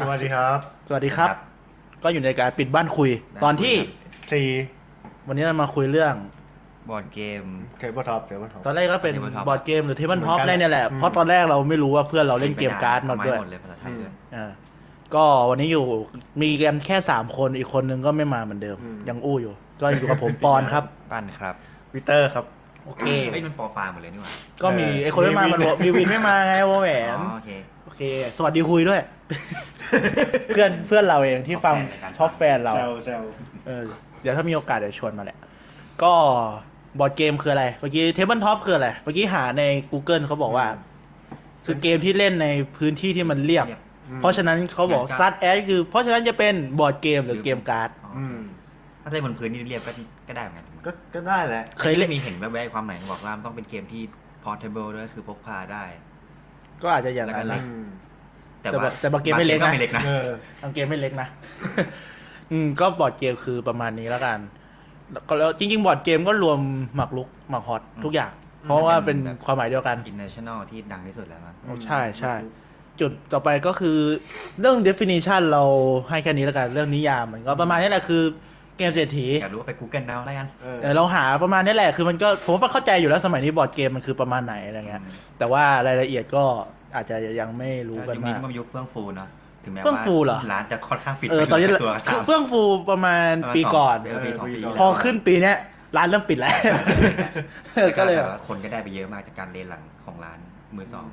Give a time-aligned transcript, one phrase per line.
[0.00, 1.28] สวัสดีครับ สวัสดีครับ
[2.02, 3.10] ก็อยู่ในการปิดบ้านคุย
[3.44, 3.74] ตอนที่
[4.32, 4.48] สี่
[5.28, 6.14] วันนี้เรามาคุยเรื่อง
[6.90, 7.42] บอร์ดเกม
[7.78, 14.50] tabletop tabletop ตอนแรกก็เป็น Tabletop บอร์ดเกมหรือ tabletop เหมืท็อปอนกันได้เนี่ยแหละอืมเพราะตอนแรกเราไม่รู้ว่าเพื่อนเราเล่นเกมการ์ดมาด้วยหมดเลยภาษาไทยด้วยอ่า
[15.14, 15.84] ก็วันนี้อยู่
[16.42, 18.76] มีกันแค่สามคนอีกคนนึงก็ไม่มาเหมือนเดิม
[19.08, 21.54] ยังอู้อยู่ ก็อยู่กับผม ปอนครับ ปั้นครับ
[21.94, 22.44] ปีเตอร์ครับ
[22.86, 27.50] โอเคเอ้ยมันปอปลาหมดเลยนี่หว่าก็มีเออไอ้คนไม่มามีมันวินบอกมีวินไม่มาไงวอแหวนอ๋อโอเค
[27.84, 28.02] โอเค
[28.36, 29.00] สวัสดีคุยด้วย
[30.54, 33.22] เพื่อนเพื่อนเราเองที่ฟัง top fan รายการ top fan เราเซลเซล
[33.66, 33.82] เออ
[34.22, 35.38] เดี๋ยวถ้ามีโอกาสเดี๋ยวชวนมาแหละ
[36.02, 36.12] ก็
[36.98, 39.62] บอร์ดเกมคืออะไร เมื่อกี้ tabletop คืออะไร เมื่อกี้หาใน
[39.92, 40.66] Google เขาบอกว่า
[41.66, 43.80] คือเกมที่เล่นในพื้นที่ที่มันเรียบเรียบ
[44.20, 48.49] เพราะฉะนั้นเขาบอกเกมการ์ดซัดแอดคือ เพราะฉะนั้นจะเป็นบอร์ดเกมหรือเกมการ์ดอ๋ออืมถ้า
[49.12, 49.92] เล่นบนพื้นที่เรียบก็
[50.28, 54.02] ก็ได้เหมือนกันก็ก็ได้แหละ เคยเล่นมีเห็นแวบๆความไหนบอกว่ามันต้องเป็นเกมที่
[54.44, 55.84] portable ด้วยคือพกพาได้
[56.82, 57.84] ก็อาจจะอย่างนั้นแล้วก็เล่นะนอืม
[58.60, 60.28] แต่แต่ว่าแต่บางเกมไม่เล็กนะไม่เล็กนะเออ
[60.62, 61.28] บางเกมไม่เล็กนะ
[62.52, 64.38] อืม ก็บอร์ดเกมคือประมาณนี้แล้วกัน
[65.12, 66.58] แล้วก็แล้วจริง ๆ บอร์ดเกมก็รวม
[66.96, 68.32] หมากลุกหมากฮอตทุกอย่าง
[68.64, 72.34] เพราะว่าเป็นความหมายเดียวกัน international ที่ดังที่สุดแล้วมั้งโอ้ใช่ใช่
[73.00, 73.98] จุดต่อไปก็คือ
[74.60, 75.62] เรื่อง definition เรา
[76.10, 78.22] ให้แค่นี้แล้วกัน เรื่องนิยามมันก็ประมาณนี้แหละคือ
[78.80, 86.44] เกมเศรษฐีอยากรู้ว่าไป Google เอาได้กันเออเออเราหาประมาณนี้แหละคือมันก็ผมว่าเข้าใจอยู่แล้วสมัยนี้บอร์ดเกมมันคือประมาณไหนอะไรเงี้ยอืมแต่ว่ารายละเอียดก็
[86.94, 89.28] อาจจะยังไม่รู้ก็กันยุคนี้มากมันยุคเฟื่องฟูเนอะ
[89.64, 95.56] ถึงแม้เฟื่องว่าฟูเหรอร้านจะค่อนข้างปิดเออตอนนี้ไปตัวก็คือตามเฟื่องฟูประมาณปีก่อนเออปีสองปีพอขึ้นปีเนี้ย
[95.96, 96.54] ร้านเริ่มปิดแล้ว
[97.76, 100.38] เออก็เลยแต่ว่าคนก็ได้ไปเยอะมากจากการเลนหลังของร้าน
[100.76, 101.06] มือสอง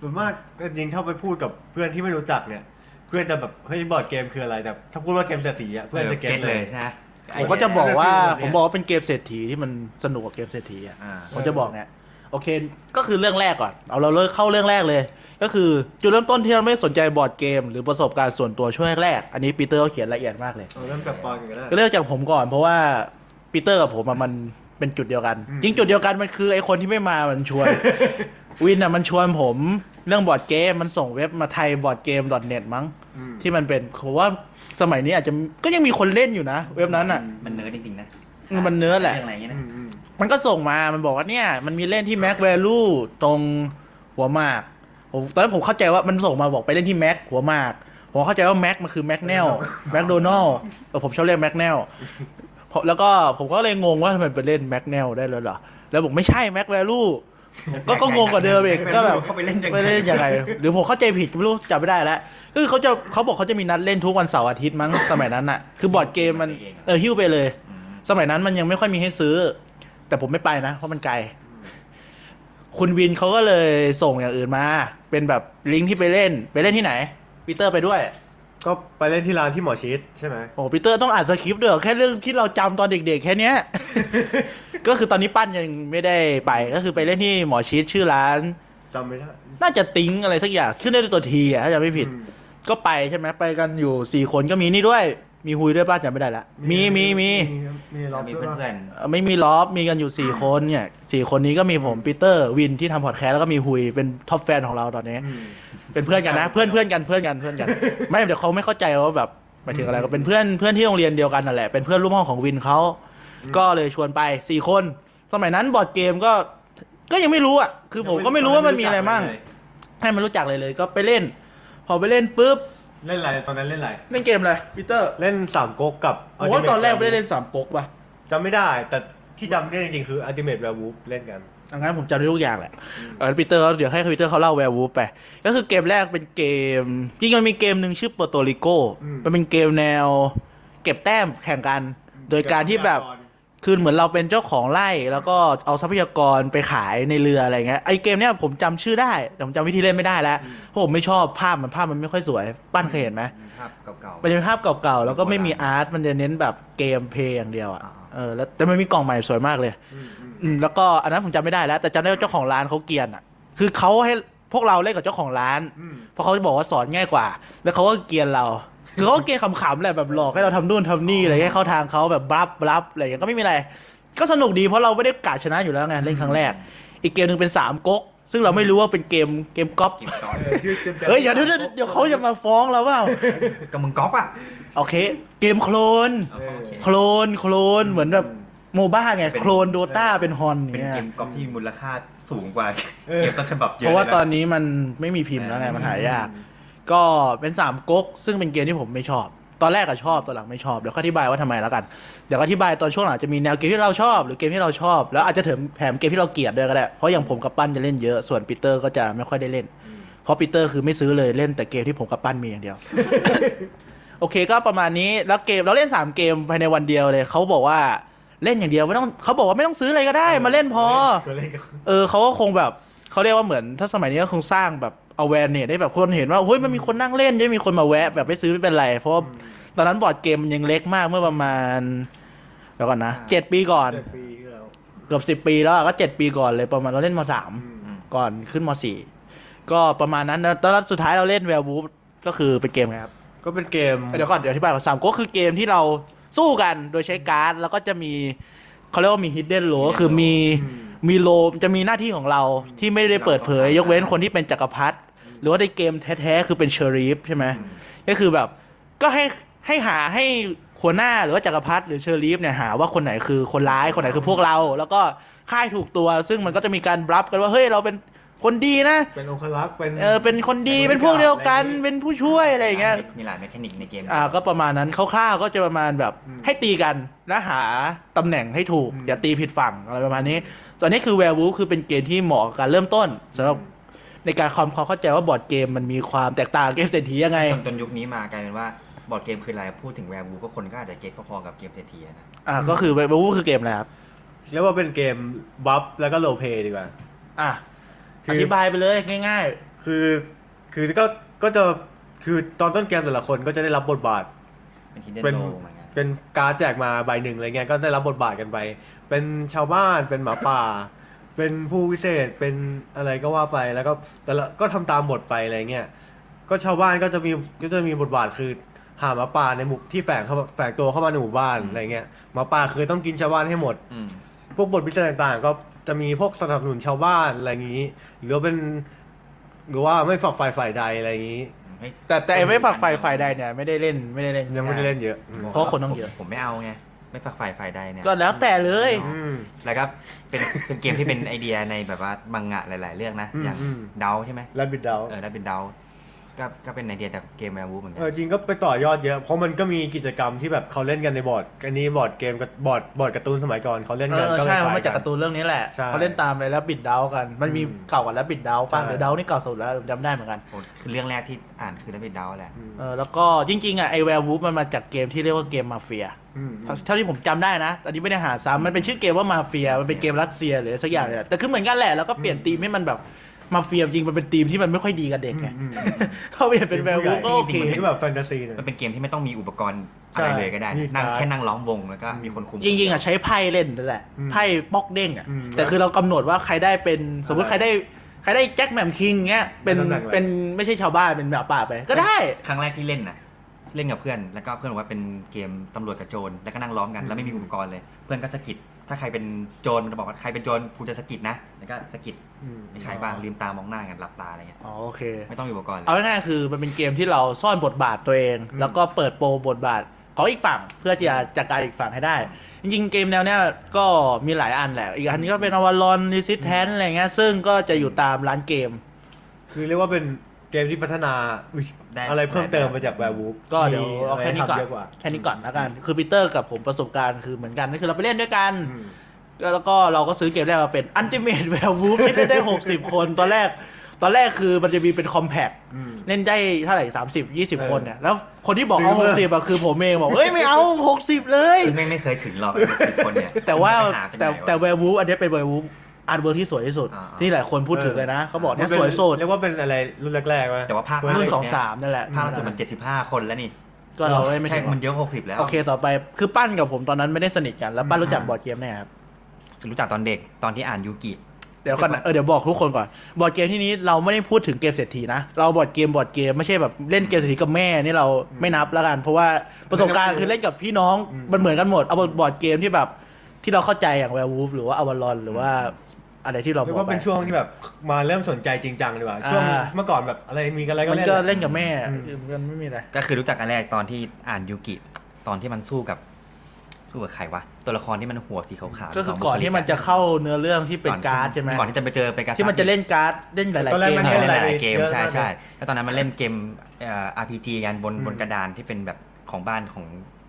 [0.00, 2.62] ส่วนมากก็ยิงเข้าไปพูดกับเพื่อนที่ไม่รู้จักเนี่ย
[3.08, 6.86] เพื่อนจะแบบเฮ้ยบอร์ดเกมคืออะไรแต่ถ้าพูดว่าเกมเศรษฐีอะเพื่อนจะ get เลยใช่ไหม
[7.38, 9.70] ผมก็จะบอกว่าไอเดียผมบอกว่าเป็นเกมเศรษฐีที่มัน
[10.04, 11.88] สนุกกว่าเกมเศรษฐีอะอ่าผมจะบอกเนี่ย
[12.30, 12.46] โอเค
[12.96, 15.02] ก็คือเรื่องแรกก่อน เอาเราเริ่มเข้าเรื่องแรกเลย
[15.42, 15.70] ก็คือ
[16.02, 22.76] จุดเริ่มต้นที่เราไม่สนใจบอร์ดเกม หรือประสบการณ์ส่วนตัวช่วงแรกๆอันนี้ปีเตอร์เขาเขียนละเอียดมากเลยเอาเริ่มจากปอนกันก็ได้ก็เริ่มจากผมก่อนเพราะว่า
[23.52, 24.32] ปีเตอร์กับผมอะมัน
[24.78, 27.66] เป็นจุดเดียวกันอืมจริงจุดเดียวกันมันคือไอคนที่ไม่มามันชวน
[28.64, 29.56] วินอะมันชวนผม
[30.06, 32.22] เรื่องบอร์ดเกมมันส่งเว็บมาไทยบอร์ดเกม
[32.52, 32.84] .net มั้ง
[33.16, 34.28] อืมที่มันเป็นผมว่า
[34.80, 35.32] สมัยนี้อาจจะ
[35.64, 38.06] ก็ยังมีคนเล่นอยู่นะ เว็บนั้นอะ มันเนิร์ดจริงๆนะ
[38.48, 39.88] เออมันเนิร์ดแหละเรื่องอะไรอย่างเงี้ยอืนะมอืม
[40.20, 42.86] มันก็ส่งมามันบอกว่าเนี่ย มันมีเล่นที่ Max Value
[43.22, 43.40] ตรง
[44.16, 44.62] หัวหมาก
[45.12, 47.72] ผมตอนนั้นผมเข้าใจว่ามันส่งมาบอกไปเล่นที่ Mac หัวหมาก
[48.12, 49.46] ผมเข้าใจว่า Mac มันคือ Mac แนล
[49.94, 50.48] McDonald
[50.88, 51.76] เออผมชอบเรียก Mac แนล
[52.86, 55.56] แล้วก็ผมก็เลยงงว่าทำไมไปเล่น Mac แนลได้เลยเหรอ
[55.90, 57.08] แล้วบอกไม่ใช่ Mac Value
[57.88, 60.26] ก็ก็งงกว่าเดิมอีกก็แบบเขาไปเล่นยังไปเล่นยังไง
[60.60, 62.18] หรือผมเข้าใจผิดไม่รู้จำไม่ได้แล้ว
[62.54, 66.50] คือเขาจะเขาบอกเขาจะมีนัดเล่นทุกวันเสาร์อาทิตย์มั้งสมัยนั้นอะคือบอร์ดเกมมัน
[66.86, 69.34] เออหิ้วไปเลยอืมสมัยนั้นมันยังไม่ค่อยมีให้ซื้อ
[70.08, 71.14] แต่ผมไม่ไปนะเพราะมันไกล
[72.78, 73.70] คุณวินเขาก็เลย
[74.02, 74.64] ส่งอย่างอื่นมา
[75.10, 75.42] เป็นแบบ
[75.72, 76.92] ลิงก์ที่ไปเล่น ไปเล่นที่ไหน
[77.46, 78.00] ปีเตอร์ไปด้วย
[78.66, 83.54] ก็ไปเล่นที่ร้านที่หมอชิดใช่ไหมโอ้ปีเตอร์ต้องอ่านสคริปต์ด้วยเหรอแค่เรื่องที่เราจำตอนเด็กๆ แค่เนี้ย
[84.86, 86.16] ก็คือตอนนี้ปั้นยังไม่ได้
[86.46, 88.38] ไปก็คือไปเล่นที่หมอชีสชื่อร้าน
[88.94, 89.26] จำไม่ได้
[89.62, 92.24] น่าจะติ้งอะไรสักอย่างขึ้นได้ด้วยตัวทีอะถ้าจำไม่ผิดอืม
[92.68, 95.04] ก็ไปใช่ไหมไปกันอยู่สี่คนก็มีนี่ด้วย
[95.46, 97.30] มีฮุยด้วยป้าจำไม่ได้ละมีมีมี
[97.94, 105.42] มีล็อบมีด้วยเพื่ปะอนเอ่อไม่มีลอฟมีกันอยู่สี่คนเนี่ยสี่คนนี้ก็มีผมปีเตอร์วินที่ทำพอดแคสต์แล้วก็มีฮุยเป็นท็อปแฟนของเราตอนนี้ อืม
[105.92, 107.68] เป็นเพื่อนกันนะเพื่อนเพื่อนกันเพื่อนกันเพื่อนกัน
[108.10, 109.28] ไม่เดี๋ยวเขาไม่เข้าใจว่าแบบ
[109.64, 112.78] หมายถึงอะไรก็เป็นเพื่อนเพื่อนที่โรงเรียนเดียวกันนั่นแหละเป็นเพื่อนร่วมห้องของวินเขา
[113.56, 114.82] ก็เลยชวนไปสี่คน
[115.32, 116.32] สมัยนั้นบอร์ดเกมก็
[117.12, 119.22] ก็ยังไม่รู้อะคือผมก็ไม่รู้ว่ามันมีอะไรมั่ง
[120.02, 121.22] ให้มันรู้จักเลยเลยก็ไปเล่น
[121.86, 122.58] พอไปเล่นปุ๊บ
[123.06, 127.84] เล่นอะไรตอนนั้นเล่นอะไร เล่นเกมอะไรปีเตอร์เล่นสามก๊กกับ ผมว่า Ultimate ตอนแรกไม่ได้ Werewolf เล่นสามก๊กป่ะ
[128.30, 128.98] จำไม่ได้ แต่
[129.38, 131.40] ที่จำได้จริงๆคือ Ultimate Werewolf เล่นกัน
[131.72, 132.72] อังั้นผมจำได้ทุกอย่างแหละ
[133.18, 135.00] เออปีเตอร์เดี๋ยวให้ปีเตอร์เขาเล่า Werewolf ไป
[135.44, 136.44] ก็คือเกมแรกเป็นเก
[136.82, 136.84] ม
[137.18, 138.66] จริงๆมันมีเกมหนึ่งชื่อ Puerto Rico
[139.04, 140.06] อืม มันเป็นเกมแนว
[140.82, 141.82] เก็บแต้มแข่งกัน
[142.30, 143.00] โดยการที่แบบ
[143.64, 145.36] คือเหมือนเราเป็นเจ้าของไร่แล้วก็
[145.66, 150.38] เอาทรัพยากรไปขายในเรืออะไรเงี้ยไอเกมเนี้ยผมจำชื่อได้แต่ผมจำวิธีเล่นไม่ได้แล้ว
[150.70, 153.22] เพราะผมไม่ชอบภาพมันภาพมันไม่ค่อยสวยปั้นเคยเห็นไหม
[153.60, 163.22] ภาพเก่าๆมันจะเป็นภาพเก่าๆแล้วก็ไม่มี art มันจะเน้นแบบ gameplay อย่างเดียวอะอ่าเออแล้วแต่มันมีกล่องใหม่สวยมากเลยอืมอืมอืมแล้วก็อันนั้นผมจำไม่ได้แล้ว แต่จำได้ว่าเจ้าของร้านเขาเกรียนอะ
[163.58, 164.14] คือเขาให้
[164.52, 167.26] พวกเราเล่นกับเจ้าของร้านอืมเพราะเขาจะบอกว่าสอนง่ายกว่า
[167.62, 168.44] แล้วเขาก็เกรียนเรา
[168.96, 173.54] คือเขาก็เกรียนขำๆแหละแบบหลอกให้เราทำนู่นทำนี่อะไรให้เข้าทางเขาแบบ bluff bluff อะไรอย่างเงี้ยก็ไม่มีอะไร
[174.18, 176.52] ก็สนุกดีเพราะเราไม่ได้กะชนะอยู่แล้วไงเล่นครั้งแรก
[177.02, 178.02] อีกเกมหนึ่งเป็นสามก๊ก
[178.32, 183.02] ซึ่งเราไม่รู้ว่าเป็นเกมเกมก๊อปเก็บก๊อปเออชื่อเต็มๆเฮ้ยเดี๋ยวเดี๋ยวเดี๋ยวเขาจะมาฟ้องเราเปล่า
[183.72, 184.26] กับมึงก๊อปอะ
[184.76, 184.94] โอเค
[185.40, 185.76] เกมโคล
[186.08, 188.26] นโอเค clone clone เหมือนแบบ
[188.74, 191.90] MOBA ไงเป็น clone Dota เป็น HoN เป็นเนี่ยเกมก๊อปที่มูลค่า
[192.30, 192.66] สูงกว่า
[193.08, 194.62] เออเกมต้นฉบับเยอะเพราะว่าลยตอนนี้มัน
[195.00, 196.26] ไม่มีพิมพ์แล้วไงมันหายาก
[196.92, 197.02] ก็
[197.40, 199.26] เป็นสามก๊กซึ่งเป็นเกมที่ผมไม่ชอบ
[199.62, 201.84] ตอนแรกก็ชอบตอนหลังไม่ชอบเดี๋ยวก็อธิบายว่าทำไมแล้วกัน
[202.26, 209.66] เดี๋ยวก็อธิบายตอนช่วงหลังจะมีแนวเกมที่เราชอบ หรือเกมที่เราชอบ แล้วอาจจะเถิมแถมเกมที่เราเกลียดด้วยก็ได้เพราะอย่างผมกับปั้นจะเล่นเยอะส่วนปีเตอร์ก็จะไม่ค่อยได้เล่น
[210.24, 212.76] เพราะปีเตอร์คือไม่ซื้อเลยเล่นแต่เกมที่ผมกับปั้นมีอย่างเดียว
[214.20, 217.78] โอเคก็ประมาณนี้แล้วเกมเราเล่นสามเกมภายในวันเดียวเลยเขาบอกว่า
[218.44, 220.86] เล่นอย่างเดียวไม่ต้องเขาบอกว่าไม่ต้องซื้ออะไรก็ได้มาเล่นพอ
[221.28, 222.70] ก็เล่นกับเออเขาก็คงแบบ
[223.12, 229.22] เขาเรียกว่าเหมือน ถ้าสมัยนี้ก็คงสร้างแบบ เอาแวนเนี่ยได้แบบคนเห็นว่าเฮ้ยมันมีคนนั่งเล่นจะมีคนมาแวะ แบบไม่ซื้อไม่เป็นไร เพราะว่า
[229.76, 231.78] ตอนนั้นบอร์ดเกมมันยังเล็กมากเมื่อประมาณ
[232.74, 234.64] เดี๋ยวก่อนนะเจ็ดปีก่อนเจ็ดปีแล้ว
[235.06, 237.52] เกือบสิบปีแล้วอะก็เจ็ดปีก่อนเลยประมาณเราเล่นมสาม
[237.84, 238.96] อืมก่อนขึ้นมสี่
[239.70, 241.84] ก็ประมาณนั้นนะตอนนั้นสุดท้ายเราเล่น Werewolf
[242.26, 243.12] ก็คือเป็นเกมไงครับ
[243.44, 245.80] ก็เป็นเกมเดี๋ยวก่อนเดี๋ยวอธิบายก่อนสามก๊กคือเกมที่เรา
[246.38, 248.12] สู้กันโดยใช้การ์ด แล้วก็จะมี
[248.90, 250.32] เขาเรียกว่ามี hidden role ก็คือมี
[250.62, 251.28] อืมมี role
[251.64, 252.42] จะมีหน้าที่ของเรา
[252.78, 254.98] ที่ไม่ได้เปิดเผย ยกเว้นคนที่เป็นจักรพรรดิห
[255.44, 257.44] รือว่าในเกมแท้ๆคือเป็น sheriff ใช่ไหม
[258.08, 258.48] ก็คือแบบ
[259.02, 259.24] ก็ให้
[259.66, 260.24] ให้หาให้
[260.82, 265.00] หัวหน้าหรือว่าจักรพรรดิหรือ sheriff เนี่ยหาว่าคนไหนคือคนร้ายคนไหนคือพวกเรา แล้วก็
[265.50, 267.96] ฆ่าให้ถูกตัว ซึ่งมันก็จะมีการ bluff กันว่าเฮ้ยเราเป็น
[268.44, 276.12] คนดีนะ เป็นองคลักษ์เป็นเออเป็นคนดีเป็นพวกเดียวกันเป็นผู้ช่วยอะไรอย่างเงี้ยมีหลาย mechanic ในเกมอ่าก็ประมาณนั้นคร่าวๆก็จะประมาณแบบ
[276.44, 276.94] ให้ตีกัน
[277.28, 277.60] และหา
[278.16, 280.38] ตำแหน่งให้ถูกอย่าตีผิดฝั่งอะไรประมาณนี้
[280.80, 283.56] ส่วนนี้คือ Werewolf คือเป็นเกมที่เหมาะกับการเริ่มต้นสำหรับ
[284.24, 288.66] ในการความความเข้าใจว่าบอร์ดเกมมันมีความแตกต่างเกมเศรษฐียังไงจนจนยุคนี้มากลายเป็นว่า
[289.10, 293.88] บอร์ดเกมคืออะไรพูดถึง Werewolf ก็คนก็อาจจะ get พอๆกับเกมเศรษฐีอะนะอ่าก็คือ Werewolf คือเกมอะไรครับ
[294.52, 295.16] เรียกว่าเป็นเกม
[295.66, 296.86] bluff แล้วก็ role play ดีกว่า
[297.40, 297.50] อะ
[298.24, 298.96] คือออธิบายไปเลย
[299.28, 299.44] ง่าย
[299.84, 300.04] คือ
[300.74, 301.04] คือก็
[301.42, 301.62] ก็จะ
[302.24, 304.24] คือตอนต้นเกมแต่ละคนก็จะได้รับบทบาท
[304.92, 306.06] เป็นฮิดเด้นเป็นโลเหมือนกันเป็น
[306.38, 308.58] การดแจกมาใบหนึ่งอะไรเงี้ยก็ได้รับบทบาทกันไป
[309.08, 309.22] เป็น
[309.54, 310.60] ชาวบ้านเป็นหมาป่า
[311.36, 312.54] เป็นผู้วิเศษเป็น
[312.96, 313.92] อะไรก็ว่าไปแล้วก็
[314.24, 315.86] แต่ละก็ทำตามบทไปอะไรเงี้ย
[316.48, 317.30] ก็ชาวบ้านก็จะมี
[317.62, 318.50] ก็จะมีบทบาทคือ
[319.02, 324.08] หาหมาป่าในหมู่ที่แฝงเข้ามาแฝงตัวเข้ามาในหมู่บ้านอะไรเงี้ยหมาป่าคือต้องกินชาวบ้านให้หมดอืม
[324.56, 325.50] พวกบทพิเศษต่างๆ ก็
[325.88, 327.84] จะมีพวกสนับสนุนชาวบ้านอะไรอย่างนี้
[328.22, 328.56] หรือว่าเป็น
[329.70, 331.42] หรือว่าไม่ฝักฝ่ายฝ่ายใดอะไรอย่างนี้
[331.78, 336.70] เฮ้ยๆแต่แต่ไอ้ไม่ฝักฝ่ายฝ่ายใดเนี่ยไม่ได้เล่นไม่ได้เล่นยังไม่ได้เล่นเยอะอืมเพราะคนต้องเยอะผมผมไม่เอาไง
[337.14, 339.84] ไม่ฝักฝ่ายฝ่ายใดเนี่ยก็แล้วแต่เลยอืมแล้วก็
[340.30, 345.58] เป็นเป็นเกมที่เป็นไอเดียในแบบว่ามังงะหลาย ๆ เรื่องนะอืมอย่างอืม Doubt ใช่ไหม Rabbit Doubt เออ Rabbit Doubt
[346.38, 366.06] ก็ก็เป็นไอเดียจากเกม Werewolf เหมือนกัเออจริงก็ไปต่อยอดเยอะเพราะมันก็มีกิจกรรมที่แบบเขาเล่นกันในบอร์ดอันนี้บอร์ดเกมกับบอร์ดบอร์ดการ์ตูนสมัยก่อนเขาเล่นเอกันอก็ใช่คมันล้ายมาๆจากกั กานร์ตูนเรื่องนี้แหละใช่เขาเล่นตามเลยแล้วบิดเดากัน มันมีอืมเก่ากว่าแล้วบิดเดาป่ะใช่ หรือเดานี่เก่าสุดแล้วจำได้เหมือนกันโอ้คือเรื่องแรกที่อ่านคือแล้วเป็นเดาแหละ อืมเออแล้วก็จริงๆอะไอแวร์วูฟมันมาจากเกมที่เรียกว่าเกมมาเฟีย
[366.38, 366.52] อืม
[366.84, 372.98] เท่าที่ผมจำได้นะ อันนี้ไม่ได้หาซ้ำมันเป็นชื่อเกมว่ามาเฟีย มันเป็นเกมรัสเซียหรือสักอย่างเนี่ยแต่คือเหมือนกันแหละ แล้วก็เปลี่ยนธีมให้มันแบบ
[373.54, 375.72] มาเฟียจริงมันเป็นธีมที่มันไม่ค่อยดีกับเด็กไงอืม
[376.32, 379.82] เขาเปลี่ยนเป็นแวร์วูฟก็โอเค จริงๆมันเป็นแบบแฟนตาซีหน่อยมันเป็นเกมที่ไม่ต้องมีอุปกรณ์
[380.14, 384.44] อะไรเลยก็ได้ใช่นั่งมีการ์ดแค่นั่งล้อมวงแล้วก็มีคนคุมจริงๆอะใช้ไพ่เล่นนั่นแหละอืมไพ่
[384.74, 387.70] ป๊อกเด้งอะอืมแต่คือเรากำหนดว่าใครได้เป็นสมมติใครได้
[388.22, 390.24] ใครได้แจ็คแหม่มคิงเงี้ยเป็นเป็นตำแหน่งอะไร เป็น
[390.56, 393.16] ไม่ใช่ชาวบ้านเป็นหมาป่าไป ก็ได้ ครั้งแรกที่เล่นน่ะ
[393.76, 395.00] เล่นกับเพื่อนแล้วก็เพื่อนบอกว่าเป็น
[395.32, 398.56] เกมตำรวจกับโจรแล้วก็นั่งล้อมกันแล้วไม่มีอุปกรณ์เลย เพื่อนก็สะกิด
[398.88, 399.24] ถ้าใครเป็น
[399.62, 409.82] โจรมันจะบอกว่าใครเป็นโจรกูจะสะกิดนะแล้วก็สะกิดอืมใครบ้างลืมตามองหน้ากันหลับตาอะไรเงี้ยอ๋อโอเค ไม่ต้องมีอุปกรณ์เลยเอาง่ายๆคือมันเป็นเกมที่เราซ่อนบทบาทตัวเองอืมแล้วก็เปิดโปงบทบาท
[410.16, 412.16] ของอีกฝั่งเพื่อที่จะจัดการอีกฝั่งให้ได้
[412.62, 413.40] จริงๆ เกมแนวเนี้ย
[413.76, 413.86] ก็
[414.26, 418.70] มีหลายอันแหละ อีกอันนี้ก็เป็น Avalon Resistance อะไรเงี้ยซึ่งก็จะอยู่ตามร้านเกม
[419.52, 420.04] คือเรียกว่าเป็น
[420.50, 421.12] เกมที่พัฒนา
[421.54, 428.84] อุ๊ย ได้อะไรเพิ่มเติมมาจาก Werewolf ก็เดี๋ยวเอาแค่นี้ก่อนเยอะกว่าแค่นี้ก่อนแล้วกัน คือปีเตอร์กับผมประสบการณ์คือเหมือนกันก็คือเราไปเล่นด้วยกันอืม
[429.54, 433.48] แล้วก็เราก็ซื้อเกมแรกมาเป็น Ultimate Werewolf ที่เล่นได้60คนตอนแรก
[434.02, 436.86] ตอนแรกคือมันจะมีเป็นคอมแพ t อืมเล่นได้เท่าไหร่
[437.58, 438.14] 30 20คนเนี่ยแล้ว
[438.46, 440.58] คนที่บอกซื้เอาอมา60อะคือผมเองบอกเฮ้ยไม่เอา
[440.96, 443.72] 60เลยซึ่งไม่งไม่เคยถึงหรอกสิบคนเนี่ยแต่ว่า
[444.10, 445.64] ไปหจกไหนแต่วะแต่ Werewolf อันนี้เป็น Werewolf
[446.08, 453.50] อาร์ตเวิร์ที่สวยที่สุด อ่า ที่หลายคนพูดถึงเลยนะเขาบอกเนี่ยมันป็สวยสุดเรียกว่าเป็นอะไรรุ่นแรกๆไหมแต่ว่าภาครุ่นล่าสองสามนั่นแหละภาคล่าสุดมันเจ็ดสิบห้าคนแล้วนี่
[453.98, 455.86] ก็เราได้ไม่ใช่ถึงมันเยอะหกสิบแล้วโอเคต่อไป
[456.18, 458.88] คือปั้นกับผมตอนนั้นไม่ได้สนิทกันแล้วปั้นรู้จักบอร์ดเกมเนี่ยครับ
[459.70, 461.12] รู้จักตอนเด็กตอนที่อ่านยูกิ
[461.62, 462.86] เดี๋ยวก่อนนะเออเดี๋ยวบอกทุกคนก่อน
[463.20, 468.06] บอร์ดเกมที่นี้เราไม่ได้พูดถึงเกมเศรษฐีนะ เราบอร์ดเกมบอร์ดเกมไม่ใช่แบบเล่นเกมเศรษฐีกับแม่นี่เรา
[468.40, 469.26] ไม่นับแล้วกัน เพราะว่า
[469.70, 470.96] ประสบการณ์คือเล่นกับพี่น้อง
[471.32, 472.88] มันเหมือนกันหมดเอาบอร์ดเกมที่แบบ
[473.44, 475.50] ที่เราเข้าใจอย่าง Werewolf หรือว่า Avalon หรือว่า
[476.26, 477.48] อะไรที่เราบเรียอกกว่าไปเป็นช่วงที่แบบ
[477.90, 482.00] มาเริ่มสนใจจริงจังดีกว่าช่วงอ่าเมื่อก่อนแบบอะไรมีกันอะไรก็มันเล่นก็แหะเล่นกับแม่อืม
[482.32, 484.74] มันไม่มีอะไรก็คือรู้จักกันแรกตอนที่อ่านยูกิ
[485.26, 485.98] ตอนที่มันสู้กับ
[486.90, 496.34] สสู้กับใครวะตัวละครที่มันหัวสีขาวๆก็คือสงก่อนบุลิที่มันจะเข้าเนื้อเรื่องที่เป็นก่อนการ์ดใช่ไหมก่อนที่จะไปเจอเป็นการ์ดที่มันจะเล่นการ์ดเล่นหลายตอนๆแรกเกมมันเอเล่อนหลายหลายๆเกมเยอะใช่มากใช่เลยแล้วตอนนั้นมันเล่นเกม
[496.80, 498.98] เอ่อ RPG กันบนอืมบนกระดานที่เป็นแบบ
[499.30, 499.84] ของบ้านของ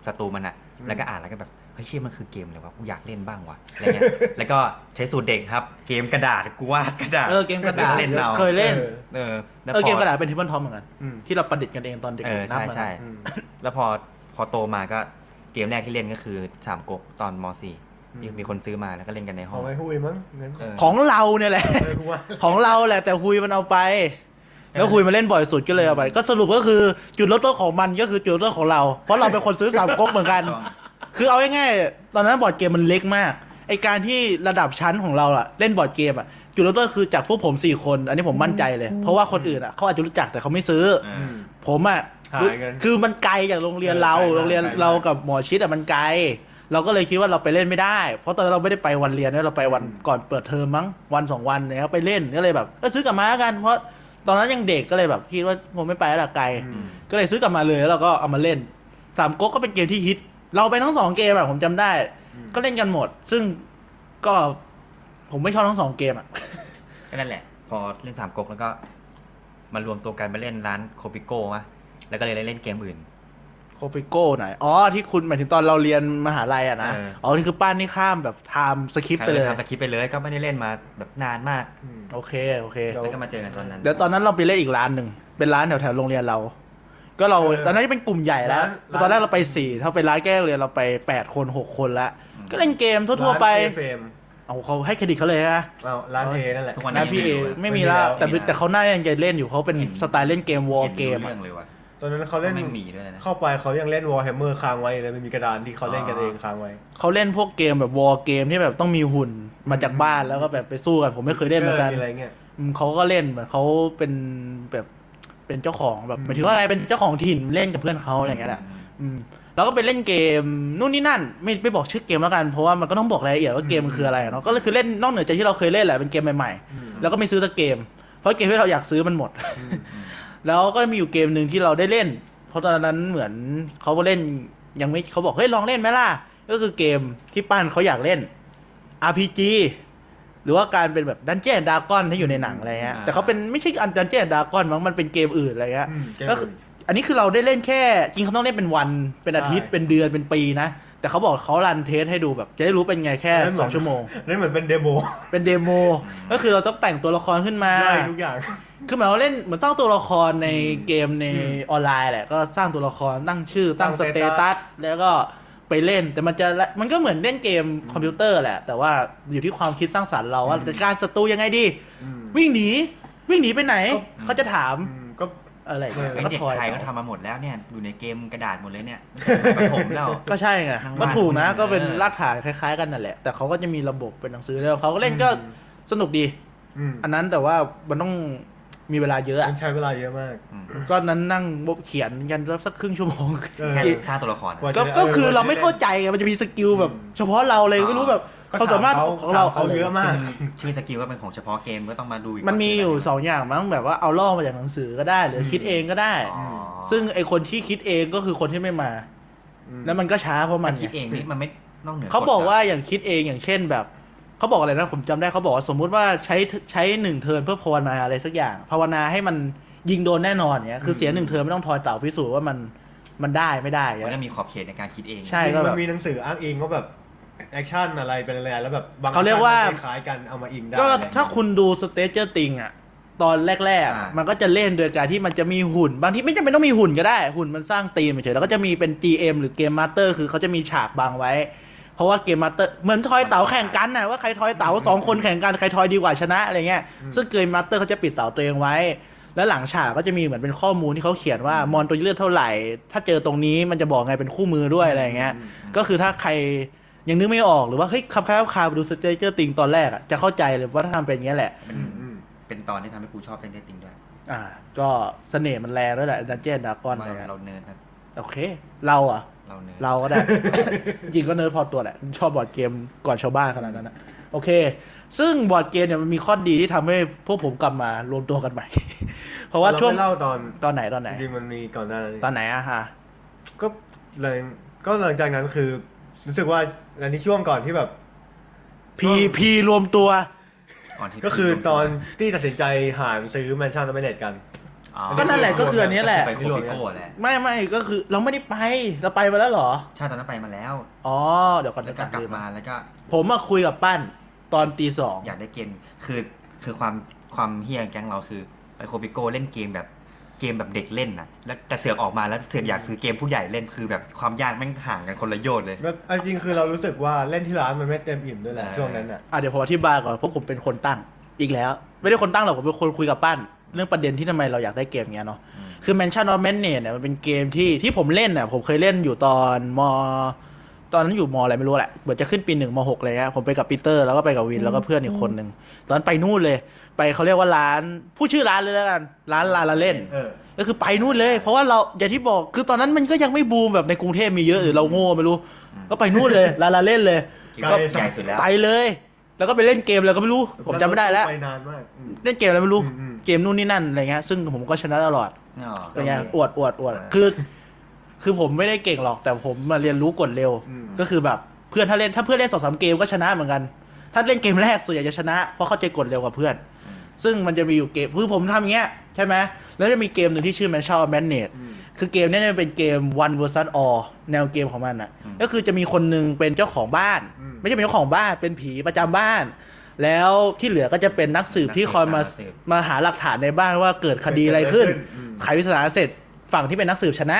[0.06, 4.58] ศัตรูมันอะอืมแล้วก็อ่านแล้วก็แบบ เฮ้ยเชี่ยมันคือเกมเลยวะกูอยากเล่นบ้างว่ะอะไรเงี้ยแล้วก็
[4.96, 8.74] ใช้สูตรเด็กครับ เกมกระดาษกูวาดกระดาษเออเกมกระดาษเล่นเอาเคยเล่น
[9.14, 13.16] เออแล้วเออพเกมกระดาษเป็น tabletop เหมือนกันอืมที่เราประดิษฐ์กันเองตอนเด็กเออนับใช่มาใช่อืม
[13.62, 13.84] แล้วพอ
[14.34, 14.98] พอโตมาก็
[15.52, 17.62] เกมแรกที่เล่นก็คือสามก๊กตอนม .4
[18.14, 23.76] อืมมีมีคนซื้อมาแล้วก็เล่นกันในห้องของไอ้หุยมั้งงั้นเออของเราเนี่ยแหละเออกูว่าของเราแหละแต่คุยมันเอาไป
[24.72, 26.82] แล้วคุยมาเล่นบ่อยสุดก็เลยเอาไป ก็สรุปก็คือ
[27.18, 30.42] จุดเริ่มต้นของมันก็คือจุดเริ่มต้นของเรา เพราะเราเป็นคนซื้อสามก๊กเหมือนกัน
[31.16, 33.32] คือเอาง่ายๆตอนนั้นบอร์ดเกมมันเล็กมาก
[33.68, 34.18] ไอการที่
[34.48, 41.34] ระดับชั้นของเราอะเล่นบอร์ดเกมอะจุดเริ่มต้นคือจากพวกผมสี่คน อันนี้ผมมั่นใจเลย เพราะว่าคนอื่นอะเขาอาจจะรู้จักแต่เขาไม่ซื้อเออือม
[41.66, 42.00] ผมอะ
[42.34, 46.02] หายกันคือมันไกลจากโรงเรียนเราเออไกลมากโรงเรียนไกลมากเรากับหมอชิดอะมันไกล
[46.72, 53.78] เราก็เลยคิดว่าเราไปเล่นไม่ได้ เพราะตอนนั้นเราไม่ได้ไปวันเรียนด้วยเราไปวันก่อนเปิดเทอมมั้งวันสองวันเนี่ยครับไปเล่นก็เลยแบบเออซื้อกลับมาแล้วกัน เพราะ
[54.26, 58.58] ตอนนั้นยังเด็กก็เลยแบบคิดว่าผมไม่ไปแล้วล่ะไกลอืมก็เลยซื้อกลับมาเลยแล้วเราก็เอามาเล่น
[59.18, 60.18] สามก๊กก็เป็นเกมที่ฮิต
[60.56, 61.90] เราไปทั้งสองเกมอะผมจำได้
[62.34, 63.42] อืมก็เล่นกันหมด ซึ่ง
[64.26, 64.34] ก็
[65.30, 66.26] ผมไม่ชอบทั้งสองเกมอะ
[67.10, 68.68] ก็นั่นแหละ พอเล่นสามก๊กแล้วก็
[69.74, 71.62] มารวมตัวกันมาเล่นร้านโคปิโก้มะ
[72.10, 72.98] แล้วก็เลยเล่นเกมอื่น
[73.76, 86.38] โคปิโก้ไหนอ๋อที่คุณหมายถึงตอนเราเรียนมหาลัยอะนะเอออ๋อนี่คือป้านนี่ข้ามแบบ time skip ไปเลย timeคริปต์ไปเลยก็ไม่ได้เล่นมาแบบนานมากอืมโอเคโอเคเราแล้วก็มาเจอกันตอนนั้นเดี๋ยวตอนนั้นเราไปเล่นอีกร้านหนึ่งเป็นร้านแถวแถวๆโรงเรียนเรา
[87.20, 92.08] ก็เราเออตอนนั้นจะเป็นกลุ่มใหญ่แล้วร้านแต่ตอนแรกเราไปสี่ถ้าไปร้านแก้โรงเรียนเราไปแปดคนหกคนละ
[92.50, 94.00] ก็เล่นเกมทั่วๆไปร้าน A เฟรม
[94.46, 97.30] เอาเขาให้เครดิตเขาเลยฮะเอาร้านเอนั่นแหละทุกวันนะนี้พี่เอ
[97.60, 101.66] ไม่ไม่มีมีแล้แล้ววแต่ไม่มีแล้วแต่เขาหน้ายังจะเล่นอยู่เขาเป็นสไตล์เล่นเกม war game เห็นอะรู้เรื่องเลยว่ะ
[102.00, 109.30] ตอนนั้นเขาเล่นไม่มีด้วยนะเข้าไปเขายังเล่นวอ r h แฮมเมอร์ค้างไว้เลยมันมีกระดานที่เขาเล่นกันเองค้างไว้เขาเล่นพวกเกมแบบ war game ที่แบบต้องมีหุ่น
[109.70, 113.62] มาจากบ้านแล้วก็แบบไปสู้กันผมไม่เคยเล่นเหมือนกันมีอะไรเงี้ยอืมเขาก็เล่นเหมือนเขา
[113.98, 114.12] เป็น
[114.72, 114.86] แบบ
[115.46, 118.62] เป็นเจ้าของแบบอืมหมายถึงว่าอะไรเป็นเจ้าของถิ่นเล่นกับเพื่อนเขาอะไรอย่างเงี้ยแหละ
[119.00, 119.16] อืม
[119.54, 120.42] แล้วก็ไปเล่นเกม
[120.78, 127.76] นู่นนี่นั่น ไม่ไม่บอกชื่อเกมแล้วกันเพราะว่ามันก็ต้องบอกรายละเอียดว่าเกมมันคืออะไรอะเนาะก็คือเล่นนอกเหนือจากที่เราเคยเล่นแหละเป็นเกมใหม่อืมๆแล้วก็ไม่ซื้อสักเกม
[128.20, 129.70] เพราะเกมที่เราอยากซื้อมันหมดอืม
[130.46, 132.08] แล้วก็มีอยู่เกมหนึ่งที่เราได้เล่น
[132.48, 133.32] เพราะตอนนั้นเหมือน
[133.82, 134.20] เขาเล่น
[134.80, 136.08] ยังไม่เขาบอกเฮ้ยลองเล่นไหมล่ะ
[136.50, 137.00] ก็คือเกม
[137.32, 138.18] ที่ปั้นเขาอยากเล่น
[139.08, 139.40] RPG
[140.46, 146.48] หรือว่าการเป็นแบบ Dungeon Dragon ที่อยู่ในหนังอะไรเงี้ยอ่าแต่เขาเป็นไม่ใช่อัน Dungeon Dragon มั้งมันเป็นเกมอื่นอะไรเงี้ยอืมเกมก็คือ
[146.88, 147.82] อันนี้คือเราได้เล่นแค่
[148.14, 148.88] จริงเขาต้องเล่นเป็นวัน
[149.24, 150.68] เป็นอาทิตย์ใช่เป็นเดือนเป็นปีนะ
[151.00, 154.88] แต่เขาบอกเขา run test ให้ดูแบบจะได้รู้เป็นไงแค่นั่นเหสมือนงชั่วโมงนั่นเหมือนเป็น demo
[155.30, 155.70] เป็น demo
[156.32, 158.36] ก็คือเราต้องแต่งตัวละครขึ้นมาได้ทุกอย่าง
[158.88, 160.48] คือหมายว่าเล่นเหมือนสร้างตัวละครใน
[160.86, 165.10] เกมในอืมออนไลน์แหละก็สร้างตัวละครตั้งชื่อตั้งตั้สงเต status ตัสแล้วก็
[165.68, 166.46] ไปเล่น แต่มันจะ
[166.80, 168.90] มันก็เหมือนเล่นเกมคอมพิวเตอร์แหละ แต่ว่า
[169.32, 171.64] อยู่ที่ความคิดสร้างสรรค์เราว่าอืมจะการศัตรูยังไงดี
[172.02, 172.68] อืมวิ่งหนี
[173.30, 175.24] วิ่งหนีไปไหนก็เขาจะถามอืมก็
[175.68, 179.00] อะไรอย่างเงี้ยเออไอ้ก็เด็กถอยไทยก็ทำมาหมดแล้วเนี่ยอยู่ในเกมกระดาษหมดเลยเนี่ย
[179.56, 185.28] ประถมแล้วก็ใช่ไงทางก็ถูกนะบ้านก็เป็นเออรากฐานคล้าย ๆ กันนั่นแหละ แต่เขาก็จะมีระบบเป็นหนังสือแล้วเขาก็เล่นก็
[185.90, 186.24] สนุกดี
[186.78, 187.56] อืมอันนั้นแต่ว่า
[187.88, 188.12] มันต้อง
[188.92, 191.44] มีเวลาเยอะอะมันใช้เวลาเยอะมากอืมก็นั้นนั่ง
[191.86, 193.28] เขียนกันสักครึ่งชั่วโมง
[193.60, 200.14] เออแค่สร้างตัวละครอะกว่าก็จะก็คือเออเราไม่เข้าใจไงมันจะมี skill แบบอืมเฉพาะเราเลยอ๋อไม่รู้แบบก็ความสามารถถามของเรา เขาเยอะมาก
[200.60, 206.46] ชื่อ skill ก็เป็นของเฉพาะเกมก็ต้องมาดูอีกมันมีอยู่ว่าสองอย่างมั้งแบบว่าเอา lore มาจากหนังสือก็ได้ หรืออมคิดเองก็ได้ อ๋อ
[206.90, 208.90] ซึ่งไอคนที่คิดเองก็คือคนที่ไม่มา
[209.68, 211.48] อืมแล้วมันก็ช้าเพราะมัมันนคิดเองนี่มันไม่
[211.86, 213.84] นอกเหนือเขาบอกฎะว่าอย่างคิดเองอย่างเช่นแบบ
[214.38, 216.36] เขาบอกอะไรนะผมจำได้เขาบอกว่าสมมุติว่าใช้
[216.72, 219.36] ใช้หนึ่ง turn เพื่อภาวนาอะไรสักอย่าง ภาวนาให้มัน
[219.90, 222.58] ยิงโดนแน่นอนเนี้ยคือเสียหนึ่ง turn ไม่ต้องทอยเต๋าพิสูจน์ว่ามัน
[223.22, 226.86] มันได้ไม่ได้มันก็เงี้ยมีขอบเขตในการคิดเองใช่จริงๆก็แบบมันมีหนังสืออ้างอิงว่าแบบ
[227.52, 232.72] action อะไรเป็นอะไรแล้วแบบบางเขาเรียกว่า action มันคล้ายๆกันเอามาอิงได้ก็ถ้าคุณดู Stranger Things อะ
[233.22, 241.32] ตอนแรกๆอะมันก็จะเล่นโดยการที่มันจะมีหุ่น บางทีไม่จำเป็นต้องมีหุ่นก็ได้ หุ่นมันสร้างธีมเฉยๆแล้วก็จะมีเป็น GM หรือ game master คือเขาจะมีฉากบังไว้
[241.96, 246.82] เพราะว่า game master เหมือนทอยเต๋าแข่งกันนะว่าใครทอยเต๋าสองคนแข่งกันใครทอยดีกว่าชนะอะไรเงี้ย
[247.14, 248.76] ซึ่ง game master เขาจะปิดเต๋าตัวเองไว้
[249.36, 252.50] แล้วหลังฉากก็จะมีเหมือนเป็นข้อมูลที่เขาเขียนว่ามอนตัวเลือดเท่าไหร่
[252.92, 255.32] ถ้าเจอตรงนี้มันจะบอกไงเป็นคู่มือด้วยอะไรเงี้ย
[255.76, 256.30] ก็คือถ้าใคร
[257.08, 262.14] ยังนึกไม่ออกหรือว่าเฮ้ยคลับคล้ายคลับคลาไปดู Stranger Things ตอนแรกอะจะเข้าใจเลยว่าถ้าทำเป็นอย่างเงี้ยแหละเป็นอืมอืม
[262.48, 263.94] เป็นตอนที่ทำให้กูชอบเล่นเดตติ้งด้วย
[264.32, 264.40] อ่า
[264.78, 264.88] ก็
[265.30, 267.76] เสน่ห์มันแรงด้วยแหละ Dungeon Dragon ว่าอะไรเงี้ยเราเนิร์ดครับ
[268.18, 268.36] โอเค
[268.86, 269.35] เราอะเราเนิร์ด
[269.82, 270.18] เราก็ได้
[271.14, 272.70] จริงก็เนิร์ดพอตัวแหละ ชอบบอร์ดเกม
[273.06, 273.94] ก่อนชาวบ้านขนาดนั้นนะ
[274.32, 274.48] โอเค
[275.18, 278.66] ซึ่งบอร์ดเกมเนี่ยมันมีข้อดีที่ทำให้พวกผมกลับมารวมตัวกันใหม่
[279.48, 282.82] เพราะว่าช่วงเไม่เล่าตอนตอนไหนตอนไหนจริงๆมันมีก่อนหน้านี้ตอนไหนอะฮะ
[283.60, 283.66] ก็
[284.22, 284.36] เลย
[284.86, 285.68] ก็หลังจากนั้นคือ
[286.26, 286.60] รู้สึกว่า
[287.02, 287.88] อันนี้ช่วงก่อนที่แบบ
[289.00, 290.08] พีพีรวมตัว
[291.00, 291.84] ก่อนที่ก็คือตอน
[292.18, 292.64] ที่ตัดสินใจ
[292.98, 294.55] หารซื้อ Mansion of Madness กันอ๋อ
[295.18, 298.56] ก็นั่นแหละก็คืออันนี้แหละ ไปโคปิโก้แหละไม่ไม่ก็คือเราไม่ได้ไป
[299.02, 300.74] เราไปมาแล้วเหรอ ใช่ตอนนั้นไปมาแล้ว
[301.06, 301.18] อ๋อ
[301.60, 302.74] เดี๋ยวก่อนแล้เดี๋ยววก็ก่อนกลัลืบมมาแล้วก็
[303.12, 304.00] ผมมาคุยกับปั้น
[304.54, 305.68] ตอนตีสองอยากได้เกม
[306.04, 306.20] คือ
[306.64, 306.94] คือความ
[307.36, 308.40] ความเฮี้ยแก๊งเราคือ
[308.76, 309.88] ไปโคปิโก้เล่นเกมแบบ
[310.40, 320.98] เกมแบบเด็กเล่นนะแล้วแต่เสือกออกมาแล้วเสือกอยากซื้อเกมผู้ใหญ่เล่นคือแบบความยากแม่งห่างกันคนละโยชน์เลยแบบเอาจริงคือเรารู้สึกว่าเล่นที่ร้านมันไม่เต็มอิ่มด้วยแหละเออช่วงนั้นอะอะเดี๋ยวผมอธิบายก่อนเพราะผมเป็นคนตั้ง
[321.40, 323.38] อีกแล้ว ไม่ได้คนตั้งหรอกผมเป็นคนคุยกับปั้น
[323.74, 329.80] เรื่องประเด็นที่ทำไมเราอยากได้เกมเงี้ยเนาะอืมคือ Mansion of Madness เนี่ยมันเป็นเกมที่ที่ผมเล่นน่ะผมเคยเล่นอยู่ตอนม
[330.92, 335.48] ตอนนั้นอยู่มอะไรไม่รู้แหละเหมือนจะขึ้นปีหนึ่งมหกเลยฮะผมไปกับปีเตอร์แล้วก็ไปกับวินแล้วก็เพื่อนอีกคนหนึ่ง
[335.86, 336.58] ตอนนั้นไปนู่นเลย
[336.96, 337.82] ไปเขาเรียกว่าร้าน
[338.16, 345.36] ผู้ชื่อร้านเลยแล้วกัน ร้านลาลาเล่นเออก็คือไปนู่นเลย เพราะว่าเราอย่างที่บอกคือตอนนั้นมันก็ยังไม่บูมแบบในกรุงเทพมีเยอะหรือเราโง่ไม่รู้
[345.90, 347.18] ก็ไปนู่นเลยลาลาเล่นเลย
[347.56, 348.86] คิดว่าใหญ่สุดแล้วไปเลย
[349.38, 355.30] แล้วก็ไปเล่นเกมอะไรก็ไม่รู้ ผมจำไม่ได้แล้ว ไปนานมากอืม เล่นเกมอะไรไม่รู้ อืมอืม เกมนู่นนี่นั่นอะไรเงี้ย ซึ่งผมก็ชนะตลอด
[355.64, 357.26] อ๋อเป็นไงโอเคอวดอวดอวดเออคือ
[358.22, 361.38] คือผมไม่ได้เก่งหรอก แต่ผมมาเรียนรู้กดเร็ว อืม ก็คือแบบ
[361.70, 363.62] เพื่อนถ้าเล่นถ้าเพื่อนเล่นสองสามเกมก็ชนะเหมือนกัน
[364.12, 366.54] ถ้าเล่นเกมแรกส่วนใหญ่จะชนะ เพราะเข้าใจกดเร็วกว่าเพื่อน
[366.86, 369.34] อืม ซึ่งมันจะมีอยู่เกมคือผมทำอย่างเงี้ยใช่ไหม
[369.76, 374.00] แล้วจะมีเกมหนึ่งที่ชื่อ Man s h a w Madness อืม คือเกมเนี้ยจะเป็นเกม one versus all
[374.32, 379.44] แนวเกมของมันอะอืมก็คือจะมีคนหนึ่งเป็นเจ้าของบ้านอืมไม่ใช่เป็นเจ้าของบ้านเป็นผีประจำบ้าน
[380.02, 380.30] แล้ว
[380.60, 382.20] ที่เหลือก็จะเป็นนักสืบที่คอยมา
[382.70, 386.08] มาหาหลักฐานในบ้านว่าเกิดคดีอะไรขึ้นอืมไขปริศนาเสร็จ
[386.52, 387.38] ฝั่งที่เป็นนักสืบชนะ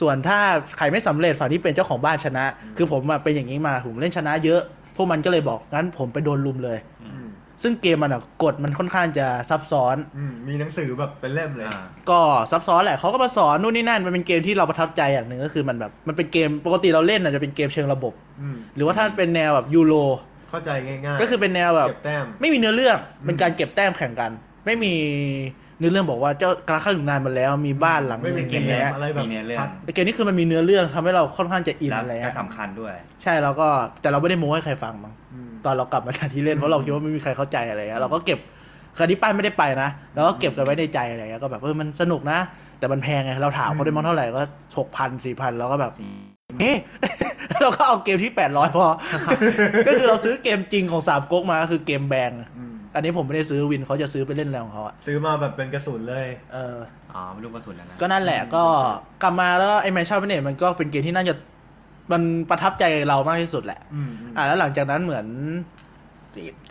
[0.00, 0.38] ส่วนถ้า
[0.76, 2.44] ใครไม่สำเร็จฝั่งที่เป็นเจ้าของบ้านชนะ
[2.76, 4.60] คือผมอะเป็นอย่างนี้มาผมเล่นชนะเยอะ
[4.96, 7.23] พวกมันก็เลยบอกงั้นผมไปโดนลุมเลยอือืมม
[7.62, 11.80] ซึ่งเกมมันอะกฎมันค่อนข้างจะซับซ้อน อืมมีหนังสือแบบเป็นเล่มเลยอ่า
[12.10, 12.20] ก็
[12.50, 19.94] ซับซ้อนแหละเขาก็มาสอนนู่นนี่นั่นมันเป็นเกมที่เราประทับใจอย่างหนึ่งก็คือมันแบบมันเป็นเกมปกติเราเล่นอาจจะเป็นเกมเชิงระบบอืมหรือว่าถ้าเป็นแนวแบบยูโร
[20.50, 24.30] เข้าใจง่ายๆ ก็คือเป็นแนวแบบเก็บแต้มไม่มีเนื้อเรื่องอืมเป็นการเก็บแต้มแข่งกัน
[24.64, 24.94] ไม่มี
[25.78, 33.68] เนื้อเรื่องบอกว่าเจ้ากระข้าอยู่นานมาแล้วมีบ้านหลังไม่หมีนึ่งเกอมย่างแรเงี้งยอะไรแบบมีเนื้อเรื่องชัดแต่เกมนี้คือมันมีเนื้อเรื่องทำให้เราค่อนข้างจะอินแล้วอะไรก็เงี้ยสำคัญด้วย ใช่แล้วก็
[34.00, 38.38] แต่เราไม่ได้โม้ให้ใครฟังมั้งอืม ตอนเรากลับมาจากที่เล่นเพราะเราคิดว่าไม่มีใครเข้าใจอะไรเงี้ยเราก็เก็บ
[38.98, 42.38] คดีปั้นไม่ได้ไปนะเราก็เก็บกันไว้ในใจอะไรเงี้ยก็แบบเออมันสนุกนะ
[42.78, 44.42] แต่มันแพงไงเราถามเขาได้มั้งเท่าไหร่ก็
[44.78, 45.92] หกพันสี่พันเราก็แบบ
[46.60, 46.76] เอ๊ะ
[47.60, 48.86] เราก็เอาเกมที่แปดร้อยพอ
[49.86, 56.76] ก็คือเราซื้อเกมจริงของสามก๊กมาก็คือเกม Bang อืมอันนี้ผมไม่ได้ซื้อวินเขาจะซื้อไปเล่นอะไรของเขาอะซื้อมาแบบเป็นกระสุนเลย เออ
[57.12, 58.64] อ๋อไม่รู้กระสุนแล้วนะก็นั่นแหละก็
[59.22, 61.34] กลับมาแล้วไอ้แมชชั่นเนี่ยมันก็เป็นเกมที่น่าจะ
[62.12, 65.26] มันประทับใจเรามากที่สุดแหละอืมอืมอ่า แล้วหลังจากนั้นเหมือน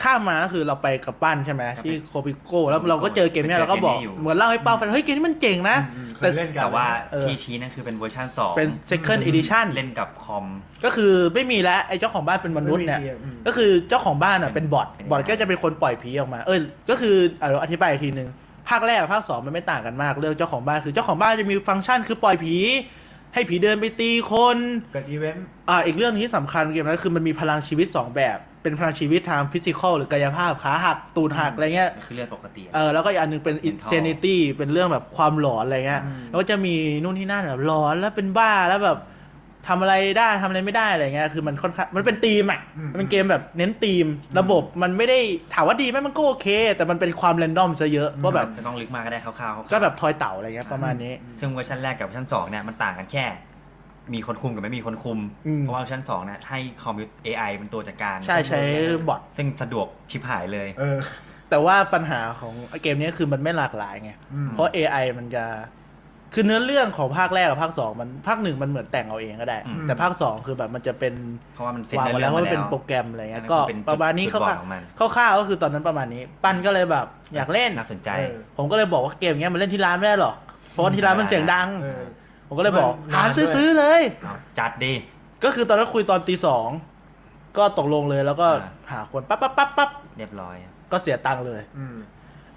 [0.04, 10.46] ข้ามมาก็คือเราไปกับปั้นใช่ไหมที่โคปิโก้แล้วเราก็เจอเกมเนี้ยเราก็บอกเหมือนเล่าให้เป้าฟังเฮ้ยเกมนี้มันเจ๋งนะอืมแต่เคยเล่นกันแต่ว่าเออที่ชี้นั่นคือเป็นเวอร์ชันสองเป็น second edition เล่นกับคอม
[10.86, 18.30] ก็คือไม่มีแล้วไอ้เจ้าของบ้านเป็นมนุษย์เนี่ยไม่มีทีมอืมก็คือเจ้าของบ้านอะเป็น bot เป็น bot ก็จะเป็นคนปล่อยผีออกมา เออก็คืออะเดี๋ยวอธิบายอีกทีหนึ่ง
[18.70, 22.56] ภาคแรกกับภาคสองมันไม่ต่างกันมากเรื่องเจ้าของบ้านคือเจ้าของบ้านจะมีฟังก์ชันคือปล่อยผี
[23.34, 24.58] ให้ผีเดินไปตีคน
[24.94, 38.98] เกิดอีเวนต์อ่าอีกเรื่องที่สำคัญเกมนั้นคือมันมีพลังชีวิต 2 แบบ เป็นพลังชีวิตทาง physical หรือกายภาพขาหักตูดหักอะไรเงี้ย คือเลือดปกติ เออแล้วก็อีกอันหนึงเป็น Mental insanity เป็นเรื่องแบบความหลอนอะไรเงี้ย อืม แล้วก็จะมีนู่นที่นั่นแบบหลอนแล้วเป็นบ้าแล้วแบบ
[39.68, 42.60] ทำอะไรได้ทำอะไรไม่ได้อะไรเงี้ยคือมันค่อนข้างมันเป็นธีมอะ
[42.92, 44.06] มันเป็นเกมแบบเน้นธีม
[44.40, 45.20] ระบบมันไม่ได้
[45.54, 53.26] ถามว่าดีไหมมันก็โอเค แต่มันเป็นความ random ซะเยอะเพราะแบบไม่ต้องลึกมากก็ได้คร่าวๆก็แบบทอยเต๋าอะไรเงี้ยประมาณนี้ ซึ่งเวอร์ชันแรกกับเวอร์ชันสองเนี่ยมันต่างกันแค่
[54.14, 58.62] มีคนคุมกับไม่มีคนคุมอืมเพราะว่าเวอร์ชันสองเนี่ยให้คอมพิวเตอร์ AI เป็นตัวจัดการ ใช่ใช้
[59.08, 60.98] บอทซึ่งสะดวกชิบหายเลยเออ
[61.50, 65.46] แต่ว่าปัญหาของเกมนี้คือมันไม่หลากหลายไงอืมเพราะ AI มันจะ
[66.34, 71.14] คือเนื้อเรื่องของภาคแรกกับภาคสองมันภาคหนึ่งมันเหมือนแต่งเอาเองก็ได้อืมแต่ภาคสองคือแบบมันจะเป็น
[71.54, 80.36] เพราะว่ามันเซ็นวางเนื้อมาเรื่แล้อวงว่ามาเป็นแล้วโปรแกรมอะไรเงี้ยอันนั้นก็เป็นประมาณนี้จุดเขาบอดของมันคร่าวๆก็คือตอนนั้นประมาณนี้ ปั้นก็เลยแบบอยากเล่นน่าสนใจเออผมก็เลยบอกว่าเกมเนี้ยมันเล่นที่ร้านไม่ได้หรอก
[80.72, 82.04] เพราะว่าที่ร้านมันเสียงดังเออ
[82.48, 84.94] ผมก็เลยบอกมันหานานด้วยซื้อๆเลยเอาจัดดี
[85.44, 86.70] ก็คือตอนนั้นคุยตอนตีสอง
[87.58, 90.56] ก็ตกลงเลยแล้วก็อ่าหาคนปั๊บปั๊บปั๊บปั๊บเรียบร้อย
[90.92, 91.98] ก็เสียตังค์เลยอืม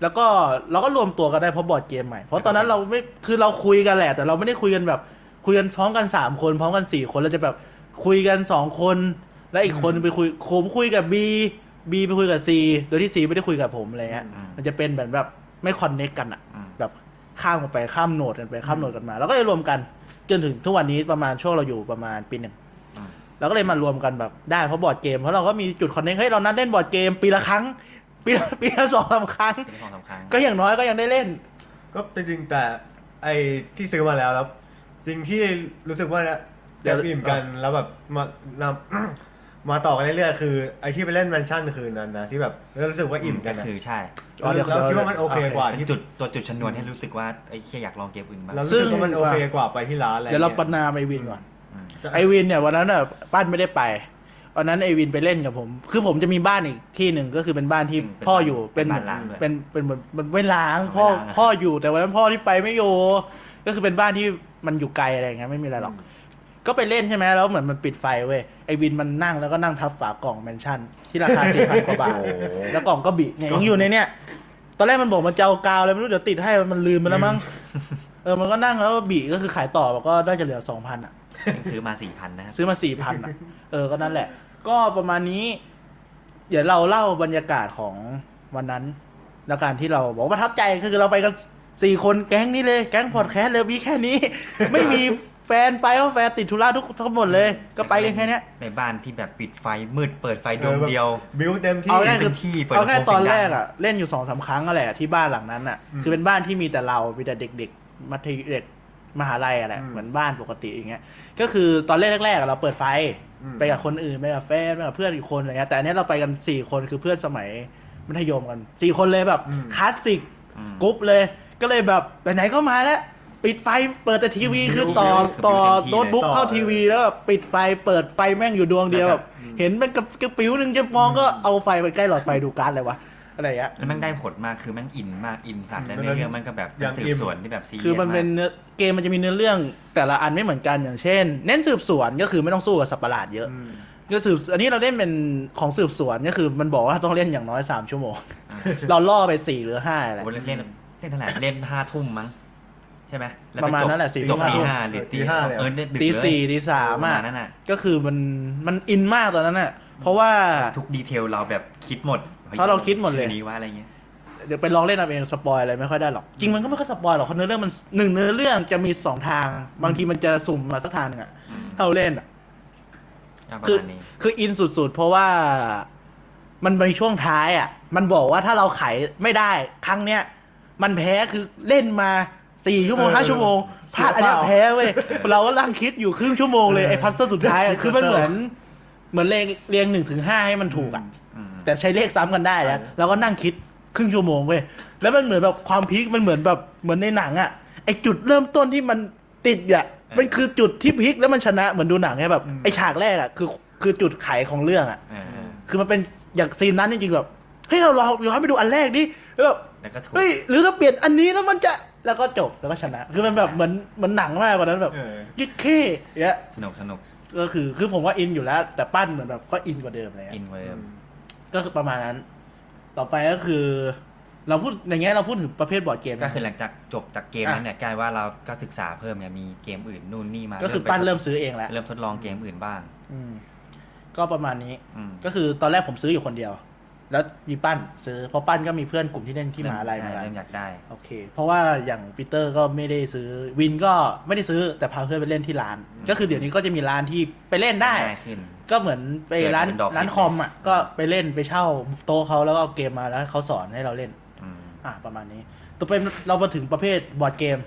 [0.03, 0.27] แล้วก็
[0.71, 5.01] เราก็รวมตัวกันได้เพราะบอร์ดเกมใหม่ เพราะตอนนั้นเราไม่คือเราคุยกันแหละ แต่เราไม่ได้คุยกันแบบ
[5.47, 7.55] คุยกันพร้อมกันสามคนพร้อมกันสี่คนเราจะแบบ
[8.05, 8.97] คุยกันสองคน
[9.53, 11.27] แล้วอีกคนไปคุยผมคุยกับบี
[11.93, 15.27] บีไปคุยกับซีโดยที่ซีไม่ได้คุยกับผมอะไรเงี้ยอืมมันจะเป็นแบบแบบ
[15.63, 16.91] ไม่คอนเน็กกันอะอืมแบบ
[17.41, 19.79] ข้ามกันไปข้ามโหนดกันไปข้ามโหนดกันมา แล้วก็เลยรวมกัน
[20.31, 22.55] จนถึงทุกวันนี้ประมาณช่วงเราอยู่ประมาณปีหนึ่ง
[22.97, 27.65] อืมเราก็เลยมารวมกันแบบได้เพราะบอร์ดเกมเพราะเราก็มีจุด connect เฮ้ยเรานัดเล่นบอร์ดเกมปีละครั้ง
[28.27, 31.27] ปีละปีละสองสามครั้งเป็นของสำคัญก็อย่างน้อยก็ยังได้เล่น
[31.95, 32.63] ก็จริงๆแต่
[33.23, 33.35] ไอ้
[33.77, 34.47] ที่ซื้อมาแล้วแล้ว
[35.07, 35.43] จริงที่
[35.89, 36.35] รู้สึกว่าเดี๋
[36.83, 37.87] เดี๋ยยววอิ่มกันแล้วแบบ
[38.17, 38.23] มา
[38.63, 42.53] นำมาต่อกันเรื่อยๆคือไอ้ที่ไปเล่นแมนชั่นคืนนั้นนะที่แบบ
[42.91, 43.99] รู้สึกว่าอิ่มกันก็นะคือใช่
[44.41, 53.01] เราเราคิดว่ามันโอเคกว่าเป็นที่จุดตัวจุดชนวนให้รู้สึกว่าไอ้เคียอยากลองเกมอื่นบ้างเรารู้สึกว่ามันโอเคกว่าไปที่ร้านอะไรเดี๋ยวเรางี้ประนามไอวินก่อนอืมไอวินเนี่ยวันนั้นอะ
[53.33, 53.83] ปั้นไม่ได้ไป
[54.57, 62.93] วันนั้นไอวินไปเล่นกับผม คือผมจะมีบ้านอีกที่หนึ่งก็คือเป็นบ้านที่พ่ออยู่เป็นบ้านล้างด้วยเป็นเป็นเหมือนมันไม่ล้างพ่อไม่ล้างพ่ออยู่แต่วันนั้นพ่อที่ไปไม่อยู่
[63.67, 64.27] ก็คือเป็นบ้านที่
[64.67, 65.95] มันอยู่ไกลอะไรอย่างเงี้ยไม่มีอะไรหรอก
[66.67, 70.79] ก็ไปเล่นใช่ไหมแล้วเหมือนมันปิดไฟเว้ยไอวินมันนั่งแล้วก็นั่งทับฝากล่องแมนชั่น
[71.11, 74.07] ที่ราคาสี่พันกว่าบาทโอ้โหแล้วกล่องก็บิเนี่ยยังอยู่ในเนี้ย
[74.79, 77.37] ตอนแรกมันบอกมันจะเอากาวอะไรไม่รู้เดี๋ยวติดให้มันลืมไปแล้วมั้ง
[78.25, 81.13] เออมันก็นั่งแล้วก็บิก็คือขายต่อก็ได้จะเหลือสองพันอะ
[81.57, 83.31] ยังซื้อมาสี่พันนะครับซื้อมาสี่พันอะ
[83.73, 84.29] เออก็นั่นแหละ
[84.69, 85.45] ก็ประมาณนี้
[86.51, 87.95] เดี๋ยวเราเล่าบรรยากาศของ
[88.57, 88.85] วันนั้น
[89.49, 91.33] แล้วการที่เราบอกว่าประทับใจคือเราไปกัน
[91.83, 94.17] สี่คนแก๊งนี้เลยแก๊งพอดแคสต์เลยมีแค่นี้
[94.73, 95.03] ไม่มี
[95.47, 101.07] แฟนไปเพราะแฟนติดธุระทุกทั้งหมดเลย ก็ไปกันแค่เนี้ยในบ้านที่แบบปิดไฟมืดเปิดไฟดวงเดียว
[101.39, 108.65] บิวเต็มที่เอาง่ายคือเป็นที่เปิดเอาแค่ลำโพงตอนเสียงดังแรกอะเล่นอยู่สองสามครั้งก็แหละที่บ้านหลังนั้นอะอืมคือเป็นบ้านที่มีแต่เรามีแต่เด็ก ๆมัธยมเด็ก
[109.21, 111.03] มหาลัยอะแหละอืมเหมือนบ้านปกติอย่างเงี้ย
[111.41, 113.26] ก็คือตอนเล่นแรกๆอะเราเปิดไฟอืม
[113.59, 117.49] ไปกับคนอื่นไปกับแฟนไปกับเพื่อนอีกคนอะไรเงี้ยแต่อันเนี้ยเราไปกันสี่คนคือเพื่อนสมัย
[118.09, 120.21] มัธยมกันสี่คนเลยแบบอืมคลาสสิก
[120.59, 121.23] อืมกรุ๊ปเลย
[121.61, 123.01] ก็เลยแบบไปไหนก็มาแล้ว
[123.45, 123.69] ปิดไฟ
[124.05, 129.25] เปิดแต่ทีวีอืมคือต่อคือต่อเต็มที่โน้ตบุ๊กเลยเข้าทีวีแล้วแบบปิดไฟเปิดไฟแม่งอยู่ดวงเดียวแล้แบวบแบบ
[129.59, 132.97] เห็นมันกับกระปิ้วหนึ่งจะมองก็เอาไฟไปใกล้หลอดไฟดูการ์ดเลยวะ
[133.37, 139.59] อะไรอย่างเงี้ยแล้วแม่งได้ผลมากคือแม่งอินมากอินสัตว์และมันในเรื่องมันก็แบบอเป็นย่างสือิ่บมสวนที่แบบซีเรียสคือมันเป็นากเนื้อเกมมันจะมีเนื้อเรื่อง
[139.95, 143.71] แต่ละอันไม่เหมือนกันอย่างเช่น เน้นสืบสวนก็คือไม่ต้องสู้กับสัตว์ประหลาดเยอะอืม
[144.13, 145.13] ก็สืบอันนี้เราเล่นเป็น
[145.59, 148.17] ของสืบสวนก็คือมันบอกว่าต้องเล่นอย่างน้อยสามชั่วโมง
[148.51, 148.59] อ่า
[148.91, 150.59] เราล่อไปสี่หรือห้าแหละโอ้เล่นเล่น
[151.01, 152.29] เล่นเท่าไหร่เล่นห้าทุ่มมั้ง
[153.09, 158.17] ใช่ไหมแล้วประมาณจบนั้นแหละสี่จบทุ่มตีห้าหรือตีตีห้าเลยเหรอเออเล่นดึกตีเลยสี่ตีสามประอะณนั่นน่ะก็คือมัน
[158.67, 159.71] มันอินมากตอนนั้นอะ
[160.03, 160.31] เพราะว่า
[160.79, 163.89] ทุก detail เราแบบคิดหมด เพราะเราคิดหมดเลยชื่อนี้ว่าอะไรเงี้ย
[164.47, 169.47] เดี๋ยวไปลองเล่นเอาเอง spoil อะไรไม่ค่อยได้หรอก จริงมันก็ไม่ค่อย spoil หรอกเพราะเนื้อเรื่องมันหนึ่งเนื้อเรื่องจะมีสองทาง
[169.83, 172.27] บางทีมันจะสุ่มมาสักทางหนึ่งอะอืมถ้าเราเล่นอะ
[173.51, 175.27] ประคือมาณนี้คืออินสุดๆ เพราะว่า
[176.65, 178.83] มันมีช่วงท้ายอะ มันบอกว่าถ้าเราไข
[179.23, 179.51] ไม่ได้
[179.87, 180.23] ครั้งเนี้ย
[180.83, 182.11] มันแพ้คือเล่นมา
[182.67, 183.57] สี่ชั่วโมงเออห้าชั่วโมง
[183.95, 184.91] พลาดอันเนี้ยเสียเปล่าแพ้เว้ย
[185.31, 188.33] เราก็นั่งคิดอยู่ครึ่งชั่วโมงเลยไอ้พัซเซิลสุดท้ายอะคือมันเหมือน
[189.11, 191.26] เหมือนเรียงเรียงหนึ่งถึงห้าให้มันถูกอะอืม
[191.67, 193.55] แต่ใช้เลขซ้ำกันได้นะแล้วก็นั่งคิด
[193.97, 194.61] ครึ่งชั่วโมงเว้ย
[195.03, 197.51] แล้วมันเหมือนแบบความพีคมันเหมือนแบบเหมือนในหนังอะ
[197.85, 198.99] ไอจุดเริ่มต้นที่มัน
[199.47, 199.85] ติดอะ
[200.19, 203.49] มันคือจุดที่พีคแล้วมันชนะเหมือนดูหนังไงแบบอืมไอฉากแรกอะคือ
[203.83, 206.01] คือจุดไขของเรื่องอะเออเออคือมันเป็น
[206.37, 207.27] อย่าง scene นั้นจริงๆแบบ
[207.69, 209.03] เฮ้ยเราลองย้อนไปดูอันแรกดิ
[209.35, 211.73] แล้วแบบแล้วก็ถูกเฮ้ยหรือเราเปลี่ยนอันนี้แล้วมันจะ
[212.07, 215.81] แล้วก็จบแล้วก็ชนะ คือมันแบบเหมือนเหมือนหนังมากกว่านั้นแบบเออยิดเข้
[216.23, 216.99] เนี่ยสนุกสนุก
[217.39, 220.79] ก็คือคือผมว่าอินอยู่แล้ว แต่ปั้นเหมือนแบบก็อินกว่าเดิมเลยอินเวิร์ม
[221.57, 222.17] ก็คือประมาณนั้น
[222.99, 223.67] ต่อไปก็คือ
[224.49, 232.81] เราพูดอย่างเงี้ยเราพูดถึงประเภทบอร์ดเกมก็คือหลังจากจบจากเกมนั้นเนี่ยกลายว่าเราก็ศึกษาเพิ่มไงมีเกมอื่นนู่นนี่มาก็คือไปปั้นเริ่มซื้อเองแล้วเริ่มทดลองเกมอื่นบ้าง
[233.13, 233.33] อืม
[234.17, 236.53] ก็ประมาณนี้อืมก็คือตอนแรกผมซื้ออยู่คนเดียว
[237.13, 243.29] แล้วมีปั้นซื้อเพราะปั้นก็มีเพื่อนกลุ่มที่เล่นที่มหาลัยเหมือนใช่กันเริ่มอยากได้โอเค เพราะว่าอย่างปีเตอร์ก็ไม่ได้ซื้อ
[243.61, 243.93] วินก็
[244.27, 248.39] ไม่ได้ซื้อแต่พาเพื่อนไปเล่นที่ร้านอืมก็คือเดี๋ยวนี้ก็จะมีร้านที่ไปเล่นได้ง่ายขึ้น
[248.71, 251.65] ก็เหมือนไปร้านเกิดเป็นดอกร้านคอมอะก็ไปเล่นไปเช่า
[252.07, 254.11] โต๊ะเขาแล้วก็เอาเกมมาแล้วให้เขาสอนให้เราเล่น
[254.43, 255.43] อืมอะประมาณนี้
[255.79, 255.93] ต่อไป
[256.27, 257.59] เรามาถึงประเภทบอร์ดเกม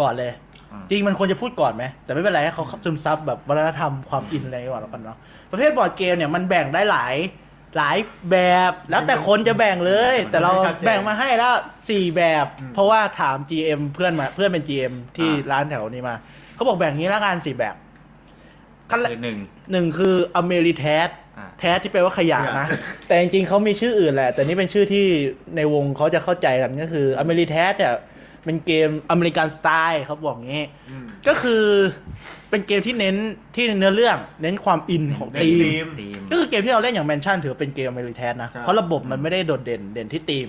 [0.00, 0.32] ก่อนเลย
[0.72, 5.18] อืมจริงมันควรจะพูดก่อนไหมแต่ไม่เป็นไรให้เขาซึมซับแบบวัฒนธรรมความอินอะไรก่อนแล้วกันเนาะ
[5.50, 7.14] ประเภทบอร์ดเกมเนี่ยมันแบ่งได้หลาย
[7.76, 7.98] หลาย
[8.30, 8.36] แบ
[8.70, 10.52] บแล้วแต่คนจะแบ่งเลย แต่เรา
[10.86, 11.54] แบ่งมาให้แล้ว
[11.88, 16.16] สี่แบบ เพราะว่าถาม GM เพื่อนมาเพื่อนเป็น GM ที่ร้านแถวนี้มา
[16.54, 17.76] เขาบอกแบ่งนี้แล้วกันสี่แบบ
[18.90, 19.38] ขั้นแรกคือหนึ่ง
[19.72, 21.08] หนึ่งคือ Ameritrash
[21.38, 22.66] อ่า trash ที่แปลว่าขยะนะ
[23.06, 25.06] แต่จริงๆเขามีชื่ออื่นแหละ แต่นี่เป็นชื่อที่
[25.56, 27.94] ในวงเขาจะเข้าใจกันก็คือ Ameritrash เนี่ย
[28.44, 31.64] เป็นเกม American style เขาบอกงี้อืมก็คือ
[32.50, 33.16] เป็นเกมที่เน้น
[33.54, 40.48] ที่เนื้อเรื่อง เน้นความอินของเน้น theme theme theme ก็คือเกมที่เราเล่นอย่าง Mansions ถือว่าเป็นเกม Ameritrash นะใช่เพราะระบบมันไม่ได้โดดเด่นเด่นที่ทีม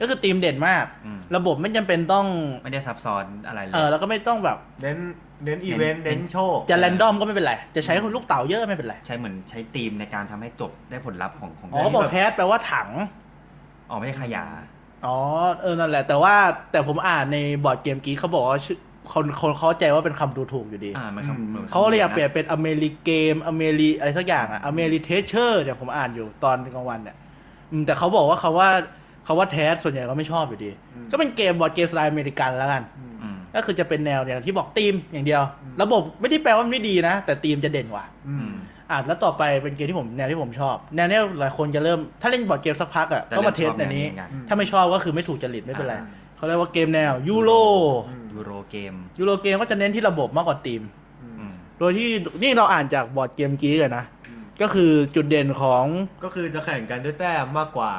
[0.00, 2.26] ก็คือทีมเด่นมาก อืม ระบบไม่จำเป็นต้อง
[2.64, 4.98] ไม่ได้ซับซ้อนอะไรเลย เออแล้วก็ไม่ต้องแบบ เน้น
[5.44, 12.88] เน้นอีเวนต์เน้เน้น นโชค จะ random ก็ไม่เป็นไร จะใช้ลูกเต๋าเยอะไม่เป็นไร ใช้เหมือนใช้ทีมในการทำให้จบได้ผลลัพธ์ของของอ๋อบอก trash แปลว่าถัง
[13.90, 14.44] อ๋อไม่ใช่ขยะ
[15.06, 15.16] อ๋อ
[15.62, 16.34] เออ นั่นแหละ แต่ว่า
[16.72, 18.78] แต่ผมอ่านใน BoardGameGeek เขาบอกว่าชื่อ
[19.12, 27.16] คนคนเข้าใจว่าเป็นคำดูถูกอยู่ดีอ่ามันคำหมือนเขาเลยอยากเปลี่ยนเป็น Amerigame อเมริอะไรสักอย่างอะ Ameritreasure เนี่ยผมอ่านอยู่ตอนกลางวันเนี่ย
[27.72, 28.68] อืมแต่เขาบอกว่าเขาว่า
[29.24, 35.42] เขาว่า trash ส่วนใหญ่ก็ไม่ชอบอยู่ดีอืมก็เป็นเกมบอร์ดเกมสไตล์อเมริกันแล้วกันอืมอืมก็คือจะเป็นแนวอย่างที่บอกธีมอย่างเดียว
[35.82, 38.54] ระบบไม่ได้แปลว่ามันไม่ดีนะ แต่ธีมจะเด่นกว่าอือืมม
[38.90, 46.08] อะแล้วต่อไปเป็นเกมที่ผมแนวที่ผมชอบ แนวเนี้ยหลายคนจะเริ่มถ้าเล่นบอร์ดเกมสักพักอะแต่ก็มาเริ่เทมสชอบอันนี้แนวนี้เหมือนกันถ้าไม่ชอบก็คือไม่ถูกจริตไม่เป็นไรอ่า
[46.42, 47.50] เขาเรียกว่าเกมแนวยูโร
[48.08, 50.82] อืม Euro game Euro game ก็จะเน้นที่ระบบมากกว่าธีม
[51.22, 52.08] อืมอืมโดยที่
[52.42, 55.84] นี่เราอ่านจาก BoardGameGeek กันนะอืมก็คือจุดเด่นของ
[56.24, 57.92] ก็คือจะแข่งกันด้วยแต้มมากกว่า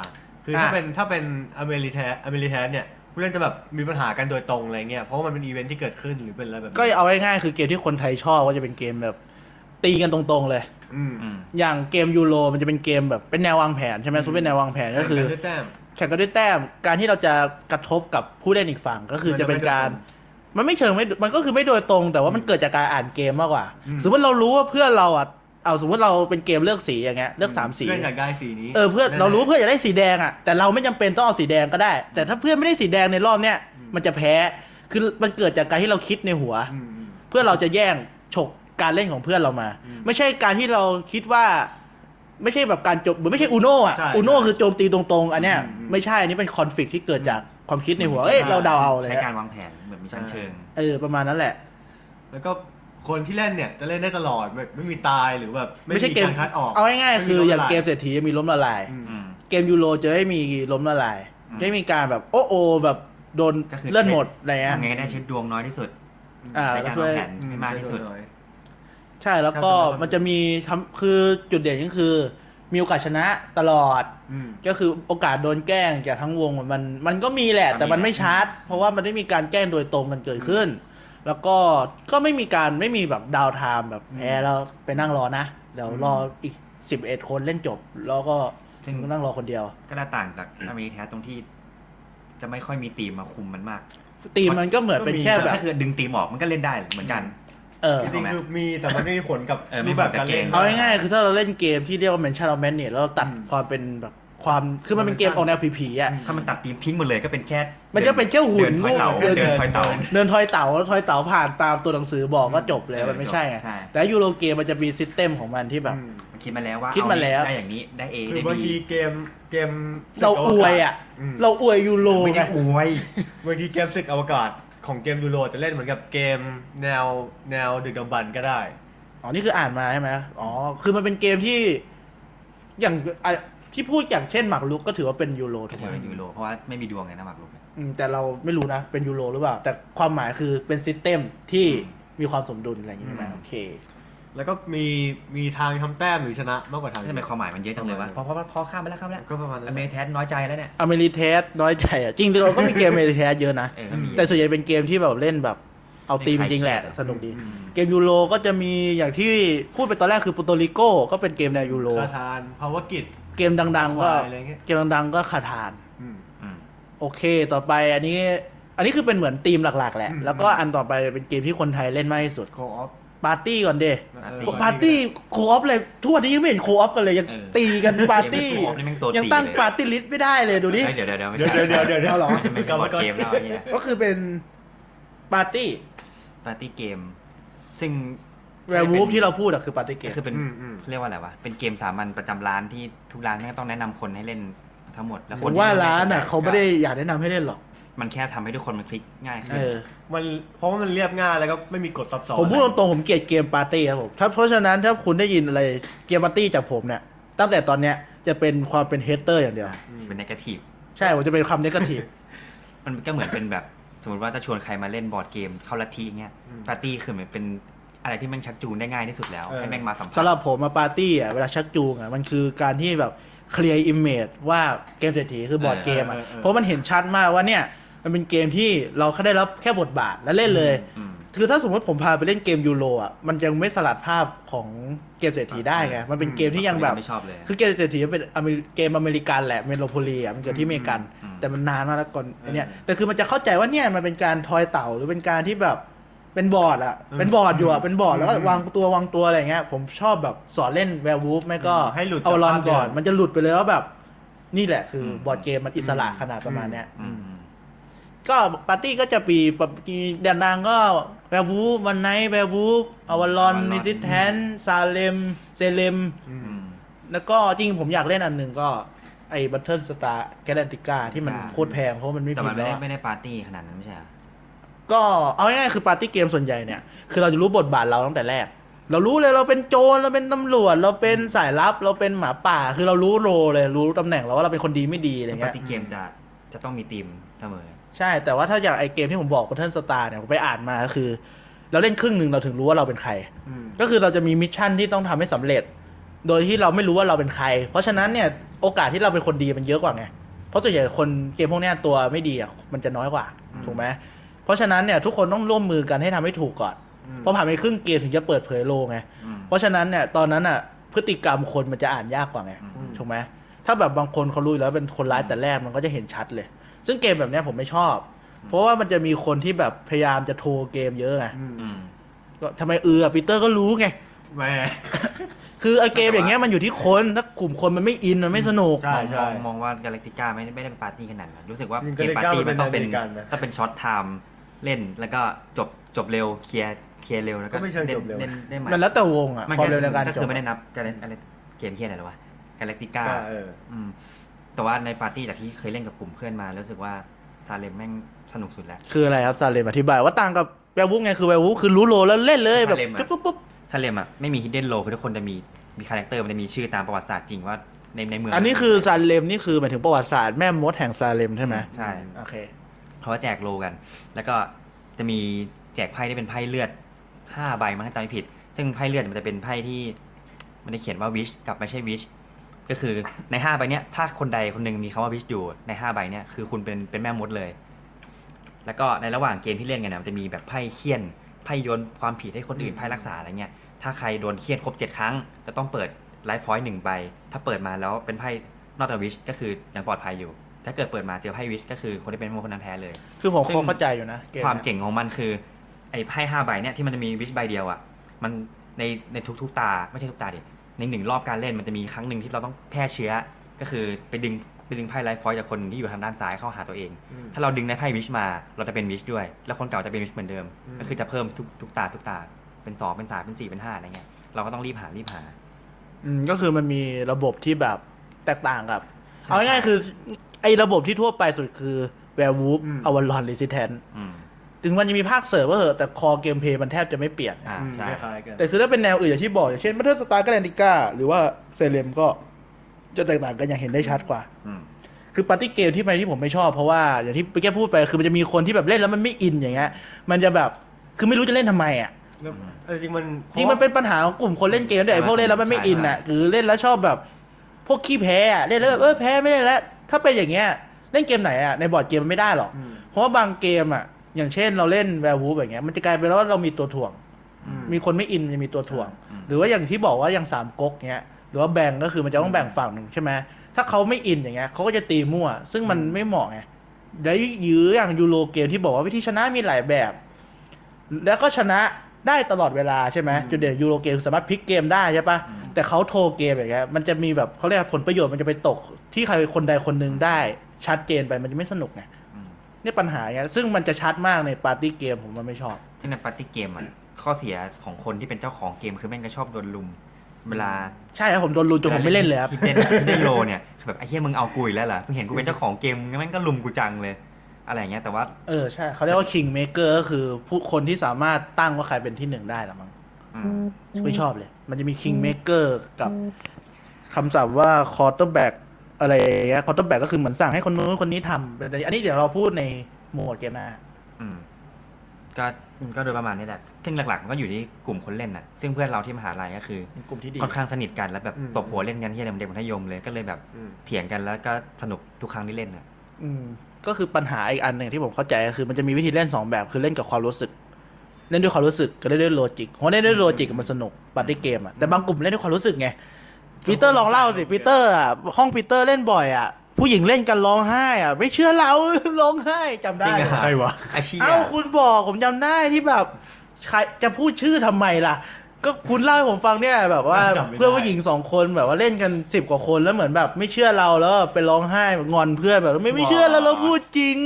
[0.45, 1.23] คือถ้าอะเป็นถ้าเป็น
[1.59, 9.15] Ameritrash Ameritrash เนี่ยผู้เล่นจะแบบมีปัญหากันโดยตรงอะไรเงี้ยเพราะว่ามันเป็นอีเวนท์ที่เกิดขึ้นหรือเป็นอะไรแบบนี้ก็เอาง่ายๆคือเกมที่คนไทยชอบก็จะเป็นเกมแบบ
[9.83, 10.63] ตีกันตรงๆเลย
[10.95, 15.23] อืมอืมอย่างเกมยูโรมันจะเป็นเกมแบบเป็นแนววางแผนใช่ไหมอืมซุปเป็นแนววางแผนก็คือ
[15.95, 17.33] แข่งนด้วยแต้มแข่งกันด้วยแต้ม การที่เราจะ
[17.71, 19.89] กระทบกับผู้เล่นอีกฝั่งก็คือจะเป็นการ
[20.57, 25.27] มันไม่เชิงไม่ มันก็คือไม่โดยตรง แต่ว่ามันเกิดจากการอ่านเกมมากกว่าอืมสมมติเรารู้ว่าเพื่อนเราอะ
[25.65, 34.33] เอาสมมติเราเป็นเกมเลือกสีอย่างเงี้ย เลือกสามสี เพื่อนอยากได้สีนี้ เออเพื่อนแๆเรารู้ว่าเพื่อนอยากได้สีแดงอะ แต่เราไม่จำเป็นต้องเอาสีแดงก็ได้ แต่ถ้าเพื่อนไม่ได้สีแดงในรอบเนี้ยอืมมันจะแพ้
[34.91, 37.95] คือมันเกิดจากการที่เราคิดในหัวอืมอืมเพื่อเราจะแย่ง
[38.35, 38.49] ฉก
[38.81, 41.45] การเล่นของเพื่อนเรามาอืมไม่ใช่การที่เราคิดว่า
[42.43, 51.53] ไม่ใช่แบบการจบเหมือนไม่ใช่อูโน่อะใช่อูโน่คือโจมตีตรงๆ อันเนี้ยอืมอืม ไม่ใช่อันนี้เป็นคอนฟ lict ที่เกิดจากความคิดในหัวเอ้ยเราเดาเอาเลยใช้การวางแผนเหมือนมีชั้นเชิง เออประมาณนั้นแหละ
[52.31, 52.51] แล้วก็
[53.09, 60.39] คนที่เล่นเนี่ยจะเล่นได้ตลอดแบบไม่มีตายหรือแบบไม่ใช่เกมารคัดออกเอาง่ายๆคืออย่างเกมไเศรษฐีมีล้มละลาย อืม อืม เกมยูโรจะไม่มี
[60.73, 61.19] ล้มละลาย
[61.51, 62.97] อืมจะไม่มีการแบบโอ้โอแบบ
[63.37, 65.89] โดนก็คือ เลื่อนหมดอะไรเงี้ยทำไงก็ได้เช็ดดวงน้อยที่สุด
[66.57, 68.21] อ่าใช้แล้กาวรเพื่วาองแผนให้มากที่สุด น้อย
[69.23, 71.19] ใช่แล้วก็ครับมันจะมีทำคือ
[71.51, 72.13] จุดเด่นก็คือ
[72.73, 73.25] มีโอกาสชนะ
[73.59, 80.67] ตลอดอืมก็คือโอกาสโดนแกล้งจากทั้งวงมันมันก็มีแหละ แต่มันไม่ชัดเพราะว่ามันไม่มีการแกล้งโดยตรงกันเกิดขึ้น
[81.27, 81.55] แล้วก็
[82.11, 86.53] ก็ไม่มีการไม่มีแบบดาวไทม์แบบแพ้แล้วไปนั่งรอนะเดี๋ยวรออีก
[86.89, 88.37] สิบเอ็ดคนเล่นจบ แล้วก็
[88.85, 91.37] ซึ่งนั่งรอคนเดียว ก็น่าต่างจากอเมริกาตรงที่
[92.41, 93.81] จะไม่ค่อยมีทีมมาคุมมันมาก
[94.37, 97.21] ตีมมันก็เหมือนเป็นแค่แบบถ้าคือดึงทีมออกมันก็เล่นได้เหมือนกัน
[97.83, 107.59] เออ จริงๆคือมีแต่มันไม่มีผลกับเออรูปแบบการเล่นไม่เอามีผลกับเกมง่ายๆคือถ้าเราเล่นเกมที่เรียกว่า Mansions of Madness แล้วเราตัดอืมความเป็นแบบความคือมันเป็นเกมออกแนวผีๆอะ ถ้ามันตัดทีมทิ้งหมดเลยก็เป็นแค่
[107.95, 119.11] มันจะเป็นแค่หุ่น เดินทอยเต๋าเดินเดินทอยเต๋า เดินทอยเต๋าแล้วทอยเต๋าผ่านตามตัวหนังสือบอกก็จบเลยเออมันไม่ใช่ไงใช่ แต่ Euro game มันจะมี system ของมันที่แบบ อืมมันคิดมาแล้วว่าคิดมาแล้วเอได้อย่างนี้ได้เอคือได้บางบีทีเกม
[119.51, 119.69] เกม
[120.21, 120.93] เราอวยอะ
[121.33, 122.89] มเราอวยยูโรไม่ไง ได้อวย
[123.45, 124.49] บางทีเกมศึกอวกาศ
[124.87, 126.39] ของเกมยูโรจะเล่นเหมือนกับเกม
[126.83, 127.05] แนว
[127.51, 128.59] แนวดึกดำบรรพ์ก็ได้
[129.21, 130.49] อ๋อ นี่คืออ่านมาใช่ไหมอ๋อ
[130.83, 131.59] คือมันเป็นเกมที่
[132.81, 133.31] อย่างอะ
[133.73, 141.19] ที่พูดอย่างเช่นหมากรุกก็ถือว่าเป็นยูโรก็ถูกถือไหมเป็นยูโรเพราะว่าไม่มีดวงไงนะหมากรุกเนี่ย อืมแต่เราไม่รู้นะ เป็นยูโรหรือเปล่า แต่ความหมายคือเป็นซิสเต็ม
[141.51, 143.53] ที่อืมมีความสมดุลอะไรอย่างนี้ใช่ไหมอืม โอเค
[144.35, 144.85] แล้วก็มี
[145.35, 155.57] มีทางทำแต้มหรือชนะมากกว่าทางทำไมความหมายมันเยอะจังเลยวะพอพอพอข้ามไปแล้วข้ามไปแล้วก็ประมาณนั้อนเมริแทสน้อยใจแล้วเนี่ยอเมริเทสน้อยใจอะจริงๆเราก็มีเกมอเมริเทสเยอะนะ เออก็มีแต่ส่วนใหญ่เป็นเกมที่แบบเล่นแบบ
[156.07, 159.31] เอาตีมจริงๆแหละเล่นใครสนุกดี อืมเกมยูโรก็จะมีอย่างที่
[159.75, 160.79] พูดไปตอนแรกคือโปรโตริโก
[161.11, 163.03] ก็เป็นเกมแนวยูโร คาทานภาวกิจ
[163.37, 166.57] เกมดังๆก็ควายอะไรเงี้ย เกมดังๆก็คาทาน อืม อืม
[166.99, 167.21] โอเค
[167.53, 168.17] ต่อไปอันนี้
[168.77, 172.89] อันนี้คือเป็นเหมือนธีมหลักๆ แหละ อืม แล้วก็อันต่อไปเป็นเกมที่คนไทยเล่นมากที่สุดโคออฟ
[173.25, 173.87] ปาร์ตี้ก่อนเด
[174.23, 174.95] เออปาร์ตี้
[175.31, 184.17] โคออฟเลยทุกวันนี้ยังไม่เห็นโคออฟกันเลยยังเออตีกันปาร์ตี้เกมโคออฟนี่แม่งตัวตียังตั้งเลยปาร์ตี้ลิสต์ไม่ได้เลยดูดิเฮ้ยเดี๋ยวเดี๋ยวเดี๋ยวไม่เดี๋ยวใช่เดี๋ยวเดี๋ยวเดี๋ยวเอาเหรอไม่ใช่บอร์ดเกมแล้วไอ้เหี้ยก็คือเป็น
[185.33, 185.69] ปาร์ตี้
[186.45, 186.99] ปาร์ตี้เกม
[187.79, 187.91] ซึ่ง
[188.69, 194.41] แวร์วูฟที่เราพูดอะคือปาร์ตี้เกก็มคือเป็นอืมอืมเรียกว่าอะไรวะเป็นเกมสามัญประจำร้านที่ทุกร้านแม่งต้องแนะนำคนให้เล่น
[194.95, 197.59] ทั้งหมดแล้วผคนมที่ว่าล่ร้านอะก็เขาไม่ได้อยากแนะนำให้เล่นหรอก
[197.99, 199.75] มันแค่ทำให้ทุกคนมันคลิกง่ายขึ้เอนอ
[200.13, 200.23] มัน
[200.57, 205.61] เพราะว่ามันเรียบง่ายแล้วก็ไม่มีกฎซับซ้อนผมพูดตรงๆผมเกลียดเกมปาร์ตี้ครับผมถ้าเพราะฉะนั้นถ้าคุณได้ยินอะไร
[206.07, 207.01] เกมปาร์ตี้จากผมเนี่ย
[207.39, 207.95] ตั้งแต่ตอนเนี้ย
[208.27, 209.69] จะเป็นความเป็น hater อย่างเดียว
[210.07, 210.57] เป็น negative
[210.97, 212.01] ใช่ผมจะเป็นความ negative
[212.85, 213.63] มันก็เหมือนเป็นแบบ
[214.03, 216.33] สมมติว่าถ้าชวนใครมาเล่นบอร์ดเกมเข้าลัทธิเงี้ย
[216.67, 217.43] ปาร์ตี้คือเหมือนเป็น
[218.03, 223.13] อะไรที่แม่งชักจูงได้ง่ายที่สุดแล้วให้แม่งมาสัมผัสสำหรับผมมาปาร์ตี้อะเวลาชักจูงอะมันคือการที่แบบ
[223.51, 224.61] clear image ว่า
[224.99, 227.63] เกมเศรษฐีคือบอร์ดเกมอะเพราะมันเห็นชัดมากว่าเนี่ย
[228.03, 234.67] มันเป็นเกมที่เราแค่ได้รับแค่บทบาทแล้วเล่นเลยอืมคือถ้าสมมติผมพาไปเล่นเกมยูโรอะมันยังไม่สลัดภาพของ
[235.19, 245.77] เกมเศรษฐีได้ไงมันเป็นเกมที่ยังแบบไม่ชอบเลยคือเกมเศรษฐีมันเป็นอเมริเกมอเมริกันแหละ Monopoly อะมันเกิดที่อเมริกันอืมแต่มันนานมากแล้วก่อนไอเนี้ยแต่คือมันจะเข้าใจว่าเนี่ยมันเป็นการทอยเต๋าหรือเป็นการที่แบบ
[246.35, 253.83] เป็นบอร์ดอะเป็นบอร์ดอยู่อะเป็นบอร์ดแล้วก็วางตัววางตัวอะไรเงี้ย ผมชอบแบบสอนเล่น Werewolf ไม่ก็ให้หลุดเอาลอนจากภาพก่อนเดิมมันจะหลุดไปเลยว่าแบบ
[254.57, 257.32] นี่แหละคืออมบอร์ดเกมมันอิสระขนาดประมาณเนี้ยอืม
[258.29, 260.77] ก็ปาร์ตี้ก็จะปีปมีแดนนางก็
[261.29, 264.33] แวร์วูฟวันไนท์แวร์วูฟอวารอน Avalon นิซิแทน
[264.65, 265.17] ซาเลม
[265.57, 265.97] เซเลม
[266.29, 266.61] อือืมม
[267.11, 268.69] แล้วก็จริงผมอยากเล่นอันหนึ่งก็
[269.31, 274.07] ไอ้บัตเทิลสตาร์แกลติก้าที่มันอ่าโคตรแพงเพราะว่ามันไม่แต่ผิมัดนไม่แล้วได้อะไม่ได้ปาร์ตี้ขนาดนั้นไม่ใช่เหรอ
[274.91, 275.01] ก็
[275.35, 276.81] เอาง่ายๆคือปาร์ตี้เกมส่วนใหญ่เนี่ย
[277.11, 278.45] คือเราจะรู้บทบาทเราตั้งแต่แรก
[278.91, 286.01] เรารู้เลยเราเป็นโจรเราเป็นตำรวจ เราเป็นสายลับ เราเป็นหมาป่า คือเรารู้โรเลยรู้ตำแหน่งเราว่าเราเป็นคนดีไม่ดีอะไรปเงี้ยฏิเกมจะ
[286.53, 287.05] จะต้องมีทีม
[287.39, 287.65] เสมอ
[287.97, 291.09] ใช่แต่ว่าถ้าอย่างไอเกมที่ผมบอก Battlestar เนี่ยผมไปอ่านมาก็คือ
[291.71, 293.11] เราเล่นครึ่งหนึ่งเราถึงรู้ว่าเราเป็นใคร
[293.49, 295.63] อืมก็คือเราจะมี mission ที่ต้องทำให้สำเร็จ
[296.27, 298.27] โดยที่เราไม่รู้ว่าเราเป็นใคร เพราะฉะนั้นเนี่ย
[298.61, 300.03] โอกาสที่เราเป็นคนดีมันเยอะกว่าไง
[300.49, 303.85] เพราะส่วนใหญ่คนเกมพวกเนี้ยตัวไม่ดีอะมันจะน้อยกว่าอืมถูกไหม
[304.43, 306.75] เพราะฉะนั้นเนี่ยทุกคนต้องร่วมมือกันให้ทำให้ถูกก่อน
[307.07, 310.59] อืมเพราะผ่านไปครึ่งเกมถึงจะเปิดเผย role ไงอืมเพราะฉะนั้นเนี่ยตอนนั้นอะ
[310.93, 313.15] พฤติกรรมคนมันจะอ่านยากกว่าไงอืมถูกไหม
[313.65, 316.47] ถ้าแบบบางคนเขารู้อยู่แล้วเป็นคนร้ายแต่แรกมันก็จะเห็นชัดเลย
[316.87, 317.97] ซึ่งเกมแบบเนี้ยผมไม่ชอบ
[318.47, 321.77] เพราะว่ามันจะมีคนที่แบบพยายามจะ throw เกมเยอะไงอืมอืม
[322.41, 323.85] ก็ทำไมเออปีเตอร์ก็รู้ไง
[324.37, 324.51] แม่
[325.63, 334.17] คือไอเกมอย่างเงี้ยมันอยู่ที่คนถ้ากลุ่มคนมันไม่อินมันไม่สนุก ใช่มองมองมองว่า Galactica ไม่ได้ไม่ได้เป็นปาร์ตี้ขนาดนั้นรู้สึกว่าจริงๆเกมปาร์ตี้ Galactica มันต้องเป็นมันเป็นอเมริกันนะต้องเป็น short time
[334.63, 335.21] เล่นแล้วก็
[335.57, 341.13] จบจบเร็วเคลียร์เคลียร์เร็วแล้วก็ก็ไม่เชิงเล่นจบเร็วเล่นได้ไหมมันแล้วแต่วงอะมันความเร็วในการก็จคือบไม่ได้นับการเล่นอะไร
[341.59, 342.17] เกมเคียอะไรหรอวะ
[342.59, 343.87] Galactica ก็เออ อืม
[344.55, 346.93] แต่ว่าในปาร์ตี้จากที่เคยเล่นกับกลุ่มเพื่อนมารู้สึกว่า
[347.47, 347.91] Salem แม่ง
[348.33, 353.35] สนุกสุดแล้วคืออะไรครับ Salem อธิบายว่าต่างกับ Werewolf ไงคือ Werewolf คือรู้ roleแล้วเล่นเลยแบบ Salem อะปุ๊บปุ๊บปุ๊บ
[353.71, 355.35] Salem อะไม่มี hidden role คือทุกคนจะมี
[355.79, 357.55] มี character มันจะมีชื่อตามประวัติศาสตร์จริงว่า
[357.95, 362.33] ในในเมืองอันนี้คือ Salem นี่คือหมายถึงประวัติศาสตร์แม่มดแห่งซาเลมใช่ไหมใช่โอเค
[363.01, 363.73] เขาก็แจก role กัน
[364.15, 364.35] แล้วก็
[364.97, 365.19] จะมี
[365.75, 366.69] แจกไพ่ที่เป็นไพ่เลือด
[367.35, 369.81] ห้าใบมั้งถ้าจำไม่ผิด ซึ่งไพ่เลือดมันจะเป็นไพ่ที่
[370.65, 372.01] มันจะเขียนว่าวิชกับไม่ใช่วิช
[372.69, 372.93] ก็คือ
[373.31, 377.49] ในห้าใบเนี้ยถ้าคนใดคนหนึ่งมีคำว่าวิชอยู่ในห้าใบเนี้ยคือคุณเป็นเป็นแม่มดเลย
[378.65, 381.01] แล้วก็ในระหว่างเกมที่เล่นกันเนยมันจะมีแบบไพ่เคี่ยน
[381.45, 385.13] ไพ่โยนความผิดให้คนอื่นไพ่รักษาอะไรเงี้ยถ้าใครโดนเคี่ยนครบเจ็ดครั้ง
[385.45, 385.89] จะต้องเปิด
[386.25, 386.89] ไลฟ์พอยต์หนึ่งใบ
[387.31, 388.29] ถ้าเปิดมาแล้วเป็นไพ่
[388.79, 390.31] นอตวิชก็คือยังปลอดภัยอยู่
[390.65, 395.31] ถ้าเกิดเปิดมาเจอไพ่วิชก็คือคนที่เป็นแม่มดคนนั้นแพ้เลย คือผมซึ่งเข้าใจอยู่นะกความนี่ยเจ๋งของมันคือ
[395.91, 397.79] ไอ้ไพ่ห้าใบเนี่ยที่มันจะมีวิชใบเดียวอะ
[398.23, 398.31] มัน
[398.79, 400.39] ในในทุกๆตาไม่ใช่ทุกตาดิ
[400.79, 403.11] ในหนึ่งรอบการเล่นมันจะมีครั้งหนึ่งที่เราต้องแพร่เชื้อ
[403.61, 404.33] ก็คือไปดึง
[404.65, 408.25] ไปดึงไพ่ไลฟ์พอยต์จากคนที่อยู่ทางด้านซ้ายเข้าหาตัวเองอืมถ้าเราดึงในไพ่วิชมา
[408.57, 412.17] เราจะเป็นวิชด้วย แล้วคนเก่าจะเป็นวิชเหมือนเดิมอืมก็คือจะเพิ่มทุกทุกตาทุกตา
[412.63, 415.21] เป็นสองเป็นสามเป็นสี่เป็นห้าอะไรเงี้ย เราก็ต้องรีบหารีบหา
[416.05, 416.81] อืมก็คือมันมี
[417.11, 417.77] ระบบที่แบบ
[418.25, 418.81] แตกต่างกับ
[419.25, 419.77] เอาง่ายๆคือ
[420.41, 421.77] ไอ้ระบบที่ทั่วไปสุดคือ
[422.15, 424.13] Werewolf อืม Avalon Resistance อืม
[424.63, 431.19] ถึงมันจะมีภาคเสริมก็เหอะแต่ core gameplay มันแทบจะไม่เปลี่ยน อ่าอืมใช่ คล้ายๆกันแต่คือถ้าเป็นแนวอื่นอย่างที่บอกอย่างเช่น Battlestar Galactica หรือว่า
[431.55, 432.07] Salem ก็
[432.97, 434.61] จะแตกต่างกันอย่างเห็นได้ชัดกว่า อืม
[435.15, 439.69] คือ party game ที่ไปที่ผมไม่ชอบเพราะว่าอย่างที่ไปแก้พูดไปคือมันจะมีคนที่แบบเล่นแล้วมันไม่อินอย่างเงี้ย
[440.11, 440.49] มันจะแบบ
[440.97, 442.33] คือไม่รู้จะเล่นทำไมอะแล้ว
[442.65, 443.03] เออจริงมัน
[443.37, 446.97] จริงมันเป็นปัญหาของกลุ่มคนเล่นเกมด้วยไอ้พวกเล่นแล้วมันไม่อินอะหรือเล่นแล้วชอบแบบ
[447.67, 450.47] พวกขี้แพ้อะเล่นแล้วแบบเออแพ้ไม่ได้แล้ว ถ้าเป็นอย่างเงี้ย
[450.91, 453.83] เล่นเกมไหนอะในบอร์ดเกมมันไม่ได้หรอก อืม เพราะว่าบางเกมอะ
[454.17, 456.91] อย่างเช่นเราเล่น Werewolf อย่างเงี้ยมันจะกลายเป็นว่าเรามีตัวถ่วง
[457.47, 463.11] อืมมีคนไม่อินมันจะมีตัวถ่วงอืมหรือว่าอย่างที่บอกว่าอย่างสามก๊กเงี้ยหรือว่าแบ่งก็คือมันจะต้องแบ่งฝั่งหนึ่งใช่ไหม
[463.55, 466.39] ถ้าเขาไม่อินอย่างเงี้ยเขาก็จะตีมั่ว ซึ่งมันไม่เหมาะไง
[467.03, 469.91] แล้วยื้ออย่าง Euro game ที่บอกว่าวิธีชนะมีหลายแบบ
[471.05, 471.59] แล้วก็ชนะ
[472.07, 478.57] ได้ตลอดเวลาใช่ไหมอืมจุดเด่น Euro game สามารถพลิกเกมได้ใช่ปะอืมแต่เขา throw เกมอย่างเงี้ยมันจะมีแบบเขาเรียกว่าผลประโยชน์มันจะไปตก
[478.93, 480.17] ที่ใครคนใดคนหนึ่งได้
[480.65, 481.81] ชัดเจนไปมันจะไม่สนุกไง
[482.63, 486.63] อืมนี่ปัญหาเงี้ยซึ่งมันจะชัดมากใน party game ผมมันไม่ชอบซึ่งใน party game อะ
[487.01, 489.67] ข้อเสียของคนที่เป็นเจ้าของเกมคือแม่งก็ชอบโดนรุม
[490.29, 490.51] เวลา
[490.97, 496.95] ใช่ครับผมโดนรุมจนผมไม่เล่นเลยครับ ที่เล่นที่เล่นโลเนี่ยคือแบบไอ้เหี้ยมึงเอากูอีกแล้วเหรอเพิ่งเห็นกูเป็นเจ้าของเกมงั้นแม่งก็รุมกูจังเลย
[497.47, 502.69] อะไรอย่างเงี้ยแต่ว่าเออใช่เขาเรียกว่า king maker ก็คือผู้คนที่สามารถตั้งว่าใครเป็นที่หนึ่งได้ละมั้ง
[503.15, 503.43] อืม
[503.85, 505.45] ไม่ชอบเลย มันจะมี king maker
[505.81, 505.91] กับ
[506.95, 508.33] คำศัพท์ว่า quarterback
[508.83, 512.43] อะไรอย่างเงี้ย quarterback ก็คือเหมือนสั่งให้คนนู้นคนนี้ทำแต่อันนี้เดี๋ยวเราพูดใน
[512.93, 513.47] โหมดเกมหน้า
[514.01, 514.15] อืม
[515.17, 515.25] ก็
[515.75, 525.65] ก็โดยประมาณนี้แหละ ซึ่งหลักๆมันก็อยู่ที่กลุ่มคนเล่นน่ะ ซึ่งเพื่อนเราที่มหาลัยก็คือเป็นกลุ่มที่ดี ค่อนข้างสนิทกันแล้วแบบอืมตบหัวเล่นกันที่เด็กมัธยมเลย ก็เลยแบบอืม เถียงกันแล้วก็สนุกทุกครั้งที่เล่นน่ะ
[526.03, 526.23] อืม
[526.67, 530.31] ก็คือปัญหาอีกอันหนึ่งที่ผมเข้าใจก็คือมันจะมีวิธีเล่นสองแบบคือเล่นกับความรู้สึก
[531.09, 535.67] เล่นด้วยความรู้สึกกับเล่นด้วย logic เพราะเล่นด้วย logic มันสนุก party game อะแต่บางกลุ่มเล่นด้วยความรู้สึกไง
[536.47, 539.29] ปีเตอร์ลองเล่าสิปีเตอร์อะห้องปีเตอร์เล่นบ่อยอะ
[539.59, 541.51] ผู้หญิงเล่นกันร้องไห้อะไม่เชื่อเรา
[542.01, 545.85] ร้องไห้จำได้จริงเหรอใครวะ ไอาชีพเอ้าคุณบอกผมจำได้ที่แบบ
[546.49, 547.95] ใครจะพูดชื่อทำไมล่ะ
[548.43, 556.97] ก็คุณเล่าให้ผมฟังเนี่ยแบบว่าจำไม่ได้ เพื่อนผู้หญิงสองคนแบบว่าเล่นกันสิบกว่าคนแล้วเหมือนแบบไม่เชื่อเราแล้วไปร้องไห้แบบงอนเพื่อนแบบไม่ไม่เชื่อแล้วเราพูดจริง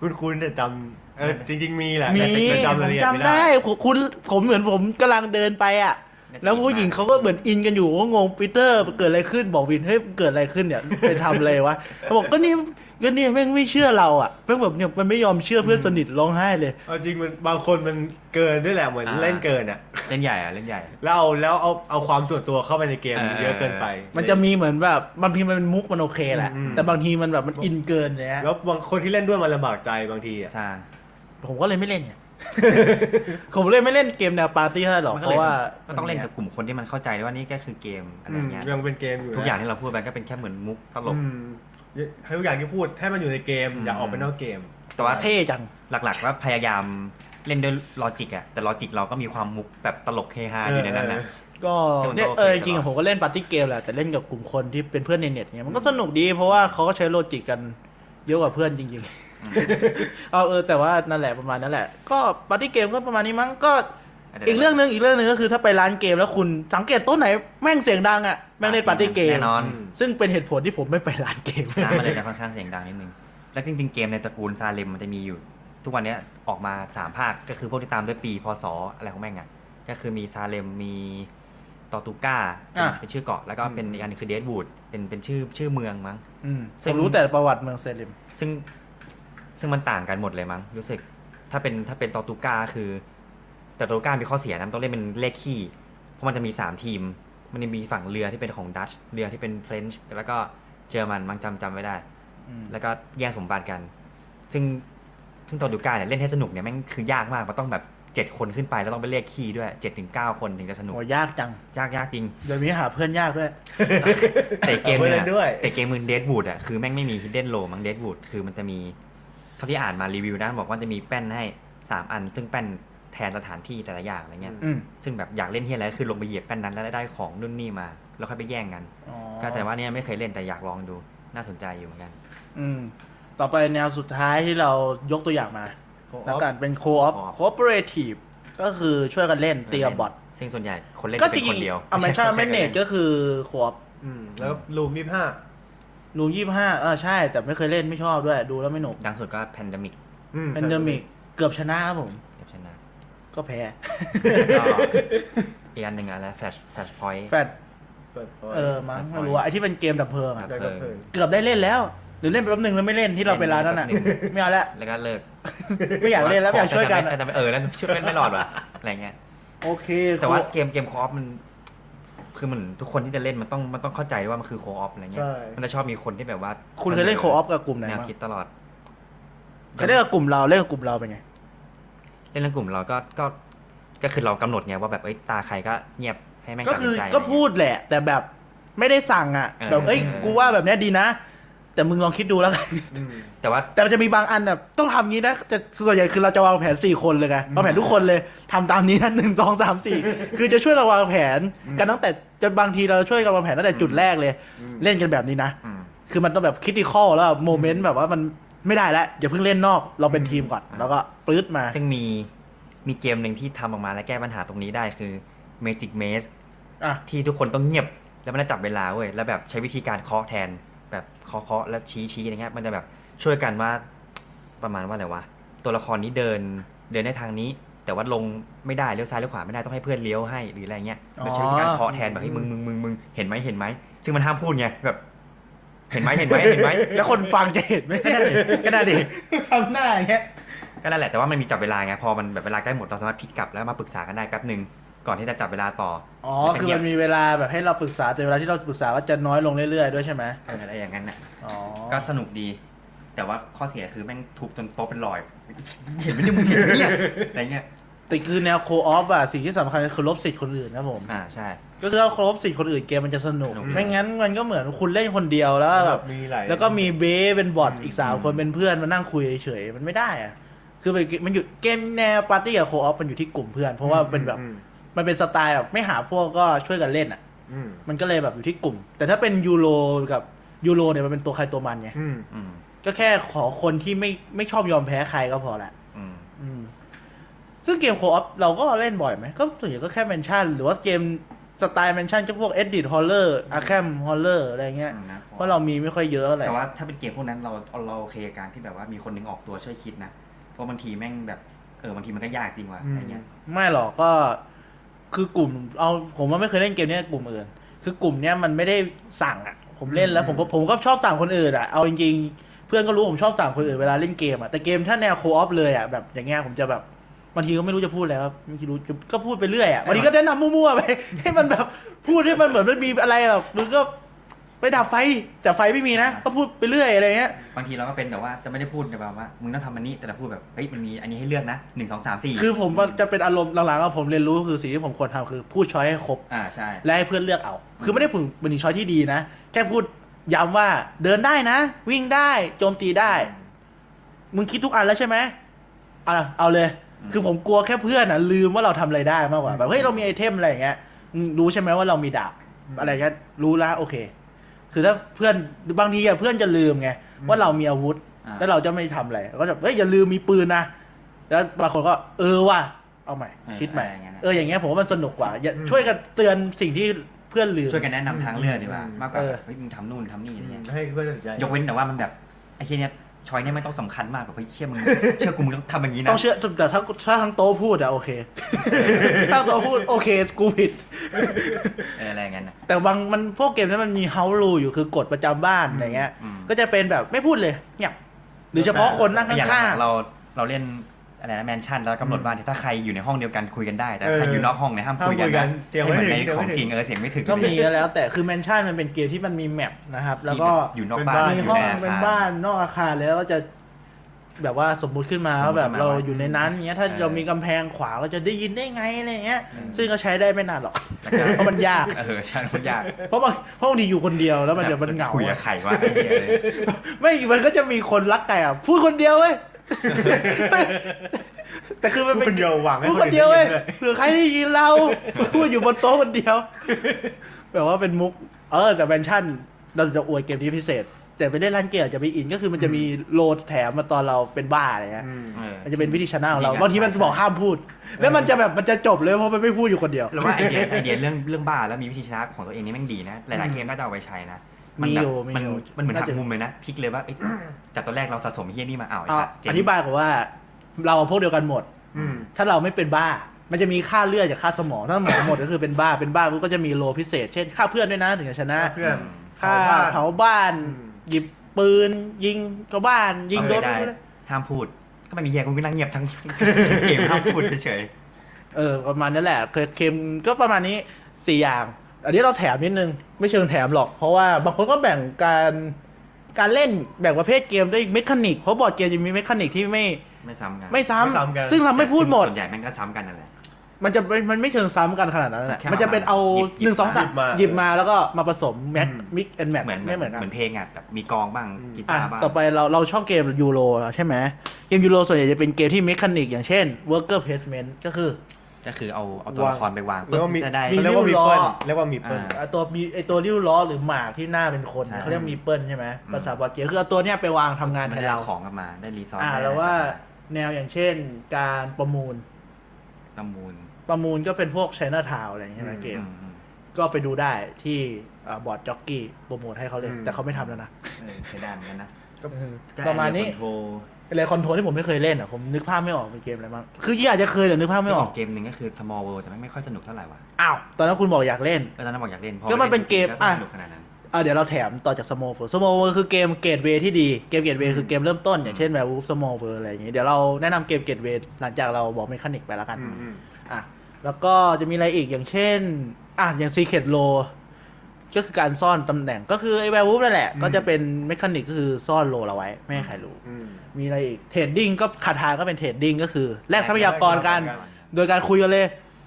[0.00, 3.96] คุณคุณแต่จำเออจริง ๆ มีแหละมีแต่แต่จำผรายมละเอียดไม่จำได้ ได้ผมคุณ
[4.30, 5.94] ผมเหมือนผมกำลังเดินไปอะ
[6.42, 12.54] แล้วผู้หญิงเขาก็เหมือนอินกันอยู่ก็งงปีเตอร์เกิดอะไรขึ้นบอกวินเฮ้ยเกิดอะไรขึ้นเนี่ยไปทำอะไรวะเขาบอกก็นี่
[13.02, 17.96] ก็นี่แม่งไม่เชื่อเราอะแม่งแบบเนี่ยมันไม่ยอมเชื่อเพื่อนสนิทร้องไห้เลย เอาจริงมันบางคนมัน
[18.34, 19.78] เกินด้วยแหละเหมือนอ่า เล่นเกินอะ
[20.08, 30.68] เล่นใหญ่อะเล่นใหญ่ แล้วเอาแล้วเอาเอาความส่วนตัวเข้าไปในเกมเออเยอะเกินไป มันจะมีเหมือนแบบบางทีมันเป็นมุกมันโอเคแหละ อืม แต่บางทีมันแบบมันอินเกินเลยฮะแล้วบางคนที่เล่นด้วยมันลำบากใจบางทีอะ ใช่
[31.46, 32.12] ผมก็เลยไม่เล่นไง
[33.54, 35.52] ผมเลยไม่เล่นเกมแนวปาร์ตี้เท่าไหร่หรอก มันเพก็เลยราะว่า
[35.86, 41.40] ก็ต้องเล่นกับกลุ่มคนที่มันเข้าใจว่านี่ก็คือเกมอะไรเงี้ย ยังเป็นเกมอยู่นะทุกอย่างที่เราพูดไปก็เป็นแค่เหมือนมุกตลก อืม
[42.24, 44.60] ให้ทุกอย่างที่พูดให้มันอยู่ในเกม อืม อย่าออกไปนอกเกม
[44.94, 46.84] แต่ว่าเท่จัง หลักๆว่าพยายาม
[47.46, 51.20] เล่นด้วย logic อะแต่ logic เราก็มีความมุกแบบตลกเฮฮาอยู่ในนั้นนะ
[51.64, 57.60] ก็ซึ่งมันก็เนี่ยโอเคเออจริงๆตลอดอะผมก็เล่น party game แหละแต่เล่นกับกลุ่มคนที่เป็นเพื่อนในเน็ตเนี่ยมันก็สนุกดีเพราะว่าเขาก็ใช้ logic กัน
[58.26, 59.29] เยอะกว่าเพื่อนจริงๆ
[60.32, 62.18] เอาเออแต่ว่านั่นแหละประมาณนั้นแหละ ก็
[62.48, 63.72] ปาร์ตี้เกมก็ประมาณนี้มั้งก็
[64.48, 67.26] อีกเรื่องหนึ่งอีกเรื่องหนึ่งก็คือถ้าไปร้านเกมแล้วคุณสังเกตโต๊ะไหน
[67.62, 69.62] แม่งเสียงดังอะแม่งเล่นปาร์ตี้เกมแน่นอน
[69.98, 73.10] ซึ่งเป็นเหตุผลที่ผมไม่ไปร้านเกมน้ำมันเลยจะค่อนข้างเสียงดังนิดนึง
[73.52, 75.38] แล้วจริงๆเกมในตระกูลซาเลมมันจะมีอยู่
[75.84, 76.18] ทุกวันเนี้ย
[76.48, 78.64] ออกมาสามภาคก็คือพวกที่ตามด้วยปีพศ
[78.96, 79.48] อะไรของแม่งอะ
[79.88, 80.94] ก็คือมีซาเลมมี
[81.92, 82.56] ตอตูก้าอะ
[82.98, 86.16] เป็นชื่อเกาะแล้วก็เป็นอีกอันหนึงคือเดดบูดเป็นเป็นชื่อชื่อเมืองมั้ง
[86.46, 88.10] อืมซึ่ผงมรู้แต่ประวัติเมืองเซเลม
[88.40, 88.50] ซึ่ง
[89.60, 91.00] ซึ่งมันต่างกันหมดเลยมั้งรู้สึก
[91.50, 92.90] ถ้าเป็นถ้าเป็นตอตูก้าคือ
[93.76, 95.60] แต่ตอตูก้ามีข้อเสียนะมันต้องเล่นเป็นเลขคี่
[96.12, 97.00] เพราะมันจะมีสามทีม
[97.52, 100.36] มันจะมีฝั่งเรือที่เป็นของดัตช์เรือที่เป็นเฟรนช์แล้วก็
[100.88, 101.94] เยอรมันมั้งจำจำไม่ได้
[102.48, 103.80] อืมแล้วก็แย่งสมบัติกัน
[104.52, 104.62] ซึ่ง
[105.48, 107.84] ซึ่งตอนดูการเนี่ยเล่นให้สนุกเนี่ยแม่งคือยากมากมันต้องแบบ
[108.14, 113.50] เจ็ดคนขึ้นไปแล้วต้องไปเรียกคีย์ด้วยเจ็ดถึงเก้าคนถึงจะสนุกโอ้ยากจัง ยากยากจริงเดี๋ยวนี้หาเพื่อนยากด้วย
[114.60, 118.78] แต่เกมเอาไปเนี่เล่ยนด้วยแต่เกมมึงเดดวูดอะคือแม่งไม่มี hidden low มั้งเดดวูดคือมันจะมี
[119.09, 121.44] เท่าที่อ่านมารีวิวนะ บอกว่าจะมีแป้นให้
[121.90, 122.66] สามอัน ซึ่งแป้น
[123.14, 127.88] แทนสถานที่แต่ละอย่างอะไรเงี้ยอืม ซึ่งแบบอยากเล่นที่อะไรก็คือลงไปเหยียบแป้นนั้นแล้วได้ของนู่นนี่มา
[128.18, 130.96] แล้วค่อยไปแย่งกัน อ๋อก็แต่ว่าเนี่ยไม่เคยเล่นแต่อยากลองดู
[131.34, 132.12] น่าสนใจอยู่เหมือนกัน
[132.58, 132.80] อืม
[133.40, 134.70] ต่อไปแนวสุดท้ายที่เรา
[135.12, 135.66] ยกตัวอย่างมา
[136.12, 138.14] Co-op แล้วกันเป็นโคออฟ Co-op โคเปอเรทีฟ
[138.62, 143.10] ก็คือช่วยกันเล่นเตียบอทซึ่งส่วนใหญ่คนเล่นก็จะจเป็นริคนงเดียวๆอเมชั่นแมนเนจก็คือ
[143.46, 145.24] โคออฟอืมแล้วลูมยี่ห้า
[146.18, 149.94] นูยี่ห้าเออใช่ แต่ไม่เคยเล่นไม่ชอบด้วย ดูแล้วไม่หนุกดังสุดก็แพนดมิก
[150.52, 151.00] แพนเดมิก
[151.36, 152.72] เกือบชนะครับผม เก็บชนะ
[153.34, 153.60] ก็แพ้
[154.58, 154.64] ก็
[155.74, 157.48] อีกอันหนึ่งอะไรแฟชแฟชพอยต์แฟด
[158.56, 161.80] เออมั้งไม่รู้อะไอที่เป็นเกมดับเพลิงอะได้ก็เพลินเกือบได้เล่นแล้ว
[162.20, 163.86] หรือเล่นไปแป๊บหนึ่งแล้วไม่เล่นที่เราไปร้านนั้นอะ
[164.32, 165.20] ไม่เอาละแล้วก็เลิก
[166.02, 168.46] ไม่อยากเล่นแล้วไม่อยากช่วยกันแต่อะแต่แต่เออแล้วช่วยไม่ไม่รอดว่ะ
[168.80, 169.14] อะไรเงี้ย
[169.64, 169.86] โอเค
[170.20, 171.26] แต่ว่าเกมเกมคออฟมัน
[172.40, 178.46] คือมันทุกคนที่จะเล่นมันต้องมันต้องเข้าใจว่ามันคือโคออฟอะไรเงี้ย ใช่ มันจะชอบมีคนที่แบบว่าคุณเคยเล่นโคออฟกับกลุ่มไหนแนวบ้างคิดตลอด
[179.74, 181.18] เคยเล่นกับกลุ่มเราเล่นกับกลุ่มเราเป็นไง
[182.30, 183.24] เล่นในกลุ่มเราก็ก็
[184.02, 188.22] ก็คือเรากำหนดไงว่าแบบเอ้ยตาใครก็เงียบให้แม่งก็ตัดคืสิอนใจ ก็พูดแหละ แต่แบบ
[188.78, 191.06] ไม่ได้สั่งอะ เออแบบเอ้ยเออ กูว่าแบบเนี้ยดีนะ
[191.74, 192.66] แต่มึงลองคิดดูแล้วกัน
[192.96, 198.20] อืมแต่ว่า แต่มันจะมีบางอันแบบต้องทำงี้นะแต่ส่วนใหญ่คือเราจะวางแผนสี่คนเลยไงวางแผนทุกคนเลย
[198.52, 199.98] ทำตามนี้นะหนึ่งสองสามสี่
[200.38, 201.38] คือจะช่วยกันวางแผน
[201.78, 202.10] กันตั้งแต่
[202.42, 205.80] จะบางทีเราช่วยกันวางแผนตั้งแต่จุดแรกเลยอืมเล่นกันแบบนี้นะอืม
[206.10, 208.20] คือมันต้องแบบคิดที่ข้อแล้วโมเมนต์แบบว่ามัน
[208.66, 212.04] ไม่ได้แล้วอย่าเพิ่งเล่นนอกเราเป็นทีมก่อนอืมแล้วก็ปลื้ดมา ซึ่งมี
[212.88, 215.12] มีเกมหนึ่งที่ทำออกมาและแก้ปัญหาตรงนี้ได้คือ
[215.64, 216.26] Magic Maze
[216.84, 217.86] อะที่ทุกคนต้องเงียบ
[218.22, 220.48] แล้วมันจะจับเวลาเว้ยแล้วแบบใช้วิธีการเคาะแทน
[220.92, 222.84] แบบเคาะเคาะแล้วชี้ชี้อะไรเงี้ยมันจะแบบ
[223.22, 223.70] ช่วยกันว่า
[224.62, 225.22] ประมาณว่าอะไรวะ
[225.64, 226.40] ตัวละครนี้เดิน
[226.92, 227.48] เดินได้ทางนี้
[227.90, 228.24] แต่ว่าลง
[228.66, 233.64] ไม่ได้เลี้ยวซ้ายเลี้ยวขวาไม่ได้ต้องให้เพื่อนเลี้ยวให้หรืออะไรเงี้ยมันใช้วิธีการเคาะแทนแบบให้ยมึงมึงมึงมึงเห็นไหมเห็นไหม
[234.04, 234.96] ซึ่งมันห้ามพูดไงแบบ
[235.92, 237.92] เห็นไหมเห็นไหมเห็นไหมแล้วคนฟังจะเห็นไหม
[238.64, 238.96] ก็ได้ดิ
[239.50, 240.22] ทำหน้าอย่างเงี้ย
[240.82, 244.60] ก็นั่นแหละแต่ว่ามันมีจับเวลาไงพอมันแบบเวลาใกล้หมดเราสามารถพลิกกลับแล้วมาปรึกษากันได้แป๊บหนึ่ง
[245.06, 245.90] ก่อนที่จะจับเวลาต่อ
[246.26, 251.52] อ๋อแล้วก็คือเงียมับนมีเวลาแบบให้เราปรึกษาแต่เวลาที่เราปรึกษาก็จะน้อยลงเรื่อยๆด้วยใช่ไหมเอออะไรอย่างนั้นน่ะอ๋อ
[251.92, 252.48] ก็สนุกดี
[253.14, 255.18] แต่ว่าข้อเสียคือแม่งทุบจนโต๊ะเป็นรอย
[256.02, 256.92] เห็นไหมเนี่ยมึงเห็นไหมเนี่ย
[257.30, 257.64] อะไรเงี้ย
[258.10, 261.48] แต่คือแนวโคออฟอะสิ่งที่สำคัญคือลบสิทธิ์คนอื่นนะผม อ่าใช่
[261.82, 270.32] ก็คือถ้าเคารพสิทธิ์คนอื่นเกมมันจะสนุก สนุก ไม่งั้นมันก็เหมือนคุณเล่นคนเดียวแล้วแบบมีหลาย แล้วก็มีเบสเป็นบอทอืมอีกสามอืมคนเป็นเพื่อนมานั่งคุยเฉยๆมันไม่ได้อะ
[270.82, 274.54] คือมันมันอยู่เกมแนวปาร์ตี้กับ co-op มันอยู่ที่กลุ่มเพื่อน เพราะว่าเป็นแบบอืม
[274.96, 277.20] มันเป็นสไตล์แบบไม่หาพวกก็ช่วยกันเล่นอะ
[277.52, 279.66] อืมมันก็เลยแบบอยู่ที่กลุ่ม แต่ถ้าเป็นยูโร
[280.12, 280.22] กับ
[280.66, 282.50] ยูโรเนี่ยมันเป็นตัวใครตัวมันไงอืมอืม
[282.84, 285.79] ก็แค่ขอคนที่ไม่ไม่ชอบยอมแพ้ใครก็พอละอืมอืม
[287.66, 291.00] ซึ่งเกม co-op เราก็เล่นบ่อยไหม ก็ส่วนใหญ่ก็แค่ Mansions หรือว่าเกม
[291.62, 297.52] สไตล์ Mansions ก็พวก Eldritch Horror Arkham Horror อะไรเงี้ยอืมนะเพราะเรามีไม่ค่อยเยอะอะไร แต่ว่าถ้าเป็นเกมพวกนั้นเรา
[297.86, 300.10] เราโอเคกับการที่แบบว่ามีคนหนึงออกตัวช่วยคิดนะ
[300.52, 301.40] เพราะบางทีแม่งแบบ
[301.80, 304.10] เออบางทีมันก็ยากจริงว่ะอะไรเงี้ย ไม่หรอกก็
[305.14, 307.46] คือกลุ่มเอาผมว่าไม่เคยเล่นเกมเนี้ยกลุ่มอื่น
[307.84, 308.76] คือกลุ่มเนี้ยมันไม่ได้
[309.22, 316.82] สั่งอะ ผมเล่นแล้ว ผมก็ผมก็ชอบสั่งคนอื่นอะเอาจริงๆ เพื่อนก็รู้ผมชอบสั่งคนอื่นเวลาเล่นเกมอะแต่เกมถ้าแนวโคออฟเลยอะแบบอย่างเงี้ยผมจะแบบ
[317.36, 318.76] บางทีก็ไม่รู้จะพูดแล้วบางทีรู้
[319.12, 320.82] ก็พูดไปเรื่อยอะบางทีก็แนะนำมั่วๆไป
[321.20, 321.64] ให้มันแบบ
[322.06, 323.80] พูดให้มันเหมือนมันมีอะไรแบบมึงก็
[324.60, 332.70] ไปดับไฟดิแต่ไฟไม่มีนะ ก็พูดไปเรื่อยอะไรเงี้ยบางทีเราก็เป็นแบบว่าจะไม่ได้พูดแบบว่ามึงต้องทำอันนี้แต่เราพูดแบบเฮ้ยมันมีอันนี้ให้เลือกนะหนึ่งสองสามสี่คือผม
[333.00, 337.54] จะเป็นอารมณ์หลังๆอะผมเรียนรู้คือสิ่งที่ผมควรทำคือ พูดช้อยให้ครบอ่าใช่และให้เพื่อนเลือกเอา
[337.84, 339.20] คือไม่ได้ผึ่งเป็นช้อยที่ดีนะ
[339.52, 339.82] แค่พูด
[340.34, 340.68] ย้ำว่า
[341.02, 341.58] เดินได้นะ
[341.90, 343.12] วิ่งได้โจมตีได้
[344.36, 345.16] มึงคิดทุกอันแล้วใช่ไหม
[346.08, 346.68] อะเอาเลย
[347.12, 350.76] คือผมกลัวแค่เพื่อนอะลืมว่าเราทำอะไรได้มากกว่าแบบเฮ้ยเรามีไอเทมอะไรอย่างเงี้ย
[351.14, 352.32] มึงรู้ใช่ไหมว่าเรามีดาบ
[352.80, 353.94] อะไรเงี้ยรู้แล้วโอเค
[354.72, 355.34] คือถ้าเพื่อน
[355.80, 356.90] บางทีอะเพื่อนจะลืมไง
[357.28, 357.96] ว่าเรามีอาวุธ
[358.26, 360.62] อ่าแล้วเราจะไม่ทำอะไรก็จะเฮ้ยอย่าลืมมีปืนนะ
[361.30, 362.60] แล้วบางคนก็เออว่ะ
[363.06, 363.30] เอาใหม่
[363.60, 363.86] คิดใหม่
[364.22, 366.86] เอออย่างเงี้ยผมว่ามันสนุกกว่าอย่าช่วยกันเตือนสิ่งที่
[367.30, 372.10] เพื่อนลืมช่วยกันแนะนำทางเลือกดีกว่าอืมมากกว่าเออเฮ้ยมึงทำนู่นทำนี่อะไรเงี้ยให้เพื่อนตัดสินใจยกเว้นแต่ว่ามันแบบ
[372.56, 372.92] ไอ้เคียเนี้ย
[373.28, 374.78] ชอยเนี่ยไม่ต้องสำคัญมากแบบเฮ้ยเชื่อมึง
[375.18, 378.08] เชื่อกูมึงต้องทำอย่างนี้นะต้องเชื่อแต่ถ้าถ้าทั้งโต๊ะพูดอะโอเค
[379.32, 380.08] ถ้าโต๊ะพูดโอเค
[380.40, 380.72] กูผิด
[381.98, 387.94] เอออะไรอย่างเงี้ยนะ แต่บางมันพวกเกมนั้นมันมีเฮาลูอยู่คือกฎประจำบ้านอะไรเงี้ย อืม ก็จะเป็นแบบไม่พูดเลยเงียบ
[388.52, 389.90] หรือเฉพาะคนนั่งอย่างข้างเรา
[390.36, 390.62] เราเล่น
[391.20, 403.38] อะไรนะแมนชั่นแล้วกำหนดว่าถ้าใครอยู่ในห้องเดียวกันคุยกันได้ แต่เออใครอยู่นอกห้องเนี่ยห้ามคุยกันห้ามคุยกันนะเสียงไม่ให้เหมือนถึงในเสียงขไม่องถึงจริงเออเสียงไม่ถึงๆก็มีก็แล้ว แต่คือแมนชั่นมันเป็นเกมที่มันมีแมปนะครับ แล้วก็ที่อยู่นอกบ้านเป็นบ้านมีอยู่ห้องในอาเป็นคารบ้านนอกอาคารแล้วก็จะ
[404.44, 416.28] แบบว่าสมมุติขึ้นมาสมมุติว่าแบบขึ้นมาเราว่าอยู่ในนั้นเงี้ยถ้าเออเรามีกำแพงขวางเราจะได้ยินได้ไงอะไรเงี้ยอืมซึ่งก็ใช้ได้ไม่นานหรอกแล้วก็เพราะมันยากเออใช่มันยาก เพราะบางเพราะบางทีอยู่คนเดียวแล้วมันเดี๋ยวมันเหงาคุยกับใครวะไอ้เหี้ยเลย
[417.00, 419.34] ไม่มันก็จะมีคนรักไก่อะพูดคนเดียวเว้ย
[421.80, 424.68] แต่คือมันพูดคนเดียวหวังให้พูดคคนนอื่นเดียวเว้ยได้ยินด้วยเผื่อใครได้ยินเรา
[425.34, 426.36] พูดอยู่บนโต๊ะคนเดียว
[427.52, 428.12] แบบว่าเป็นมุก
[428.52, 429.22] เออแต่แมนชั่น
[429.76, 430.84] เราจะอวยเกมนี้พิเศษ
[431.16, 432.82] แต่ไปเล่นร้านเกมอาจจะไปอินก็คือมันจะมี
[433.14, 437.56] โลแถมมาตอนเราเป็นบ้าอะไรเงี้ยอืมเออมันจะเป็นวิธีชนะของเราวิธีการบางทีมันใช่บอกห้ามพูด
[438.00, 444.49] แล้วมันจะแบบมันจะจบเลยเพราะมันไม่พูดอยู่คนเดียวแล้วว่าไอเดียไอเดียเรื่องเรื่องบ้าแล้วมีวิธีชนะของตัวเองนี่แม่งดีนะหลายๆเกมน่าจะเอาไปใช้นะน
[444.86, 447.16] มีแบบอยู่มีมันอยู่มันเหมือนหัน่ากจะมุมเลยนะพลิกเลยว่าเอ้ย
[447.74, 450.08] จากตอนแรกเราสะสมไอ้เฮี้ยนี่มาอ้าวไอ้เอาสัตว์เจ๋งอธิบายก่อนว่า
[450.86, 451.62] เราพวกเดียวกันหมด
[451.96, 453.08] อืมถ้าเราไม่เป็นบ้า
[453.50, 458.96] มันจะมีค่าเลือดจากค่าสมองถ้าสมองหมดก็คือเป็นบ้าเป็นบ้าก็จะมีโลพิเศษ เช่นค่าเพื่อนด้วยนะถึงจะชนะเพื่อน
[459.40, 461.24] ค่าเผาบ้านเผาบ้านอืมหยิบ
[461.58, 461.90] ปืน
[462.24, 462.38] ยิง
[462.72, 463.96] ชาวบ้าน ยิงรถเอาเลยได้
[464.30, 464.66] ห้ามพูด
[465.08, 466.04] ก็ไม่มีเฮียกูก็นั่งเงียบทั้ง
[466.88, 467.82] เกมห้ามพูดเฉย
[468.56, 469.94] เออประมาณนั้นแหละเคยเค็ม
[470.26, 470.76] ก็ประมาณนี้
[471.26, 471.64] สี่อย่าง
[472.04, 472.90] อันนี้เราแถมนิดนึง
[473.20, 475.52] ไม่เชิงแถมหรอก เพราะว่าบางคนก็แบ่งการ
[476.38, 476.70] การเล่น
[477.00, 483.30] แบ่งประเภทเกมด้วยเมคานิกเพราะบอร์ดเกมจะมีเมคานิกที่ไม่ๆไม่ซ้ำกันไม่ซ้ไม่ซ้ำกันำซึ่งเราไม่พูดหมด ส่วนใหญ่แม่งก็ซ้ำกันนั่นแหละ
[483.84, 493.60] มันจะไม่มันไม่เชิงซ้ำกันขนาดนั้นแหละแค่มันจะเป็นเอาหยิบหยิบหนึ่งสองสามมาหยิบมาแล้วก็มาผสมแม็กอืม มิกแอนแมทเหมือนเหมืไม่อนเหมือนกันเหมือนเพลงอะแบบมีกลองบ้างอืม กีอะตาร์บ้าง ต่อไปเราเราชอบเกมยูโร
[493.94, 494.14] ใช่ไหม
[494.68, 498.10] เกมยูโรส่วนใหญ่จะเป็นเกมที่เมคานิกอย่างเช่น worker placement ก็คือ
[498.66, 510.94] ก็คือเอาเอาตัวละครไปวางเรียกว่ามีจะได้มีเรียกว่ามีริ้วล้อเปิ้ลเรียกว่ามีเปิ้ลอ่าอะตัวมีไอตัวริ้วล้อหรือหมากที่หน้าเป็นคนใช่เขาเรียกมีเปิลใช่ไหมอืมภาษาบอร์ดเกมคือเอาตัวเนี้ยไปวางทำงานมัแทนนได้เราของกลับมาได้รีซอสอ่าได้แล้วว่าอะไรกลับมแนวอย่างเช่น
[511.36, 512.14] การประมูล
[513.16, 513.52] ประมูล
[513.88, 516.34] ประมูลก็เป็นพวก China Town อะไรอย่างเงี้ยใช่ไหมอืมเกมอืมอืม
[516.78, 517.32] ก็ไปดูได้
[517.62, 517.78] ที่
[518.28, 521.99] อ่าบอร์ดจ็อกกี้โปรโมทให้เขาเลยอืมแต่เขาไม่ทำแล้วนะเออใช้ได้เหมือนกันนะก็
[522.88, 523.48] ประมาณนี้โทร
[524.16, 539.04] เลยคอนโทรที่ผมไม่เคยเล่นอะผมนึกภาพไม่ออกเป็นเกมอะไรบ้างคือที่อาจจะเคยแต่นึกภาพไม่ไม่ออออกกเกมหนึ่งก็คือ Small World แต่ไม่ค่อยสนุกเท่าไหร่ว่ะอ้าวตอนนั้นคุณบอกอยากเล่นเออตอนนั้นบอกอยากเล่นพอก็มันเป็นเกมแล้วไม่อะสนุกขนาดนั้นอ่าเดี๋ยวเราแถมต่อจาก Small World Small World คือเกม gateway ที่ดี เกม gateway คือเกมเริ่มต้น อย่างเช่นแบบ Wolf
[539.10, 541.08] Small World อะไรอย่างงี้ เดี๋ยวเราแนะนำเกม gateway
[541.40, 543.14] หลังจากเราบอก mechanic ไปแล้วกันอืมอืม
[543.52, 543.60] อะ
[544.04, 545.58] แล้วก็จะมีอะไรอีกอย่างเช่น
[546.20, 547.14] อะอย่าง Secret Role
[548.16, 553.46] ก็คือการซ่อนตำแหน่งก็คือไอ้ Werewolf นั่นแหละ ก็จะเป็น mechanic ก็คือซ่อน role เราไว้ ไม่ให้ใครรู้อืม
[553.78, 558.66] มีอะไรอีกเทรดดิ้งก็คาถาก็เป็นเทรดดิ้งก็คือแลกทรัพยากรกันแลกทรัพยากรโดยการคุยกันเลย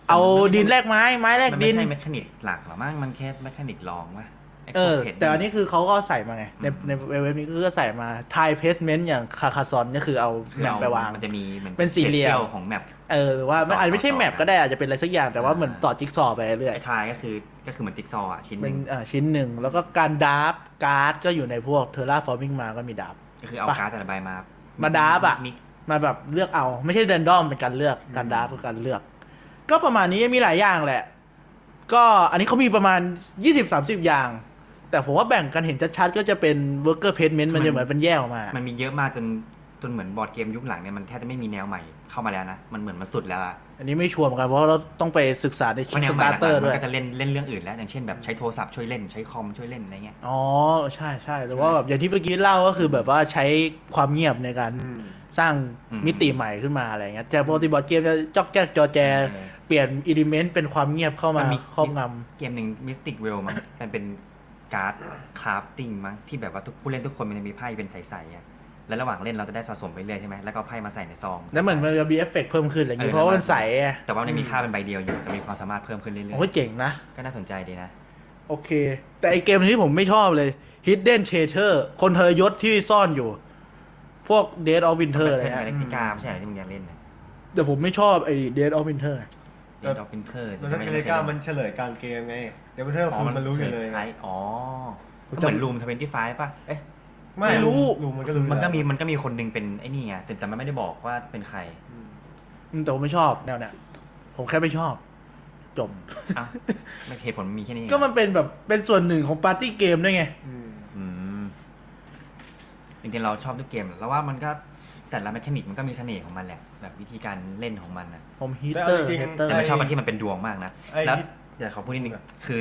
[0.09, 0.19] เอา
[0.55, 4.42] ดินแลกไม้ไม้แลกมันดิไม่นใช่เมคานิกหลักหรอมั้งมันแค่เมคานิกรองว่ะไพ
[4.75, 6.75] เอวกอทรดแต่อันนี้คือเขาก็ใส่มาไง ในอืม
[7.11, 17.35] ในเว็บนี้ก็ใส่มาทายเพสเมนต์อย่างคาคาซอนก็คือเอาคือแมปเอาไปวาง มันจะมีเหมือนเป็นสี่เหลี่ยมศษสี้ของแมปเออหรือว่าไม่ต่ออาจจะไม่ใช่ต่อแมปก็ได้อาจจะเป็นอะไรสักอย่างแต่ว่าอ่าเหมือนต่อจิ๊กซอว์ไปเรื่อยไอ้ทายก็คือ
[17.67, 20.53] ก็คือเหมือนติ๊กซอว์อะชิ้นหเป็นึ่นงอ่าชิ้นหนึ่ง แล้วก็การดาร์ฟ
[20.85, 24.35] การ์ดก็อยู่ในพวกเทอร์ราฟอร์มิงมาก็มีดาร์ฟก็คือเอาปะการ์ดแต่ละใบมา
[24.83, 25.55] มาดาบอะมิก
[25.89, 29.01] มาแบบเลือกเอาไม่ใช่เรนดอมเป็นการเลือกการดาร์ฟคือการเลือก
[29.69, 31.03] ก็ประมาณนี้มีหลายอย่างแหละ
[31.93, 32.99] ก็อันนี้เขามีประมาณ
[33.53, 34.29] 20-30อย่าง
[34.93, 39.25] แต่ผมว่าแบ่งกันเห็นชัดๆก็จะเป็น worker placement มันจะเหมือนเป็นแยกออกมา มันมีเยอะมากจน
[39.81, 41.81] จนเหมือนบอร์ดเกมยุคหลังเนี่ยมันแทบจะไม่มีแนวใหม่
[42.11, 50.39] เข้ามาแล้วนะ มันเหมือนมันสุดแล้วอะอันนี้ไม่ชัวร์เหมือนกันเพราะเราต้องไปศึกษาในเพชิราะแนสวใหม่ตาหร์เตอลัร์กๆมัด้วนยก็จะเล่นเล่นเรื่องอื่นแล้วอย่างเช่นแบบใช้โทรศัพท์ช่วยเล่นใช้คอมช่วยเล่นอะไรเงี้ยอ๋อ
[50.95, 53.45] ใช่ใช่หรือว่าแบบอย่างที่เมื่อกี้เล่าก็คือแบบว่าใช้
[53.95, 55.01] ความเงียบในการอืม
[55.39, 55.53] สร้าง
[56.05, 61.99] มิติใหม่ขึ้นมาอะไรเงี้ยแต่ปกติบอร์ดเกมจะจอกแจ๊กจอแจเออเปลี่ยน elementนต์เป็นความเงียบเข้ามามันมีครอบง
[62.37, 64.03] เกมหนึ่ง Mystic w e l l มั้งมันเป็น
[64.73, 64.93] card
[65.39, 68.45] crafting มั้งที่แบบว่าทุกผู้เล่นทุกคนมันจะมีไพ่เป็นใสๆอะ
[68.87, 77.89] แล้วระหว่างเล่นเราจะได้สะสมไปเรื่อยใช่ไหมแล้วก็เอาไพ่มาใส่ในซองำแล้วเหมือนมันจะมีเอฟเฟกต์เพิ่มขึ้นอะไรอย่างเงี้ยเออเพราะว่ามันใสอะแต่ว่ามันไม่มีค่าเป็นใบเดียวอยู่แต่มีความสามารถเพิ่มขึ้นเรื่อยโอ้ยเจ๋งนะๆก็น่าสนใจดีนะ
[78.49, 78.69] โอเค
[79.19, 80.49] แต่ไอเกมที่ผมไม่ชอบเลย
[80.87, 83.29] Hidden Treasure คนทรยศที่ซ่อนอยู่
[84.29, 86.97] พวก Dead of Winter อะไรเทิร์นเงี้กายแล็กติกาไม่ใช่อะไรที่มึงอยากเล่นนะ
[87.53, 89.15] แต่ผมไม่ชอบไอ Dead of Winter
[89.83, 92.35] เดดออฟวินเทอร์แล้วถ้าเกเรก้ามันเฉลยกลางเกมไง
[92.73, 94.35] เดี๋ยวมันเทอร์คุณมันรู้อยู่เลยไงอ๋อ
[95.27, 96.79] ก็เหมือนรูมทเวนตี้ไฟป่ะ เอ๊ะ
[97.37, 101.59] ไม่ไม่รู้รู้มันก็รู้มันก็มีอยู่แล้วมันก็มีคนหนึงเป็นไอ้นี่ไงแต่แต่มันไม่ได้บอกว่าเป็นใคร
[101.91, 102.07] อืม
[102.71, 103.73] อืมแต่ผมไม่ชอบแนวเนี้ย
[104.35, 104.93] ผมแค่ไม่ชอบ
[105.77, 105.89] จบ
[106.37, 106.47] อ้าว
[107.07, 111.03] ไม่เหตุผลมันมีแค่นี้ ก็มันเป็นแบบเป็นส่วนหนึ่งของปาร์ตี้เกมด้วยไงอืมอื
[111.41, 111.43] ม
[113.01, 114.49] จริงๆเราชอบทุกเกม แล้วว่ามันก็
[115.13, 121.25] แต่ละ mechanic มันก็มีเสน่ห์ของมันแหละ แบบวิธีการเล่นของมันนะผม hater hater แต่ไม่ชอบมันที่มันเป็นดวงมากนะ ไอ้แล้วที่
[121.57, 122.15] เดี๋ยวขอพูดนิดนึง
[122.47, 122.59] คือ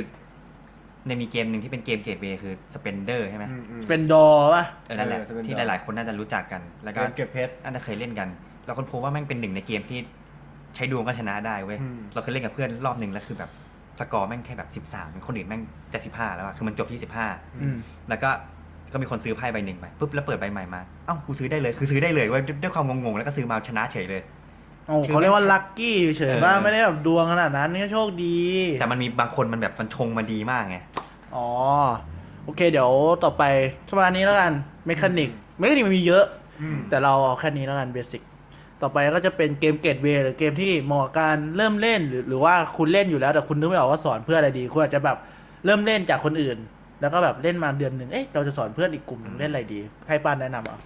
[1.07, 4.25] ในมีเกมหนึ่งที่เป็นเกม gateway คือ Splendor ใช่ไหมอืมอืมเป็นดอ
[4.55, 8.27] ป่ะ เออนั่นแหละ เออ Spender ที่หลายๆคนน่าจะรู้จักกัน แล้วก็เกมเก็บเพชร น่าจะเคยเล่นกัน
[8.65, 9.99] เราคนพบว่าแม่งเป็นหนึ่งในเกมที่
[10.75, 13.51] ใช้ดวงก็ชนะได้เว้ย อืม เราเคยเล่นกับเพื่อนรอบหนึ่งแล้วคือแบบ
[13.99, 15.61] สกอร์แม่งแค่แบบสิบสามคนอื่นแม่ง
[15.93, 17.27] จะสิบห้าแล้วอะคือมันจบที่สิบห้า
[17.61, 17.77] อืม
[18.09, 18.29] แล้วก็
[18.93, 24.21] ก็มีคนซื้อไพ่ใบหนึ่งไปปุ๊บแล้วเปิดใบใหม่มาเอ้ากูซื้อได้เลยคือซื้อได้เลยเว้ยด้วยด้วยความงงๆแล้วก็ซื้อมาชนะเฉยเลย
[24.87, 28.37] โอ้เขาเรียกว่าลัคกี้เฉยๆว่าเออไม่ได้แบบดวงขนาดนั้นก็โชคดี
[28.79, 30.77] แต่มันมีบางคนมันแบบมันชงมาดีมากไง
[31.35, 31.47] อ๋อ
[32.43, 32.91] โอเค เดี๋ยว
[33.23, 33.43] ต่อไป
[33.89, 34.51] ประมาณนี้แล้วกัน
[34.85, 36.25] mechanic mechanic มันมีเยอะ
[36.61, 38.21] อืมแต่เราเอาแค่นี้แล้วกัน basic
[38.81, 45.17] ต่อไปก็จะเป็นเกม gateway หรือเกมที่เหมาะกับการเริ่มเล่นหรือหรือว่าคุณเล่นอยู่แล้วแต่คุณนึกไม่ออกว่าสอนเพื่ออะไรดี คุณอาจจะแบบ
[45.65, 46.57] เริ่มเล่นจากคนอื่น
[47.03, 50.77] แล้วก็แบบเล่นมาเดือนหนึ่งเอ๊ะเราจะสอนเพื่อนอีกกลุ่มหนึ่งเล่นอะไรดี ให้ป้านแนะนำเอา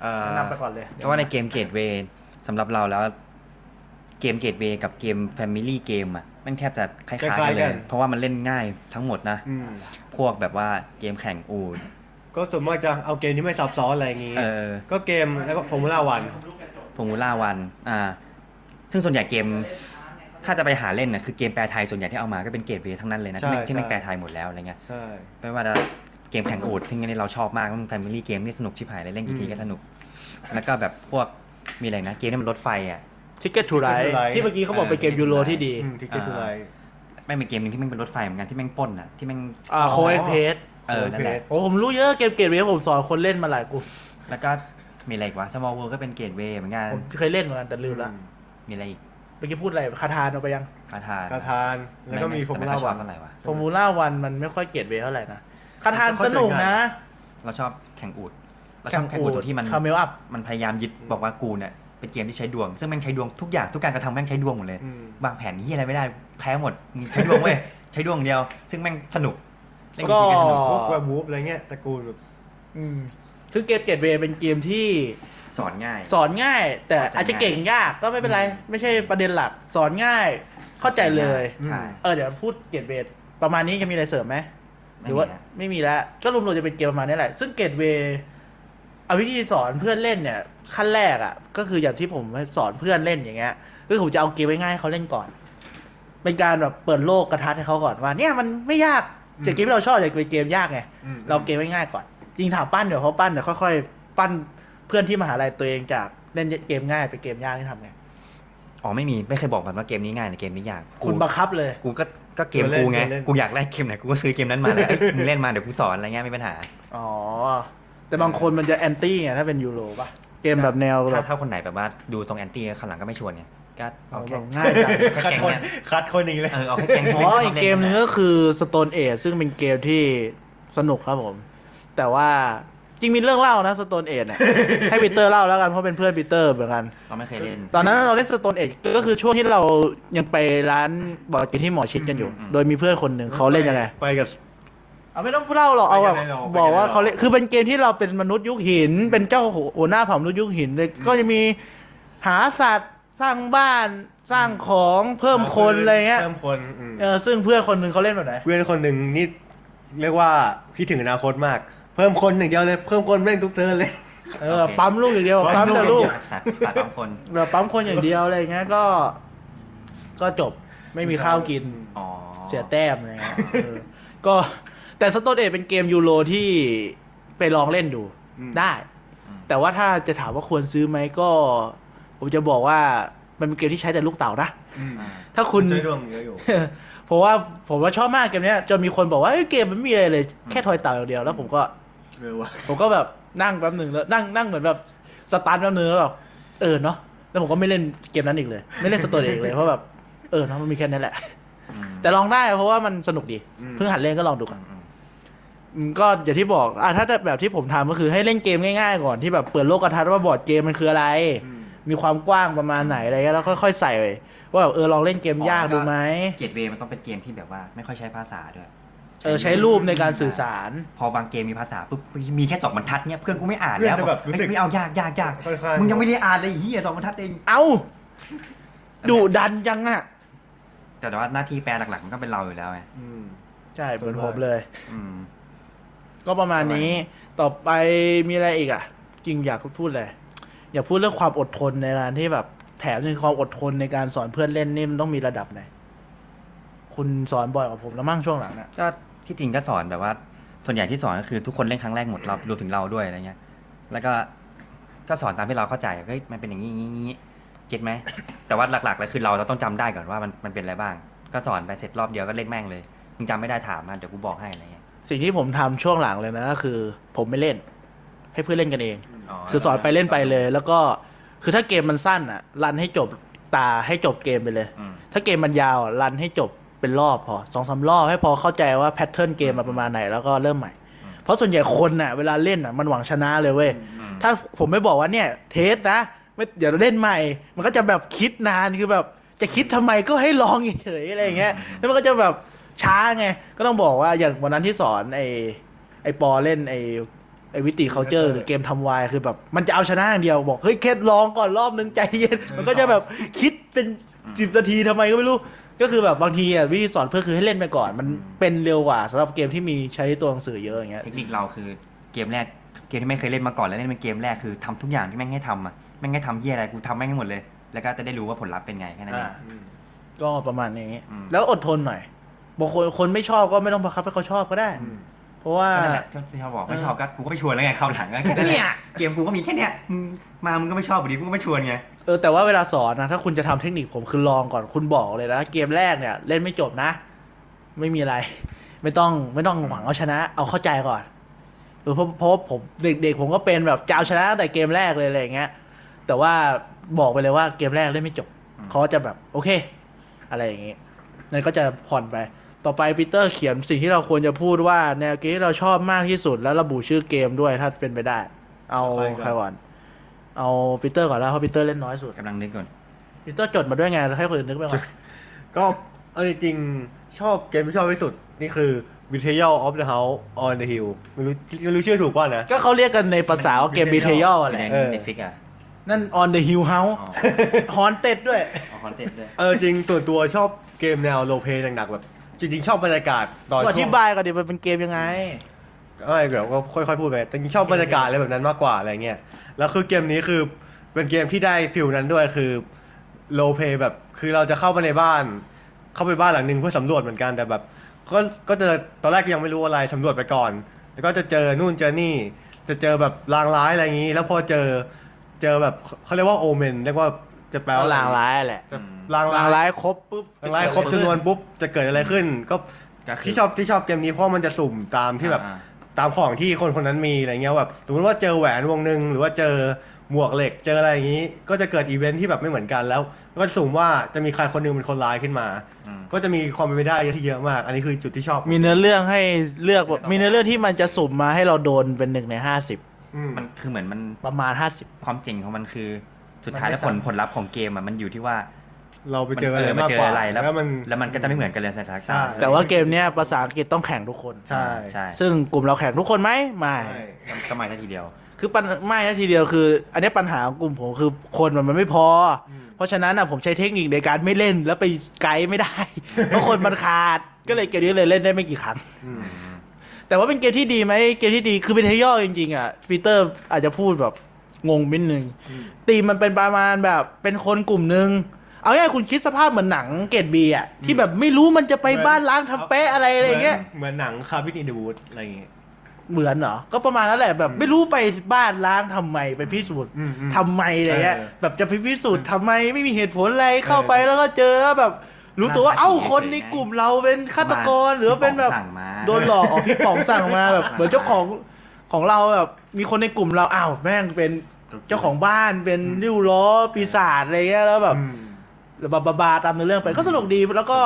[0.00, 2.04] เอ่อแนะนำไปก่อนเลยเพราะว่าในเกม gateway
[2.46, 3.02] สำหรับเราแล้ว
[4.20, 8.64] เกม gateway กับเกม family game อะมันแทบจะคล้ายคๆล้ายๆกันเลกัยนเพราะว่ามันเล่นง่าย
[8.94, 9.68] ทั้งหมดนะอืม
[10.16, 10.68] พวกแบบว่า
[11.00, 11.78] เกมแข่งอูฐ
[12.34, 16.22] ก็ส่วนมากจะเอาเกมที่ไม่ซับซ้อนอะไรอย่างงี้เออก็เกมแล้วก็ Formula One
[16.96, 17.56] Formula One
[17.88, 18.00] อ่า
[18.90, 19.46] ซึ่งส่วนใหญ่เกม
[20.44, 25.02] ถ้าจะไปหาเล่นน่ะคือเกมแปลไทยส่วนใหญ่ที่เอามาก็เป็น gateway ทั้งนั้นเลยนะใช่ ที่แม่งที่แม่งใช่แปลไทยหมดแล้วอะไรเงี้ยใช่
[25.40, 25.74] ไม่ว่าจะ
[26.30, 29.80] เกมแข่งอูฐที่นี่เราชอบมากมัน family game นี่สนุกชิบหายเลยเล่นกี่ทีก็สนุก
[30.54, 31.26] แล้วก็แบบพวก
[31.82, 33.00] มีอะไรนะเกมที่มันรถไฟอะ
[33.42, 36.44] Ticket to Ride Ticket to Ride ที่เมื่อกี้เขาบอกเป็นเกมยูโรที่ดีอืม Ticket to Ride
[37.26, 39.40] แม่งเป็นเกมหนึงที่แม่งเป็นรถไฟเหมือนกันที่แม่งปล้นอะที่แม่ง
[39.74, 40.54] อ่าอ๋อโคเอ็กเพส
[40.88, 43.84] เออนั่นแหละโอ้ผมรู้เยอะเกมเกตเวย์ผมสอนคนเล่นมาหลายกลุ่ม
[44.30, 44.50] แล้วก็
[45.08, 48.10] มีอะไรอีกวะ small world ก็เป็นเกตเวย์เหมือนกันผมเคยเล่นเหมือนกันแต่ลืมละ
[48.68, 51.76] มีอะไรอีกเมื่อกี้พูดอะไรคาทานเอาไปยังคาทานกาทาน
[52.06, 55.40] แล้วก็มีฟอร์มูล่าแต่ไค่ยชวัอนบเท่าไหร่วะฟอร์มูล่าวันมันไม่ค่อยเกตเวย์เท่าไหร่นะ
[55.84, 56.78] คาทานเข้าสใจนุกง่ายนะ
[57.44, 58.32] เราชอบแข่งอูด
[58.82, 66.04] เราชอบแข่งอูดตรงที่มันคาเมลอัพมันพยายามยึดบอกว่ากูเนี่ยเป็นเกมที่ใช้ดวง ซึ่งแม่งใช้ดวงทุกอย่างทุกการกระทำแม่งใช้ดวงหมดเลยอืมวางแผนนี้ยอะไรไม่ได้
[66.40, 67.56] แพ้หมดมึงใช้ดวงเว้ย
[67.92, 68.40] ใช้ดวงอย่างเดียว
[68.70, 69.34] ซึ่งแม่งสนุก
[69.94, 72.18] เล่นก็กี่ทีก็สนุกพวก Werewolfูฟอะไรเงี้ยตระกูลแบบ
[72.76, 72.98] อืม
[73.52, 74.86] คือเกม gateway เป็นเกมที่
[75.58, 78.40] สอนง่าย สอนง่าย แต่เข้าใจอาจจะเก่งยากก็ไม่เป็นไร
[78.70, 80.28] ไม่ใช่ประเด็นหลัก สอนง่าย
[80.80, 84.36] เข้าใจเลยใช่เออเดี๋ยวพูด gateway ประมาณนี้จะมีอะไรเสริมไหม
[85.02, 88.16] หรือว่าไม่มีนะไม่มีแล้ว ก็รวมๆจะเป็นเกมประมาณนี้แหละ ซึ่ง gateway
[89.06, 90.40] เอาวิธีสอนเพื่อนเล่นเนี่ย
[90.74, 92.24] ขั้นแรกอะ ก็คืออย่างที่ผม
[92.56, 93.54] สอนเพื่อนเล่นอย่างเงี้ย
[93.88, 95.28] คือผมจะเอาเกมง่ายๆให้เขาเล่นก่อน
[96.22, 99.02] เป็นการแบบเปิดโลกกระทัดให้เขาก่อนว่า เนี่ยมันไม่ยาก
[99.40, 102.04] แต่เกมที่เราชอบอยากเป็นเกมยากไงอืมเราเกมง่ายๆก่อน
[102.36, 104.30] จริงถามปั้นเดี๋ยวเขาปั้นเดี๋ยวค่อยๆปั้น
[104.86, 107.88] เพื่อนที่มหาลัยตัวเองจากเล่นเกมง่ายไปเกมยากนี่ทำไง
[108.82, 112.04] อ๋อไม่มีไม่เคยบอกมันว่าเกมนี้ง่ายหรือเกมนี้ยากกูคุณบังคับเลย กูก็
[112.38, 116.54] ก็เกมกูไงกูอยากได้เกมไหนกูก็ซื้อเกมนั้นมาแล้วเอ้ยมึงเล่นมาเดี๋ยวกูสอนอะไรเงี้ยไม่มีปัญหา
[116.96, 117.08] อ๋อ
[118.08, 120.08] แต่บางคนมันจะ anti ไงถ้าเป็น European
[120.42, 123.44] เกมแบบแนวแบบถ้าคนไหนแบบว่าดูทรง anti ข้างหลังก็ไม่ชวนไง
[123.80, 130.02] ก็เอาแค่ง่ายจังแค่คัดแก๊งคนเนี่ยคัดคนอย่างนี้เลยเออเอาแค่แก๊งอ๋ออีกเกมหนึ่งก็คือ Stone Age ซึ่งเป็นเกมที่
[130.76, 131.34] สนุกครับผม
[131.96, 132.28] แต่ว่า
[132.73, 132.73] จ
[133.04, 134.38] ริงมีเรื่องเล่านะ Stone Age เนี่ย
[134.90, 139.60] ให้ปีเตอร์เล่าแล้วกันเพราะเป็นเพื่อนปีเตอร์เหมือนกันเราไม่เคยเล่น ตอนนั้นเราเล่น Stone Age ก็คือช่วงที่เรา
[140.16, 140.36] ยังไป
[140.70, 140.90] ร้าน
[141.32, 144.28] บอร์ดเกมที่หมอชิตกันอยู่ อืม โดยมีเพื่อนคนหนึ่งเขาเล่นยังไงไปกับ
[145.12, 149.42] เอาไม่ต้องเล่าหรอกเอาแบบไปกันเลยหรอกบอกว่าไปกันเลยหรอเขาเล่นคือเป็นเกมที่เราเป็นมนุษย์ยุคหิน เป็นเจ้า
[149.76, 151.40] หัวหน้าเผ่ามนุษย์ยุคหินเลยก็จะมี
[152.26, 153.88] หาสัตว์สร้างบ้าน
[154.32, 159.26] สร้างของเพิ่มคนอะไรเงี้ยเพิ่มคนอืมเออซึ่งเพื่อนคนหนึ่งเขาเล่นแบบไหน เพื่อนคนหนึ่งนี่
[160.00, 160.30] เรียกว่า
[160.76, 161.58] คิดถึงอนาคตมาก
[161.94, 163.90] เพิ่มคนหนึ่างเดียวเลย เพิ่มคนแม่งทุกเทิร์นเลย
[164.40, 168.82] เออปั๊มลูกอย่างเดียวปั๊ปั๊มมลูกแต่ลูกตัดตัดบางคน แบบปั๊มคนอย่างเดียวอะไรเงี้ยก็
[170.20, 170.52] ก็จบ
[170.94, 171.62] ไม่มีข้าวกิน
[171.98, 172.06] อ๋อ
[172.48, 173.76] เสียแต้มอะไรเงี้ยเออ
[174.26, 174.34] ก็
[174.98, 176.48] แต่สโตนเอเป็นเกมยูโรที่
[177.38, 178.02] ไปลองเล่นดู
[178.38, 178.72] อืม ได้
[179.48, 181.28] แต่ว่าถ้าจะถามว่าควรซื้อไหมก็
[182.18, 182.78] ผมจะบอกว่า
[183.40, 186.36] มันเป็นเกมที่ใช้แต่ลูกเต่านะอืมอ่าถ้าคุณใช้ดวงเยอะอยู่
[187.08, 187.32] ผมว่า
[187.68, 191.62] ผมว่าชอบมากเกมเนี้ยจนมีคนบอกว่าเอ้ยเกมมันไม่มีอะไรเลยแค่ทอยเต่าอย่างเดียวแล้วผมก็
[192.20, 193.06] เออว่ะผมก็แบบ
[193.42, 194.78] นั่งแป๊บหนึ่งแล้วนั่งนั่งเหมือนแบบ
[195.32, 196.12] สตาร์ทแป๊บหนึ่งแล้วแบบ
[196.62, 196.96] เออเนาะ
[197.30, 199.80] แล้วผมก็ไม่เล่นเกมนั้นอีกเลย ไม่เล่น Stone Age อีกเลยเพราะแบบ
[200.30, 201.14] เออเนาะมันมีแค่นั้นแหละ
[201.72, 203.38] อืม แต่ลองได้เพราะว่ามันสนุกดี
[203.76, 204.82] เพิ่งหัดเล่นก็ลองดูกันอืม
[205.76, 211.04] อืมก็อย่างที่บอกอะถ้าจะแบบที่ผมทำก็คือให้เล่นเกมง่าย ๆ ก่อนที่แบบเปิดโลกทัศน์ว่าบอร์ดเกมมันคืออะไร
[211.44, 211.60] อืม
[211.90, 213.92] มีความกว้างประมาณไหนอะไรเงี้ยแล้วค่อยๆใส่
[214.52, 215.94] ว่าแบบเออลองเล่นเกมยากดูไหม
[216.38, 218.68] gateway มันต้องเป็นเกมที่แบบว่าไม่ค่อยใช้ภาษาด้วย
[219.24, 222.00] เออใช้รูปในการสื่อสาร พอบางเกมมีภาษาปุ๊บ
[222.38, 227.62] มีแค่สองบรรทัดเนี่ยเพื่อนกูไม่อ่านเพื่อนแล้วจะแบบรู้สึก ไม่เอายากยากยากค่อนข้างมึงยังไม่ได้อ่านเลยเฮียสองบรรทัดเองเอ้า
[229.08, 230.02] ดุดันจังอะ
[231.00, 233.22] แต่ว่าหน้าที่แปลหลักๆมันก็เป็นเราอยู่แล้วไงอืม
[233.76, 234.58] ใช่เหมือนผมเลย
[234.90, 235.14] อืม
[236.26, 236.90] ก็ประมาณนี้
[237.40, 237.70] ต่อไป
[238.28, 238.82] มีอะไรอีกอะ
[239.26, 240.08] จริงอยากพูดเลย
[240.72, 242.46] อยากพูดเรื่องความอดทนในการที่แบบ
[242.80, 245.60] แถมยังความอดทนในการสอนเพื่อนเล่นนี่มันต้องมีระดับไหน
[246.94, 248.86] คุณสอนบ่อยกว่าผมแล้วมั่งช่วงหลังน่ะ ก็
[249.26, 250.12] ที่จริงก็สอนแบบว่า
[250.66, 253.38] ส่วนใหญ่ที่สอนก็คือทุกคนเล่นครั้งแรกหมดเรารวมถึงเราด้วยอะไรเงี้ย
[253.92, 254.12] แล้วก็
[255.08, 257.16] ก็สอนตามที่เราเข้าใจเฮ้ยมันเป็นอย่างนี้อย่างนี้อย่างนี้
[257.68, 257.90] เก็ตไหม
[258.46, 260.94] แต่ว่าหลักๆเลยคือเราเราต้องจำได้ก่อนว่ามันมันเป็นอะไรบ้าง
[261.32, 262.82] ก็สอนไปเสร็จรอบเดียวก็เล่นแม่งเลย
[263.16, 266.78] มึงจำไม่ได้ถามมาเดี๋ยวกูบอกให้อะไรเงี้ยสิ่งที่ผมทำช่วงหลังเลยนะก็คือ
[267.16, 267.56] ผมไม่เล่น
[268.34, 268.96] ให้เพื่อนเล่นกันเอง
[269.50, 270.78] คือสอนไปเล่นไปเลย แล้วก็
[271.42, 273.08] คือถ้าเกมมันสั้นอะรันให้จบ
[273.56, 276.50] ตาให้จบเกมไปเลยอืมถ้าเกมมันยาวอะ run ให้จบ
[276.84, 280.72] เป็นรอบพอสองสามรอบให้พอเข้าใจว่า pattern เกมมาประมาณไหนแล้วก็เริ่มใหม่
[281.02, 285.98] อืมเพราะส่วนใหญ่คนน่ะเวลาเล่นอะมันหวังชนะเลยเว้ยอืมถ้าผมไม่บอกว่าเนี่ย test นะ
[286.36, 287.18] ไม่เดี๋ยวเราเล่นใหม่
[287.56, 289.04] มันก็จะแบบคิดนานคือแบบ
[289.40, 292.34] จะคิดทำไมก็ให้ลองเฉยๆอะไรอย่างเงี้ยแล้วมันก็จะแบบ
[292.82, 293.26] ช้าไง
[293.56, 295.20] ก็ต้องบอกว่าอย่างวันนั้นที่สอนไอ
[296.02, 296.74] ไอปอเล่นไอ
[297.52, 303.02] ไอ Viticulture หรือเกมทำไวน์คือแบบ มันจะเอาชนะอย่างเดียวบอก เฮ้ยแค่ลองก่อนรอบนึงใจเย็น มันก็จะแบบ
[303.40, 303.86] คิดเป็น
[304.38, 305.36] สิบนาทีทำไมก็ไม่รู้
[305.80, 308.06] ก็คือแบบบางทีอะวิธีสอนเพื่อคือให้เล่นไปก่อน มัน
[308.40, 311.68] เป็นเร็วกว่าสำหรับเกมที่มีใช้ตัวหนังสือเยอะอย่างเงี้ยเทคนิคเราคือ
[312.12, 312.46] เกมแรก
[312.88, 319.32] เกมที่ไม่เคยเล่นมาก่อนแล้วเล่นเป็นเกมแรกคือทำทุกอย่างที่แม่งให้ทำอะแม่งให้ทำเยี่ยอะไรกูทำแม่งให้หมดเลย แล้วก็จะได้รู้ว่าผลลัพธ์เป็นไงแค่นั้นเองอ่า
[320.22, 322.00] ก็ประมาณนี้อืมแล้วอดทนหน่อย
[322.60, 324.96] บางคนคนไม่ชอบก็ไม่ต้องบังคับให้เขาชอบก็ได้อืม
[325.40, 330.00] เพราะว่าก็นั่นแหละก็ที่เขาบอกไม่ชอบก็กูก็ไม่ชวนแล้วไงคราวหลังก็แค่นั้นแหเนี่ละยเกมกูก็มีแค่เนี้ยมึง
[330.46, 331.74] มามึงก็ไม่ชอบอยู่ดีกูก็ไม่ชวนไง
[332.04, 336.90] เออแต่ว่าเวลาสอนนะถ้าคุณจะทำเทคนิคผมคือลองก่อนคุณบอกเลยนะเกมแรกเนี่ยเล่นไม่จบนะ
[337.80, 338.16] ไม่มีอะไร
[338.82, 341.02] ไม่ต้องไม่ต้องหวังเอาชนะ เอาเข้าใจก่อน
[341.82, 342.60] เออเพราะเพราะว่าผม
[343.02, 345.48] เด็กๆผมก็เป็นแบบจะเอาชนะตั้งแต่เกมแรกเลยอะไรอย่างเงี้ย
[346.06, 346.32] แต่ว่า
[346.98, 348.28] บอกไปเลยว่าเกมแรกเล่นไม่จบ
[348.58, 349.48] อืมเขาจะแบบโอเค
[350.30, 350.74] อะไรอย่างงี้
[351.32, 352.16] นั่นก็จะผ่อนไป
[352.64, 358.18] ต่อไปปีเตอร์เขียนสิ่งที่เราควรจะพูดว่าแนวเกมที่เราชอบมากที่สุดแล้วระบุชื่อเกมด้วยถ้าเป็นไปได้
[358.72, 359.52] เอาใครก่อนใครก่อน
[360.38, 360.48] เอา
[360.82, 362.66] ปีเตอร์ก่อนแล้วเพราะปีเตอร์เล่นน้อยสุดกำลังนึกก่อน
[363.24, 364.82] ปีเตอร์จดมาด้วยไงแล้วให้คนอื่นนึกไปก่อน
[365.56, 365.64] ก็
[366.12, 368.72] เอาจริงๆชอบเกมที่ชอบที่สุด นี่คือ
[369.12, 375.32] Betrayal of the House on the Hill ไม่รู้ไม่รู้ชื่อถูกป่ะนะ ก็เขาเรียกกันในภาษาว่าเกมบีเทยอลออะไรยู่ในเออเน็ตฟิกอะ
[375.90, 377.08] นั่น on the hill house อ๋อ
[377.76, 380.48] ฮอนเต็ดด้วยเอาคอนเทนต์ด้วย เออจริงส่วนตัวชอบ
[380.80, 382.02] เกมแนวโลเ y หนักๆแบบ
[382.40, 385.00] จริงๆ ชอบบรรยากาศตอนก็อช่ธิวงบายก่อนดิมันเป็นเกมยังไง
[386.06, 389.18] ไม่เดี๋ยวก็ค่อยๆพูดไปแต่จริงๆชอบบรรยากาศอะไรแบบนั้นมากกว่าอะไรเงี้ย
[389.58, 390.40] แล้วคือเกมนี้คือ
[390.94, 392.50] เป็นเกมที่ได้ฟิลนั้นด้วยคือ
[393.34, 395.22] โลเ y แบบคือเราจะเข้าไปในบ้าน
[395.94, 397.62] เข้าไปบ้านหลังหนึ่งเพื่อสำรวจเหมือนกันแต่แบบ
[398.12, 398.68] ก็ก็จะ
[399.02, 400.52] ตอนแรกยังไม่รู้อะไรสำรวจไปก่อน
[400.92, 402.14] แล้วก็จะเจอนู่นเจอนี่
[402.68, 404.66] จะเจอแบบลางร้ายอะไรอย่างนี้ แล้วพอเจอ
[405.42, 405.74] เจอแบบ
[406.04, 407.08] เขาเรียกว่าโอเมนเรียกว่า
[407.54, 408.78] จะแปลก็ว่าลางร้ายแหละจะ
[409.14, 412.56] ลางร้ายลางร้ายครบปุ๊บลางร้ายครบจำนวนปุ๊บจะเกิดอะไรขึ้น ก็
[413.08, 415.56] ก็คืที่ชอบที่ชอบเกมนี้เพราะมันจะสุ่มตามที่แบบอ่า
[415.98, 419.54] ตามของที่คนคนนั้นมีอะไรเงี้ยแบบสมมติว่าเจอแหวนวงหนึ่งหรือว่าเจอ
[420.12, 423.02] หมวกเหล็กเจออะไรอย่างนี้ ก็จะเกิดอีเวนท์ที่แบบไม่เหมือนกันแล้ว
[423.40, 425.46] ก็สุ่มว่าจะมีใครคนหนึ่งเป็นคนร้ายขึ้นมา
[425.86, 429.20] อืมก็จะมีความเป็นไปได้ที่เยอะมาก อันนี้คือจุดที่ชอบ มีเนื้อเรื่องให้
[429.64, 432.78] เลือกแบบมีเนื้อเรื่องที่มันจะสุ่มมาให้เราโดนเป็นหนึ่งในห้าสิบ
[433.14, 435.88] อืมมันคือเหมือนมันประมาณห้าสิบความเจ๋งของมันคือ
[436.44, 438.36] สุดท้ายมันไม่แล้วผลซ้ำผลลัพธ์ของเกมอะมันอยู่ที่ว่า
[439.12, 447.02] เราไปมันเจออะไรมันมากเจอกว่าอะไรแล้วแล้วมันแล้วมันก็จะไม่เหมือนกันเลยสถานใช่การณ์แต่ว่าเกมเนี้ยภาษาอังกฤษต้องแข่งทุกคนใช่ใช่ซึ่งกลุ่มเราแข่งทุกคนไหมไม่ใช่
[447.48, 448.04] ก็มาแค่ทีเดียว
[448.40, 452.06] คือปัญไม่นะทีเดียวคือ อันนี้ปัญหาของกลุ่มผมคือคนมันมันไม่พอ
[452.48, 454.84] อมเพราะฉะนั้นอะผมใช้เทคนิคในการไม่เล่นแล้วไป
[455.22, 455.74] ไกด์ไม่ได้
[456.28, 458.76] เพราะคนมันขาดก็เลยเกมนี้เลยเล่นได้ไม่กี่ครั้ง
[459.06, 459.22] อืม
[460.08, 464.14] แต่ว่าเป็นเกมที่ดีไหมเกมที่ดีคือเป็นเทย่อจริงๆอะปีเตอร์อาจจะพูดแบบ
[464.68, 468.08] งงนิดนึงอืมตีมมันเป็นประมาณแบบเป็นคนกลุ่มหนึ่ง
[468.64, 475.50] เอาง่ายๆคุณคิดสภาพเหมือนหนังเกรดบีอะที่แบบไม่รู้มันจะไปบ้านร้างทำเพื่ออะไรอะไรเงี้ยเหมือนหนัง Cabin in the Woods อะไรอย่างเงี้ย
[476.12, 477.96] เหมือนเหรอ ก็ประมาณนั้นแหละแบบอืมไม่รู้ไป
[478.34, 484.92] บ้านร้างทำไมไปพิสูจน์อืมอืมทำไมอะไรเงี้ยเออแบบจะไปพิสูจน์ทำไมไม่มีเหตุผลอะไรเข้าไปแล้วก็เจอแล้วแบบ
[485.40, 491.24] รู้ตัวว่ามาเอ้าเฉยๆคนในกลุ่มเราเป็นฆาตกรหรือว่าเป็นแบบสั่งมาโดนหลอกออกพี่ป๋องสั่งมาแบบเหมือนเจ้าของ
[491.92, 492.48] ของเราแบบ
[492.78, 494.30] มีคนในกลุ่มเราอ้าวแม่งเป็น
[494.88, 496.44] เจ้าของบ้านเป็นริ้วล้อ
[496.74, 497.96] ปีศาจอะไรเงี้ยแล้วแบบ
[498.84, 500.78] อืมบาบาบาตามเนื้อเรื่องไปก็สนุกดีแล้วก็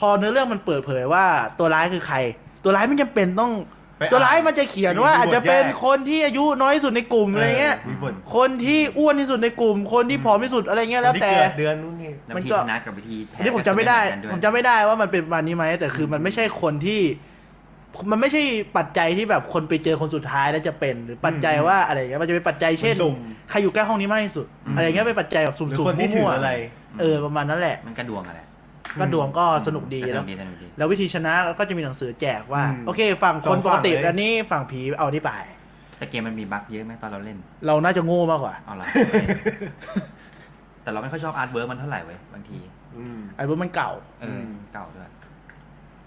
[0.00, 1.24] พอเนื้อเรื่องมันเปิดเผยว่า
[1.58, 2.16] ตัวร้ายคือใคร
[2.64, 3.52] ตัวร้ายไม่จำเป็นต้อง
[3.98, 17.00] ไปตัวร้ายมันจะเขียนว่ามีบทอาจจะเป็นแยกคนที่อายุน้อยที่สุดในกลุ่มอะไรเงี้ยมีบทคนที่อ้วนที่สุดในกลุ่ม คนที่ผอมที่สุดอะไรเงี้ยแล้วที่แต่เกิดเดือนนู้นนี่แล้วมันวิธีก็ชนะกับวิธีแพ้อันนี้ผมจำไม่ได้ก็ผมจำไม่ได้ว่ามันเป็นประมาณนี้ไหมแต่คือมันไม่ใช่คนที่
[18.10, 18.42] มันไม่ใช่
[18.76, 23.14] ปัจจัยที่แบบคนไปเจอคนสุดท้ายแล้วจะเป็นหรือปัจจัยว่าอะไรเงี้ยมันจะเป็นปัจจัยเช่นมันสุ่ม
[23.50, 28.40] ใครอยู่ใกล้ห้องนี้มากที่สุด อะไรเงี้ยเป็นปัจจัยแบบสุ่หรือมคนๆที่ถืมั่อวอะไรๆ เออประมาณนั้นแหละ มันกระดวงอะไร
[29.00, 35.32] ก็ดวงก็สนุกดีสแล้นุวกดีสนุกดีแล้ววิธีชนะก็จะมีหนังสือแจกว่าอืมโอเค ฝั่งคนสองปฝั่กงติเลยอันนี้ฝั่งผีเอานี่ไป
[35.98, 38.86] แต่เกมมันมีบั๊กเยอะไหมตอนเราเล่น เราน่าจะโง่มากกว่าเอาละ
[40.82, 42.58] แต่เราไม่ค่อยชอบ artwork มันเท่าไหร่เว้ยบางที
[42.96, 43.90] อืมไอ้พวกมันเก่า
[44.20, 45.10] เอออืมเก่าด้วย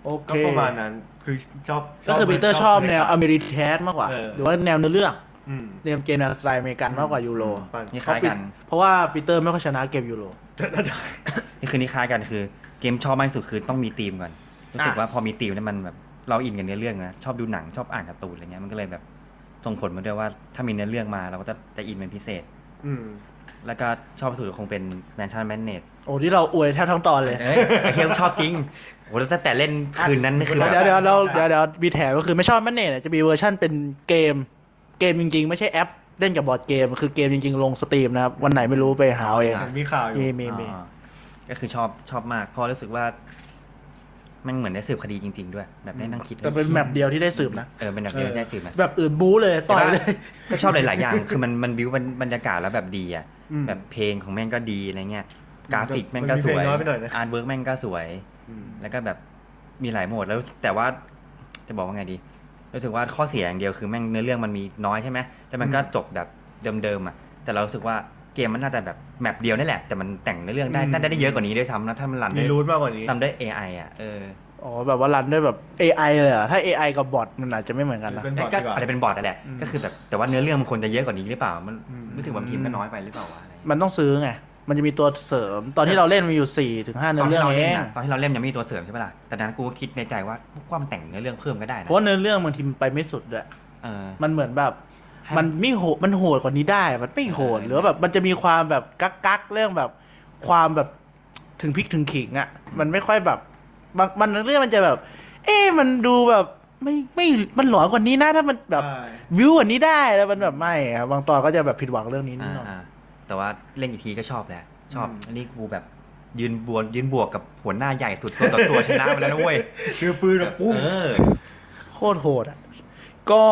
[0.04, 0.94] โอเคก็ประมาณนั้น
[1.26, 1.36] คือ
[1.68, 5.27] ชอบก็คือปีเตอร์ชอบแนวอเ Ameritrash มากกว่าเออหรือว่าแนวเนื้อเรื่องอืม
[5.84, 8.38] เล่นเกมแนวสไตล์อเมริกันมากกว่า European นี่คล้ายกัน
[8.68, 10.24] เพราะว่าปีเตอร์ไม่ค่อยชนะเกมยูโร
[11.60, 12.43] นี่คือนี่คล้ายกันคือ
[12.82, 14.32] เกมชอบมากที่สุดคือต้องมีธีมก่อน
[14.74, 15.95] รู้สึกอะว่าพอมีธีมเนี่ยมันแบบ
[16.30, 19.04] เราอินกับเนื้อเรื่องนะชอบดูหนังชอบอ่านการ์ตูนอะไรเงี้ยมันก็เลยแบบ
[19.66, 22.43] ส่งผลมาด้วยว่าถ้ามีเนื้อเรื่องมาเราก็จะจะอินเป็นพิเศษ
[22.86, 23.04] อืม
[23.68, 23.88] แล้วก็
[24.20, 24.84] ชอบที่สุดคงเป็น
[25.16, 28.54] Mansions of Madnessโอ้ที่เราอวยแทบทั้งตอนเลยเอ้ยไอเคียชอบจริง
[29.04, 29.72] โหแล้วตั้งแต่เล่น
[30.02, 33.74] คืนนั้นนี่คือแบบเดี๋ยวเดี๋ยวเราเดี๋ยวเดี๋ยวมีแถมก็คือไม่ชอบมันเน่จะมีเวอร์ชั่นเป็น
[34.10, 34.36] เกม
[35.00, 35.89] เกมจริงๆ ไม่ใช่แอป
[36.20, 40.84] เล่นกับบอร์ดเกม คือเกมจริงๆ ลง Steam นะครับ วันไหนไม่รู้ไปหาเอาเอง มีข่าวอยู่มีมีมีอ่า
[41.50, 43.06] ก็คือชอบชอบมากเพราะรู้สึกว่า
[44.48, 50.10] มันเหมือนได้สืบคดีจริง ๆ ด้วย แบบได้นั่งคิดแต่เป็น map เดียวที่ได้สืบนะ เออเป็น map เดียวที่ได้สืบนะ แบบอื่นบู๊เลยต่อยเลย
[50.52, 51.89] ก็ชอบหลาย ๆ อย่าง คือมันมันบิว
[52.22, 55.26] บรรยากาศแล้วแบบดีอะ อืมแบบเพลงของแม่งก็ดีอะไรเงี้ย
[55.74, 58.08] กราฟิกแม่งก็มันมีสวยเพลงน้อยไปหน่อยนะ artwork แม่งก็สวย
[58.50, 59.18] อืมแล้วก็แบบ
[59.84, 60.86] มีหลายโหมดแล้วแต่ว่า
[61.68, 62.16] จะบอกว่าไงดี
[62.74, 66.28] รู้สึกว่าข้อเสียอย่างเดียวคือแม่งเนื้อเรื่องมันมีน้อยใช่ไหมแล้วมันก็จบแบบ
[66.84, 67.95] เดิมๆอะแต่เรารู้สึกว่า
[68.36, 74.22] เกมมันน่าจะแบบ map เดียวนี่แหละ แต่มันแต่งเนื้อเรื่องได้อืมน่าจะได้เยอะกว่านี้ด้วยซ้ำนะถ้ามัน run มีด้วย route มากกว่านี้ทำด้วย AI อะเออ
[74.63, 84.30] อ๋อแบบว่ารันด้วยแบบ AI เลยเหรอะถ้า AI กับบอทมันอาจจะไม่เหมือนกันนะเป็นบอทก็ดีกว่าอาจจะเป็นบอทนั่นแหละอืมก็คือแบบแต่ว่าเนื้อเรื่องมันควรจะเยอะกว่านี้หรือเปล่า มันอืมรู้สึกว่าทีมก็น้อยไปหรือเปล่าวะอะไรมันต้องซื้อไง
[84.68, 90.36] มันจะมีตัวเสริม ตอนที่เราเล่นมีอยู่สี่ถึงห้าตเนื้ออนเรื่ที่องเราเอเล่นงอะตอนที่เราเล่นยังไม่มีตัวเสริมใช่ปะล่ะแต่นั้นกูก็คิดในใจว่า
[90.70, 93.45] ความแต่งเนื้อเรื่องเพิ่มก็ได้เพนะราะว่าเนื้อเรื่องบางทีมันไปไม่สุดด้วย
[93.84, 94.74] เออ มันเหมือนแบบ
[95.26, 99.89] ให้มันไม่โหดมันโหดกว่านี้ได้ มันไม่โหดเออ หรือว่าแบบมันจะมีความแบบกักกักๆเรื่องแบบ
[100.47, 100.88] ความแบบ
[101.61, 102.47] ถึงพริกถึงขิงอะ
[102.80, 103.39] มันไม่ค่อยแบบ
[103.97, 104.97] บางมันเรื่องมันจะแบบ
[105.45, 106.45] เอ๊ะมันดูแบบ
[106.84, 109.01] ไม่ไม่มันหลอนกว่านี้นะถ้ามันแบบใช่
[109.38, 112.80] วิวกว่านี้ได้แล้วมันแบบไม่ครับบางตอนก็จะแบบผิดหวังเรื่องนี้นิดอ่าหน่อย อ่า
[113.28, 113.48] แต่ว่า
[113.78, 114.64] เล่นอีกทีก็ชอบแหละ
[114.96, 115.84] ชอบอืมอันนี้กูแบบ
[116.40, 119.58] ยืนบวกยืนบวกกับหัวหน้าใหญ่สุดตัวต่อตัวชนะไปแล้วนะเว้ย
[120.00, 121.10] คือปืนแบบปุ้งเออ
[121.94, 122.58] โคตรโหดอะ
[123.32, 123.44] ก็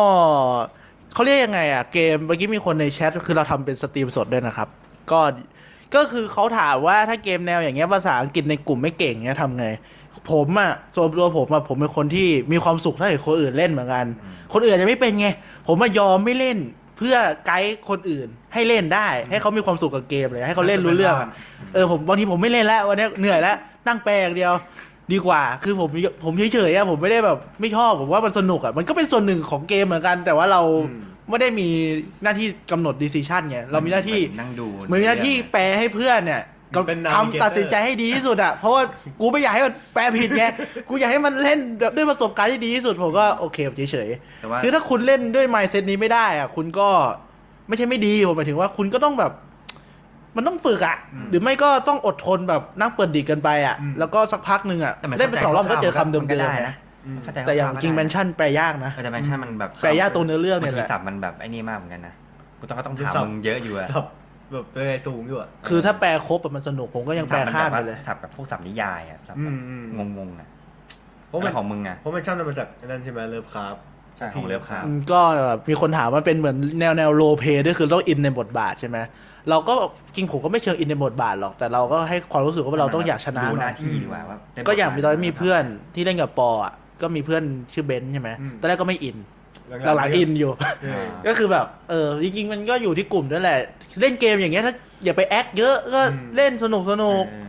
[1.12, 4.68] เขาเรียกยังไงอะ เกมเมื่อกี้มีคนในแชทคือเราทำเป็นสตรีมสดด้วยนะครับ
[5.10, 5.20] ก็
[5.94, 9.66] ก็คือเขาถามว่าถ้าเกมแนวอย่างเงี้ยภาษาอังกฤษในกลุ่มไม่เก่งเงี้ยทำไง
[10.30, 15.28] ผมอะส่วนตัวผมอะผมเป็นคนที่มีความสุขถ้าเห็นคนอื่นเล่นเหมือนกันอืมคนอื่นอาจจะไม่เป็นไง
[15.66, 16.58] ผมมายอมไม่เล่น
[16.96, 17.16] เพื่อ
[17.46, 21.28] ไกด์คนอื่นให้เล่นได้ ให้เขามีความสุขกับเกมเลยให้เขาเล่นรู้เรื่องอะ
[21.74, 24.52] เออผมบางทีผมไม่เล่นแล้ววันนี้เหนื่อยแล้วนั่งแปลอย่างเดียว
[25.12, 25.88] ดีกว่า คือผม
[26.24, 31.68] ผมเฉยๆอะผมไม่ได้แบบไม่ชอบผมว่ามันสนุกอะมันก็เป็นส่วนหนึ่งของเกมเหมือนกัน แต่ว่าเราอืมไม่ได้มี
[32.22, 36.42] หน้าที่กำหนด decision ไงเรามีหน้าที่นั่งดูเหมือนมีหน้าที่แปลให้เพื่อนเนี่ย
[36.74, 38.82] ก็เป็น navigator ทำตัดสินใจให้ดีที่สุดอะเพราะว่า
[39.20, 40.44] กูไม่อยากให้มันแปลผิดไง
[40.88, 43.58] กูอยากให้มันเล่นแบบด้วยประสบการณ์ที่ดีที่สุดผมก็โอเค
[43.90, 46.88] เฉยๆแต่ว่าคือถ้าคุณเล่นด้วยไม n d เซตนี้ไม่ได้อะคุณก็
[47.68, 49.32] ไม่ใช่ไม่ดีผมหมายถึงว่าคุณก็ต้องแบบ
[50.36, 56.74] มันต้องฝึกอะอืมหรือไม่ก็ต้องอดทนแบบนั่งเปิด dict กันไปอะอืมแล้วก็สักพักหนึ่งอะแต่มันเล่นไปสองรอบก็เจอคำเดิมก็ๆได้นะนะ
[57.06, 62.14] อืมเข้ใจแต่อย่างจริงแมนชั่นแปลยากนะเออแต่แมนชั่นมันแบบแปลยากตัวเนื้อเรื่องเนี่ยบางแหทีละสับมันแบบไอ้นี่มากเหมือนกันนะ
[62.58, 63.88] กูต้องก็ต้องถามสับมึงเยอะอยู่อะ
[64.50, 70.48] แบบแบบเป็นไงตูงอยู่อะคือถ้าแปลครบอะมันสนุกผมก็ยังแปลข้ามไปเลยสับแบบพวกสับนิยายอะสับอืแบบมอืมงงๆอะ
[71.28, 73.76] เพราะแล้มันวของมึงอะเพราะมันช่างมาจากไอ้นั่นใช่ไหมเลิฟคราฟ
[74.16, 78.98] ใช่ของเลิฟครับอืมก็แบบมีคนถามว่าเป็นเหมือนแนวแนวโรเพด้วยคือต้องอินในบทบาทใช่ไหม
[79.50, 79.74] เราก็
[80.14, 87.42] จริงผมก็ไม่เชิงอินในบทบาทหรอก แต่เราก็ให้ความรู้สึกว่าเราต้องอยากชนะดูหหน่อน้ายที่ดีกว่าว่าได้ก็อย่างมีตอนนั้นมีเพื่อนบทบาทที่เล่นกับปออะก็มีเพื่อน
[87.72, 89.16] ชื่อเบนซ์ใช่ไหมอืมตอนแรกก็ไม่อิน
[89.96, 90.52] หลังๆอินอยู่
[90.82, 93.58] เออก็คือแบบ เออจริงๆมันก็อยู่ที่กลุ่มด้วยแหละ
[94.00, 97.46] เล่นเกมอย่างเงี้ยถ้าอย่าไป act เยอะก็อืมเล่นสนุกสนุกเออ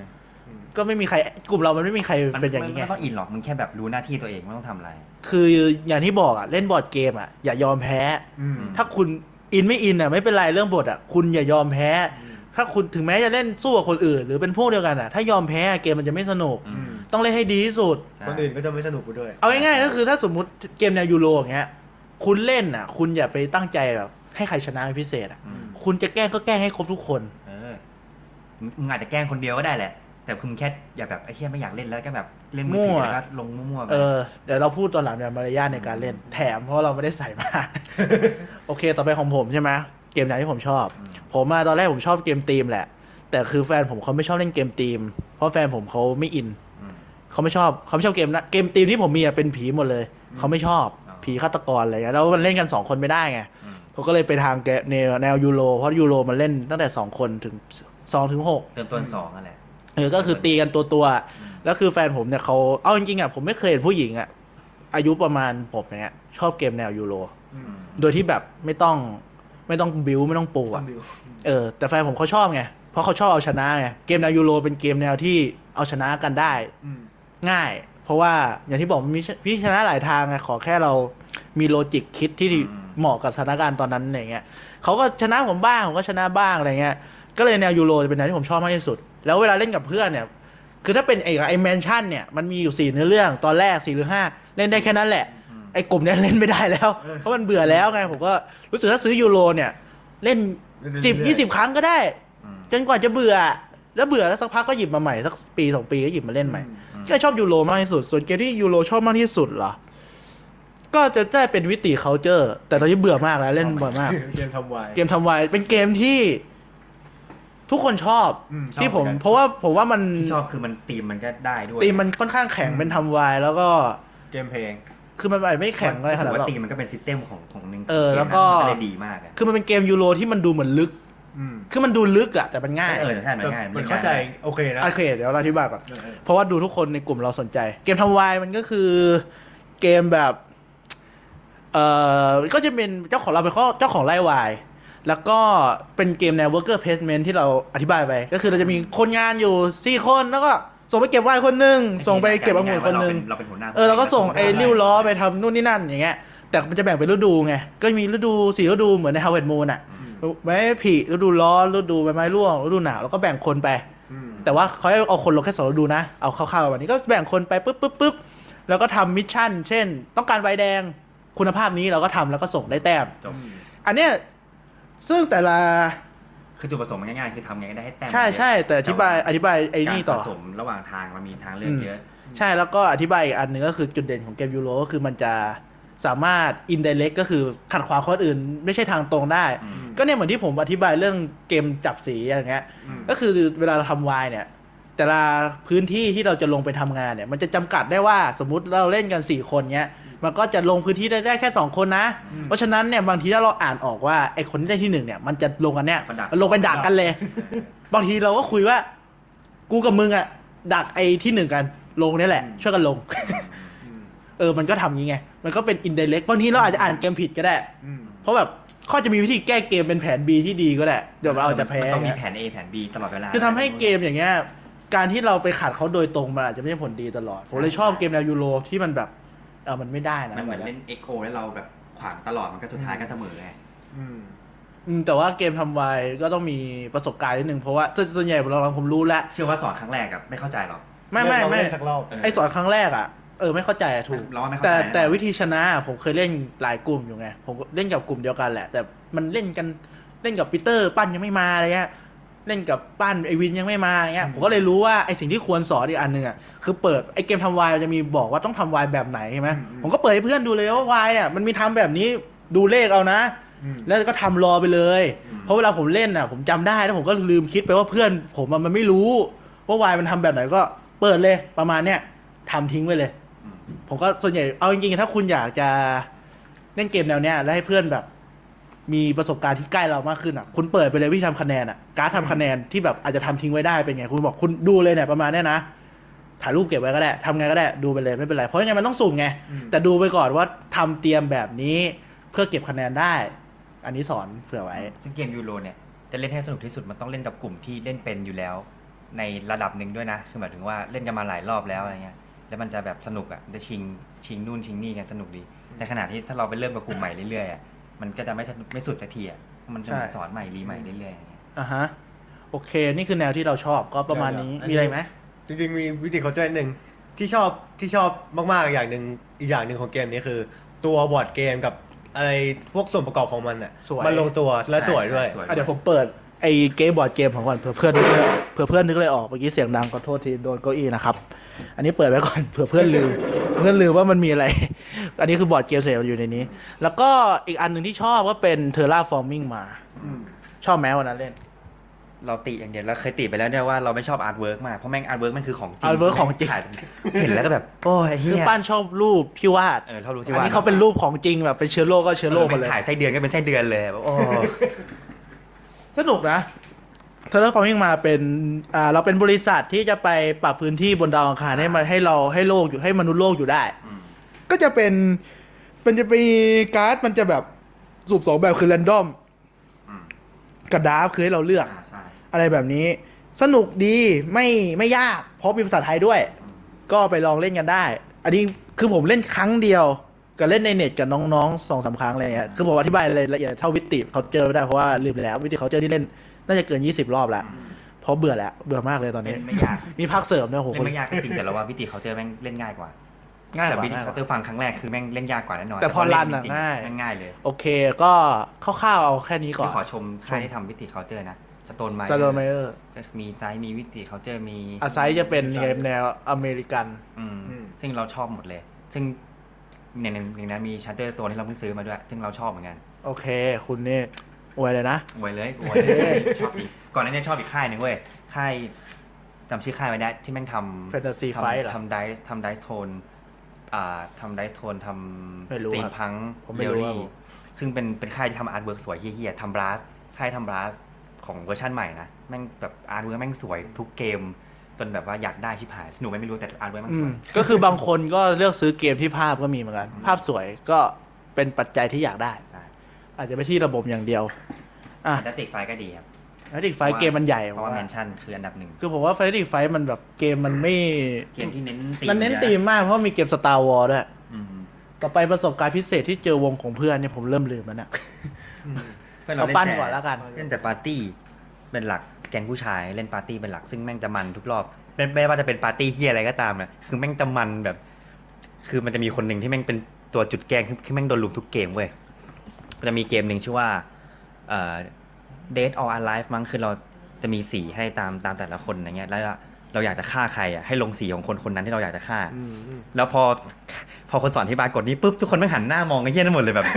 [0.77, 1.15] ก็ไม่มีใคร
[1.49, 4.89] กลุ่มเรามันไม่มีใครมันเป็นอย่างนี้ไงไม่ต้องอินหรอกมึงแค่แบบรู้หน้าที่ตัวเองไม่ต้องทำอะไร
[5.29, 5.45] คือ
[5.87, 8.01] อย่างที่บอกอะเล่นบอร์ดเกมอะอย่ายอมแพ้
[8.41, 9.07] อืมถ้าคุณ
[9.53, 11.91] อินไม่อินอะไม่เป็นไรเรื่องบทอะคุณอย่ายอมแพ้
[12.55, 17.97] ถ้าคุณถึงแม้จะเล่นสู้กับคนอื่น หรือเป็นพวกเดียวกันอะถ้ายอมแพ้เกมมันจะไม่สนุกอืมต้องเล่นให้ดีที่สุด
[18.27, 21.67] คนอื่นก็จะไม่สนุกไปด้วย เอาง่ายๆก็คือถ้าสมมุติเกมแนวยูโรอย่างเงี้ย
[22.25, 27.73] คุณเล่นอะ คุณอย่าไปตั้งใจแบบให้ใครชนะเป็นพิเศษอะอืมคุณจะแกล้งก็แกล้งให้ครบทุกคน เออ
[28.79, 29.91] มึงอาจจะแกล้งคนเดียวก็ได้แหละ
[30.25, 37.49] แต่คุณแค่อย่าแบบไอ้เหี้ยไม่อยากเล่นแล้วก็แบบเล่นมือถือมั่วแล้วก็ลงมั่วๆไปเออเดี๋ยวเราพูดตอนหลังเนี่ยมารยาทในการเล่นแถมเพราะเราไม่ได้ใส่มา
[38.67, 39.69] โอเค ต่อไปของผมใช่ไหม
[40.13, 42.85] เกมไหนที่ผมชอบอืมผมมาตอนแรกผมชอบเกมทีมแหละ
[43.31, 44.99] แต่คือแฟนผมเขาไม่ชอบเล่นเกมทีม
[45.35, 46.47] เพราะแฟนผมเขาไม่อิน
[46.81, 46.93] อืม
[47.31, 50.03] เขาไม่ชอบเขาไม่ชอบเกมนะเกมทีมที่ผมมีอะเป็นผีหมดเลย
[50.37, 57.55] เขาไม่ชอบอ๋อ ผีฆาตกรอะไรเงี้ยแล้วมันเล่นกันสองคนไม่ได้ไงอืมเขาก็เลยไปทางแกแนวแนวยูโรเพราะยูโรมันเล่นตั้งแต่สองคนถึง
[58.13, 59.57] สองถึงหกเริ่มต้นสองนั่นแหละ
[59.95, 64.27] เออก็คือตีกันตัวตัวๆอืมแล้วคือแฟนผมเนี่ยเขาเอาจริงๆอะผมไม่เคยเห็นผู้หญิงอะ
[64.95, 67.13] อายุประมาณผมอย่างเงี้ยชอบเกมแนวยูโร
[67.55, 67.71] อืม
[68.01, 68.97] โดยที่แบบไม่ต้อง
[69.67, 71.01] ไม่ต้องบิวไม่ต้องปูต้ออะงดิว
[71.45, 72.61] เออแต่แฟนผมเขาชอบไง
[72.91, 75.37] เพราะเขาชอบเอาชนะไงเกมแนวยูโรเป็นเกมแนวที่
[75.75, 76.53] เอาชนะกันได้
[76.85, 76.99] อืม
[77.51, 77.71] ง่าย
[78.03, 78.33] เพราะว่า
[78.67, 80.93] อย่างที่บอกมันมีวิธีชนะหลายทางไงขอแค่เรา
[81.59, 84.43] มี logic คิดที่อืมเหมาะกับสถานการณ์ตอนนั้นอะไรเงี้ย
[84.83, 86.95] เขาก็ชนะผมบ้างผมก็ชนะบ้างอะไรเงี้ย
[87.37, 90.25] ก็เลยแนวยูโรจะเป็นแนวที่ผมชอบมากที่สุด แล้วเวลาเล่นกับเพื่อนเนี่ย
[90.85, 94.21] คือถ้าเป็นไอ้ไอ้แมนชั่นเนี่ยมันมีอยู่สี่เนื้อเรื่องตอนแรกสี่หรือห้า
[94.57, 98.33] เล่นได้แค่นั้นแหละอืมไอ้กลุ่มเนี้ยเล่นไม่ได้แล้ว เพราะมันเบื่อแล้วไงผมก็
[98.71, 99.69] รู้สึกถ้าซื้อยูโรเนี่ย
[100.23, 100.37] เล่น
[101.05, 101.97] สิบยี่สิบครั้งก็ได้
[102.45, 103.35] อืมจนกว่าจะเบื่อ
[103.95, 109.71] แล้วเบื่อแล้วสักพักก็หยิบมาใหม่สักปีสองปีก็หยิบมาเล่นใหม่อืมก็ชอบยูโรมากที่สุด ส่วนเกมที่ยูโรชอบมากที่สุดเหรอ
[110.95, 116.19] ก็จะได้เป็น Viticulture แต่ตอนนี้เบื่อมากแล้วเล่นบ่อยมาก เกมทำไวน์เกมทำไวน์เป็นเกมที่
[117.71, 123.67] ทุกคนชอบอืมชอบที่ผม เหมือนกัน เพราะว่าผมว่ามันที่ชอบคือมันตีมมันก็ได้ด้วยตีมมันค่อนข้างแข็งเป็นทำวายแล้วก็
[124.31, 124.71] เกมเพลง
[125.19, 130.91] คือมันอาจจะไม่แข็งอะไรขนาดรู้สึกนั้นหรว่าอก ตีมมันก็เป็นซิสเต็มของของหนึ่งเออขงกมแล้วก็ มันก็เลยดีมากอะคือมันเป็นเกมยูโรที่มันดูเหมือนลึก
[131.39, 134.09] อืมคือมันดูลึกอะแต่มันง่ายเออใช่มันง่ายมันเข้าใจ
[134.43, 138.89] โอเคนะโอเคเดี๋ยวเราอธิบายก่อน เออเออเพราะว่าดูทุกคนในกลุ่มเราสนใจ เกมทำวายมันก็คือ
[139.81, 140.33] เกมแบบ
[141.73, 141.85] เอ่
[142.27, 144.51] อก็จะเป็นเจ้าของเราเป็นเจ้าของไร่ไวน์
[145.07, 145.39] แล้วก็
[145.95, 149.53] เป็นเกมแนว worker placement ที่เราอธิบายไป ก็คือเราจะมีคนงานอยู่
[149.85, 150.51] สี่คนแล้วก็
[150.91, 156.15] ส่งไปเก็บไวน์คนหนึ่งส่งไปเก็บองุ่นคนหนึ่งเราเป็นหัวหน้าเออเราก็ส่งไอ้ลิ่วล้อไปทำนู่นนี่นั่นอย่างเงี้ย
[156.49, 163.69] แต่มันจะแบ่งเป็นฤดูไง ก็มีฤดูสี่ฤดูเหมือนใน Harvest Moon อะอืมไม้ผลิฤดูร้อนฤดูใบไม้ร่วงฤดูหนาวแล้วก็แบ่งคนไป
[164.11, 168.15] อืมแต่ว่าเขาให้เอาคนลงแค่สองฤดูนะ เอาคร่าวๆแบบนี้ก็แบ่งคนไปปุ๊บปุ๊บปุ๊บ
[168.69, 169.85] แล้วก็ทำ mission เช่น
[170.17, 170.81] ต้องการใบแดง
[171.39, 173.33] คุณภาพนี้เราก็ทำแล้วก็ส่งได้แต้มจบ
[173.87, 174.09] อันเนี้ย
[175.07, 175.57] ซึ่งแต่ละ
[176.59, 181.99] คือจุดประสงค์มันง่ายๆคือทำไงก็ได้ให้แต้มใช่ใช่แต่อธิบายอธิบายไอ้นี่ต่อการสะสมระหว่างทางมันมีทางเลือกเยอะ
[182.37, 185.33] ใช่แล้วก็อธิบายอีกอันหนึ่งก็คือจุดเด่นของเกมยูโรก็คือมันจะ
[186.05, 191.15] สามารถอิน i ดเ c t ก็คือขัดขวางคนอื่น ไม่ใช่ทางตรงได้อืมก็เนี่ยเหมือนที่ผมอธิบายเรื่อง
[191.49, 194.45] เกมจับสีอย่างเงี้ยอืมก็คือเวลาเราทำวายเนี่ย
[194.95, 195.21] แต่ละ
[195.67, 199.89] พื้นที่ที่เราจะลงไปทำงานเนี่ย มันจะจำกัดได้ว่าสมมุติเราเล่นกันสี่คนเนี้ย
[200.23, 207.11] มันก็จะลงพื้นที่ได้ได้แค่สองคนนะอืมเพราะฉะนั้นเนี่ยบางทีถ้าเราอ่านออกว่าไอ้คนที่ได้ที่หนึ่งเนี่ยมันจะลงกันเนี่ยมันดักมันลงไปดักกันเลย
[207.93, 208.77] บางทีเราก็คุยว่า
[209.71, 210.25] กูกับมึงอะ
[210.73, 211.63] ดักไอ้ที่หนึ่งกัน
[212.03, 212.97] ลงเนี่ยแหละ ช่วยกันลง
[213.85, 214.01] อืม
[214.39, 217.55] เออมันก็ทำงี้ไง มันก็เป็นอินเดเล็กบางทีเราอาจจะอ่านเกมผิดก็ได้
[217.85, 218.49] อืมเพราะแบบ
[218.87, 224.33] เขาจะมีวิธีแก้เกมเป็นแผน B ที่ดีก็ได้เดี๋ยวเราจะแพ้มันต้องมีไงแผน A แผน B ตลอดเวลาคือทำให้เกมอย่างเงี้ย
[224.95, 229.09] การที่เราไปขัดเขาโดยตรงมันอาจจะไม่ใช่ผลดีตลอด ผมเลยชอบเกมแนวยูโรที่มันแบบ
[229.67, 231.67] เออมันไม่ได้นะมันเหมือนเล่น XO แล้วเราแบบ
[231.99, 233.49] ขวางตลอดมันก็สุดท้ายก็เสมอไง
[233.97, 234.17] อืม
[234.87, 236.59] อืมแต่ว่าเกมทำไวายก็ต้องมี
[236.93, 243.07] ประสบการณ์นิดนึงเพราะว่าส่วนส่วนใหญ่เราลองผมรู้แล้วเชื่อว่าสอนครั้งแรกอะไม่เข้าใจหรอกไม่ไม่ไม่เล่นสักรอบเออไอสอนครั้งแรกอะ
[243.39, 248.79] เออไม่เข้าใจอะถูกเราว่าไม่เข้าแต่ใจนะแต่วิธีชนะผมเคยเล่นหลายกลุ่มอยู่ไงผมก็เล่นกับกลุ่มเดียวกันแหละ แต่
[249.15, 249.67] มันเล่นกัน
[250.23, 251.89] เล่นกับปีเตอร์ปั้นยังไม่มาอะไรเงี้ย
[252.47, 259.49] เล่นกับปั้นไอวินยังไม่มาอย่างเงี้ยอืมผมก็เลยรู้ว่าไอสิ่งที่ควรสอนอีกอันหนึ่งอะคือเปิดไอเกมทำวายมันจะมีบอกว่าต้องทำวายแบบไหนใช่ไหม
[259.81, 262.07] ผมก็เปิดให้เพื่อนดูเลยว่าวายเนี่ยมันมีทำแบบนี้
[262.55, 263.19] ดูเลขเอานะ
[263.63, 269.09] อืมแล้วก็ทำรอไปเลยอืมเพราะเวลาผมเล่นอะ ผมจำได้แล้วผมก็ลืมคิดไปว่าเพื่อน ผมอะมันไม่รู้
[269.67, 270.61] ว่าวายมันทำแบบไหนก็
[271.01, 271.99] เปิดเลยประมาณเนี้ย
[272.51, 273.11] ทำทิ้งไว้เลย
[273.45, 273.55] อืม
[273.89, 275.69] ผมก็ส่วนใหญ่เอาจริงๆถ้าคุณอยากจะ
[276.75, 278.03] เล่นเกมแนวเนี้ยแล้วให้เพื่อนแบบ
[278.93, 285.59] มีประสบการณ์ที่ใกล้เรามากขึ้นอะ คุณเปิดไปเลยวิธีทำคะแนนอะ การดทำคะแนนที่แบบอาจจะทำทิ้งไว้ได้เป็นไง คุณบอกคุณดูเลยเนี่ยประมาณเนี้ยนะ
[286.41, 291.77] ถ่ายรูปเก็บไว้ก็ได้ทำไงก็ได้ดูไปเลยไม่เป็นไร เพราะยังไงมันต้องสุ่มไงอืมแต่ดูไปก่อนว่าทำเตรียมแบบนี้
[292.31, 293.13] เพื่อเก็บคะแนนได้
[293.85, 295.75] อันนี้สอนเผื่อไว้ ซึ่งเกมยูโรเนี่ย
[296.11, 298.55] จะเล่นให้สนุกที่สุดมันต้องเล่นกับกลุ่มที่เล่นเป็นอยู่แล้ว
[299.17, 299.21] ใน
[299.51, 302.17] ระดับหนึ่งด้วยนะ คือหมายถึงว่าเล่นกันมาหลายรอบแล้วอะไรเงี้ย
[302.47, 303.81] แล้วมันจะแบบสนุกอะจะชิง
[304.25, 305.43] ชิงนู่นชิงนี่กันสนุกดี
[305.77, 307.61] ในขณะที่ถ้าเราไปเริ่มกับกลุ่มใหม่เรื่อยๆอะ
[308.01, 309.39] มันก็จะไม่สนุกไม่สุดสักทีอะ
[309.73, 311.85] มันจะใช่สอนใหม่รีใหม่เรื่อยๆอย่างเงี้ยอะฮะ
[312.51, 314.97] โอเค นี่คือแนวที่เราชอบก็ประมาณนี้ใช่ครับมีอะไรไหม
[315.47, 316.69] จริงๆมีวิธีเขาใจหนึ่ง
[317.17, 318.09] ที่ชอบที่ชอบ
[318.51, 319.03] มากๆอย่างหนึ่ง
[319.39, 320.39] อีกอย่างหนึ่งของเกมนี้คือ
[320.85, 321.73] ตัวบอร์ดเกมกับ
[322.15, 322.31] อะไร
[322.73, 326.05] พวกส่วนประกอบของมันอะสวยมันลงตัวและสวยด้วยสวยอะเดี๋ยวผมเปิด
[326.41, 331.15] ไอ้เกมบอร์ดเกมของก่อนเผื่อเพื่อนนึกเลยเผื่อเพื่อนนึกเลยออกเมื่อกี้เสียงดังขอโทษทีโดนเก้าอี้นะครับ
[331.75, 333.09] อันนี้เปิดไว้ก่อนเผื่อเพื่อนลืม
[333.57, 334.45] เพื่อนลืมว่ามันมีอะไร
[335.21, 336.43] อันนี้คือบอร์ดเกมเสร็จอยู่ในนี้
[336.81, 337.09] แล้วก็
[337.47, 339.63] อีกอันหนึ่งที่ชอบก็เป็น Terraforming Mars
[340.65, 341.33] ชอบแม้วันนั้นเล่น
[342.27, 346.61] เราติอย่างเดียวเราเคยติไปแล้วเนี่ยว่าเราไม่ชอบ artwork มากเพราะแม่ง artwork มันคือของจริง artwork ของจริงถ่าย
[347.21, 354.13] เห็นแล้วก็แบบโอ้ยเฮีคือยปั้นชอบรูปพี่วาดเออเขารู้ที่อันว่านี้เขาเป็นรูปของจริงแบบเป็นเชื้อโรคก็เชื้อโรคมาเลยถ่ายไส้เดือนก็เป็นไส้เดือนเลยแบบโอ้
[355.97, 356.39] สนุกนะ
[357.29, 358.21] Terraforming Mars เป็น
[358.75, 360.09] อ่าเราเป็นบริษัทที่จะไป
[360.43, 363.99] ปรับพื้นที่บนดาวอังคารให้มาให้เราให้โลกอยู่ให้มนุษย์โลกอยู่ได้อืม
[364.49, 364.93] ก็จะเป็น
[365.85, 366.23] มันจะมี
[366.75, 367.43] การ์ดมันจะแบบ
[368.09, 369.05] สุ่มสองแบบคือ random
[369.89, 370.03] อืม
[370.73, 372.01] กับ draft คือให้เราเลือกอ่าใช่
[372.33, 372.85] อะไรแบบนี้
[373.41, 373.97] สนุกดี
[374.33, 374.47] ไม่
[374.77, 376.53] ไม่ยากเพราะมีภาษาไทยด้วยอืม
[376.91, 377.83] ก็ไปลองเล่นกันได้
[378.23, 378.43] อันนี้
[378.79, 379.85] คือผมเล่นครั้งเดียว
[380.39, 386.03] กับเล่นในเน็ตกับน้องๆสองสามครั้งอะไรเงี้ยคือผมอธิบายรายละเอียดเท่าวิติเขาเจอไม่ได้เพราะว่าลืมไปแล้ววิติเขาเจอที่เล่น
[386.47, 387.43] น่าจะเกิน20รอบแล้ว
[388.01, 392.89] เพราะเบื่อแล้วเบื่อมากเลยตอนเล่นี้นไม่ยากมีภาคเสริมเนี่ยโหเล่นไม่ยากก็จริงแต่เราว่าวิธีเขาเจอแม่งเล่นง่ายกว่า
[393.57, 397.65] ง่ายกแต่ว่าวิธีง่ายกเขาว่า เจอฟังครั้งแรกคือแม่งเล่นยากกว่าแน่นอนแต่พอเล่รันอะจริงๆง่ายแม่งง่ายเลยโอเค
[398.03, 398.13] ก็
[398.63, 401.37] คร่าวๆเอาแค่นี้ก่อนที่ขอชมค่ายที่ทำวิธีเขาเจอนะ
[401.67, 406.85] สโตนไมซาโดเมเออร์ก็มีไซส์มีวิธีเขาเจอมี อาไซจะเป็นเกมแนวอเมริกัน
[407.19, 408.61] อืมอืม ซึ่งเราชอบหมดเลย
[408.93, 409.03] ซึ่ง
[410.01, 413.25] ในในในนั้นมีชัตเตอร์ตัวที่เราเพิ่งซื้อมาด้วย ซึ่งเราชอบเหมือนกัน โอเค
[413.65, 414.01] คุณนี่
[414.59, 417.95] อวยเลยนะอวยเลยอวยเลยชอบจริงก่อนหน้านี้ชอบอีกค่ายหนึ่งเว้ย
[418.35, 418.53] ค่าย
[419.49, 422.87] จำชื่อค่ายไม่ได้ที่แม่งทำ Fantasy ทำ Fight เหรอทำไดส์ทำไดส์โทน
[423.73, 424.87] อ่าทำไดส์โทนท
[425.49, 426.13] ไม่ำรู้สตรีครัมบพัง
[426.45, 427.11] ผมไม่รู้ครับผม
[427.59, 429.79] ซึ่งเป็นเป็นค่ายที่ทำอาร์ตเวิร์กสวยเฮี้ยๆทำบลัส
[430.17, 430.71] ค่ายทำบลัส
[431.25, 434.21] ของเวอร์ชันใหม่นะแม่งแบบอาร์ตเวิร์กแม่งสวยทุกเกม
[434.77, 440.79] จนแบบว่าอยากได้ชิบหายสนุกไหมไม่รู้แต่อาร์ตเวิร์กแม่งอืสมวยก็คือบางคนก็เลือกซื้อเกมที่ภาพก็มีเหมือนกัน ภาพสวยก็
[441.35, 442.46] เป็นปัจจัยที่อยากได้ใช่
[443.17, 444.23] อาจจะไม่ที่ระบบอย่างเดียว
[445.07, 446.05] อะ Fantasy Flight ก็ดีครับ
[446.49, 450.73] Fantasy Flight เกมมันใหญ่เพราะว่าแมนชั่นคืออันดับหนึ่งคือผมว่า Fantasy Flight มันแบบเกมมันไม่
[451.33, 454.45] เกมที่เน้นธีมมันเน้นธีมมากเพราะมีเกม Star Wars ด้วยอืม
[455.01, 457.89] ต่อไปประสบการณ์พิเศษที่เจอวงของเพื่อนเนี่ยผมเริ่มลืมแล้วเนี่ย
[459.27, 460.99] พื่เอาปั้นก่อนแล้วกันเล่นแต่ปาร์ตี้
[461.71, 464.63] เป็นหลักแก๊งผู้ชายเล่นปาร์ตี้เป็นหลักซึ่งแม่งจะมันทุกรอบ
[464.95, 467.77] ไม่ไม่ว่าจะเป็นปาร์ตี้เหี้ยอะไรก็ตามนะคือแม่งจะมันแบบ
[468.69, 469.77] คือมันจะมีคนหนึ่งที่แม่งเป็น
[470.13, 472.06] ตัวจุดแกล้งคือคือแม่งโดนลุมทุกเกมเว้ยมัน
[472.87, 473.67] จะมีเกมหนึ่งชื่อว่า
[474.49, 474.73] เอ่อ
[475.57, 476.71] Dead or Alive มั้งคือเรา
[477.21, 479.21] จะมีสีให้ตามตามแต่ละคนอย่างเงี้ยแล้ว
[479.73, 483.23] เราอยากจะฆ่าใครอะให้ลงสีของคนคนนั้นที่เราอยากจะฆ่าอืมอืมแล้วพอ
[484.09, 486.67] พอคนสอนที่บายกดนี้ปุ๊บทุกคนไม่งหันหน้ามองไอ้เหี้ยนั่นหมดเลยแบบ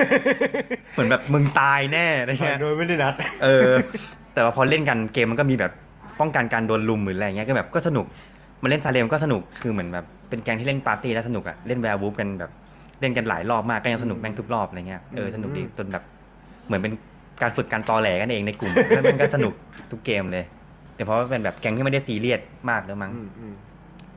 [0.92, 3.70] เหมือนแบบมึงตายแน่อะไรเงี้ยโดยไม่ได้นัด เออ
[4.34, 5.72] แต่ว่าพอเล่นกันเกมมันก็มีแบบ
[6.20, 8.06] ป้องกันการโดนลุมหรืออะไรเงี้ยก็แบบก็สนุก
[8.62, 12.50] มาเล่น Salem ก็สนุกคือเหมือนแบบเป็นแก๊งที่เล่นปาร์ตี้แล้วสนุกอะเล่น Werewolf กันแบบ
[13.00, 16.04] เล่นกันหลายรอบมากก็ยังสนุกแม่งทุกรอบอะไรเงี้ยเออสนุกดีจนแบบ
[16.66, 16.92] เหมือนเป็น
[17.42, 19.54] การฝึกการตอแหลกันเองในกลุ่มแล้วมันก็สนุก
[19.90, 20.44] ทุกเกมเลย
[20.94, 22.40] เดี๋ยวเพราะว่าเป็นแบบแก๊งที่ไม่ได้ซีเรียส
[22.70, 23.54] มากแล้วมั้งอืมอืม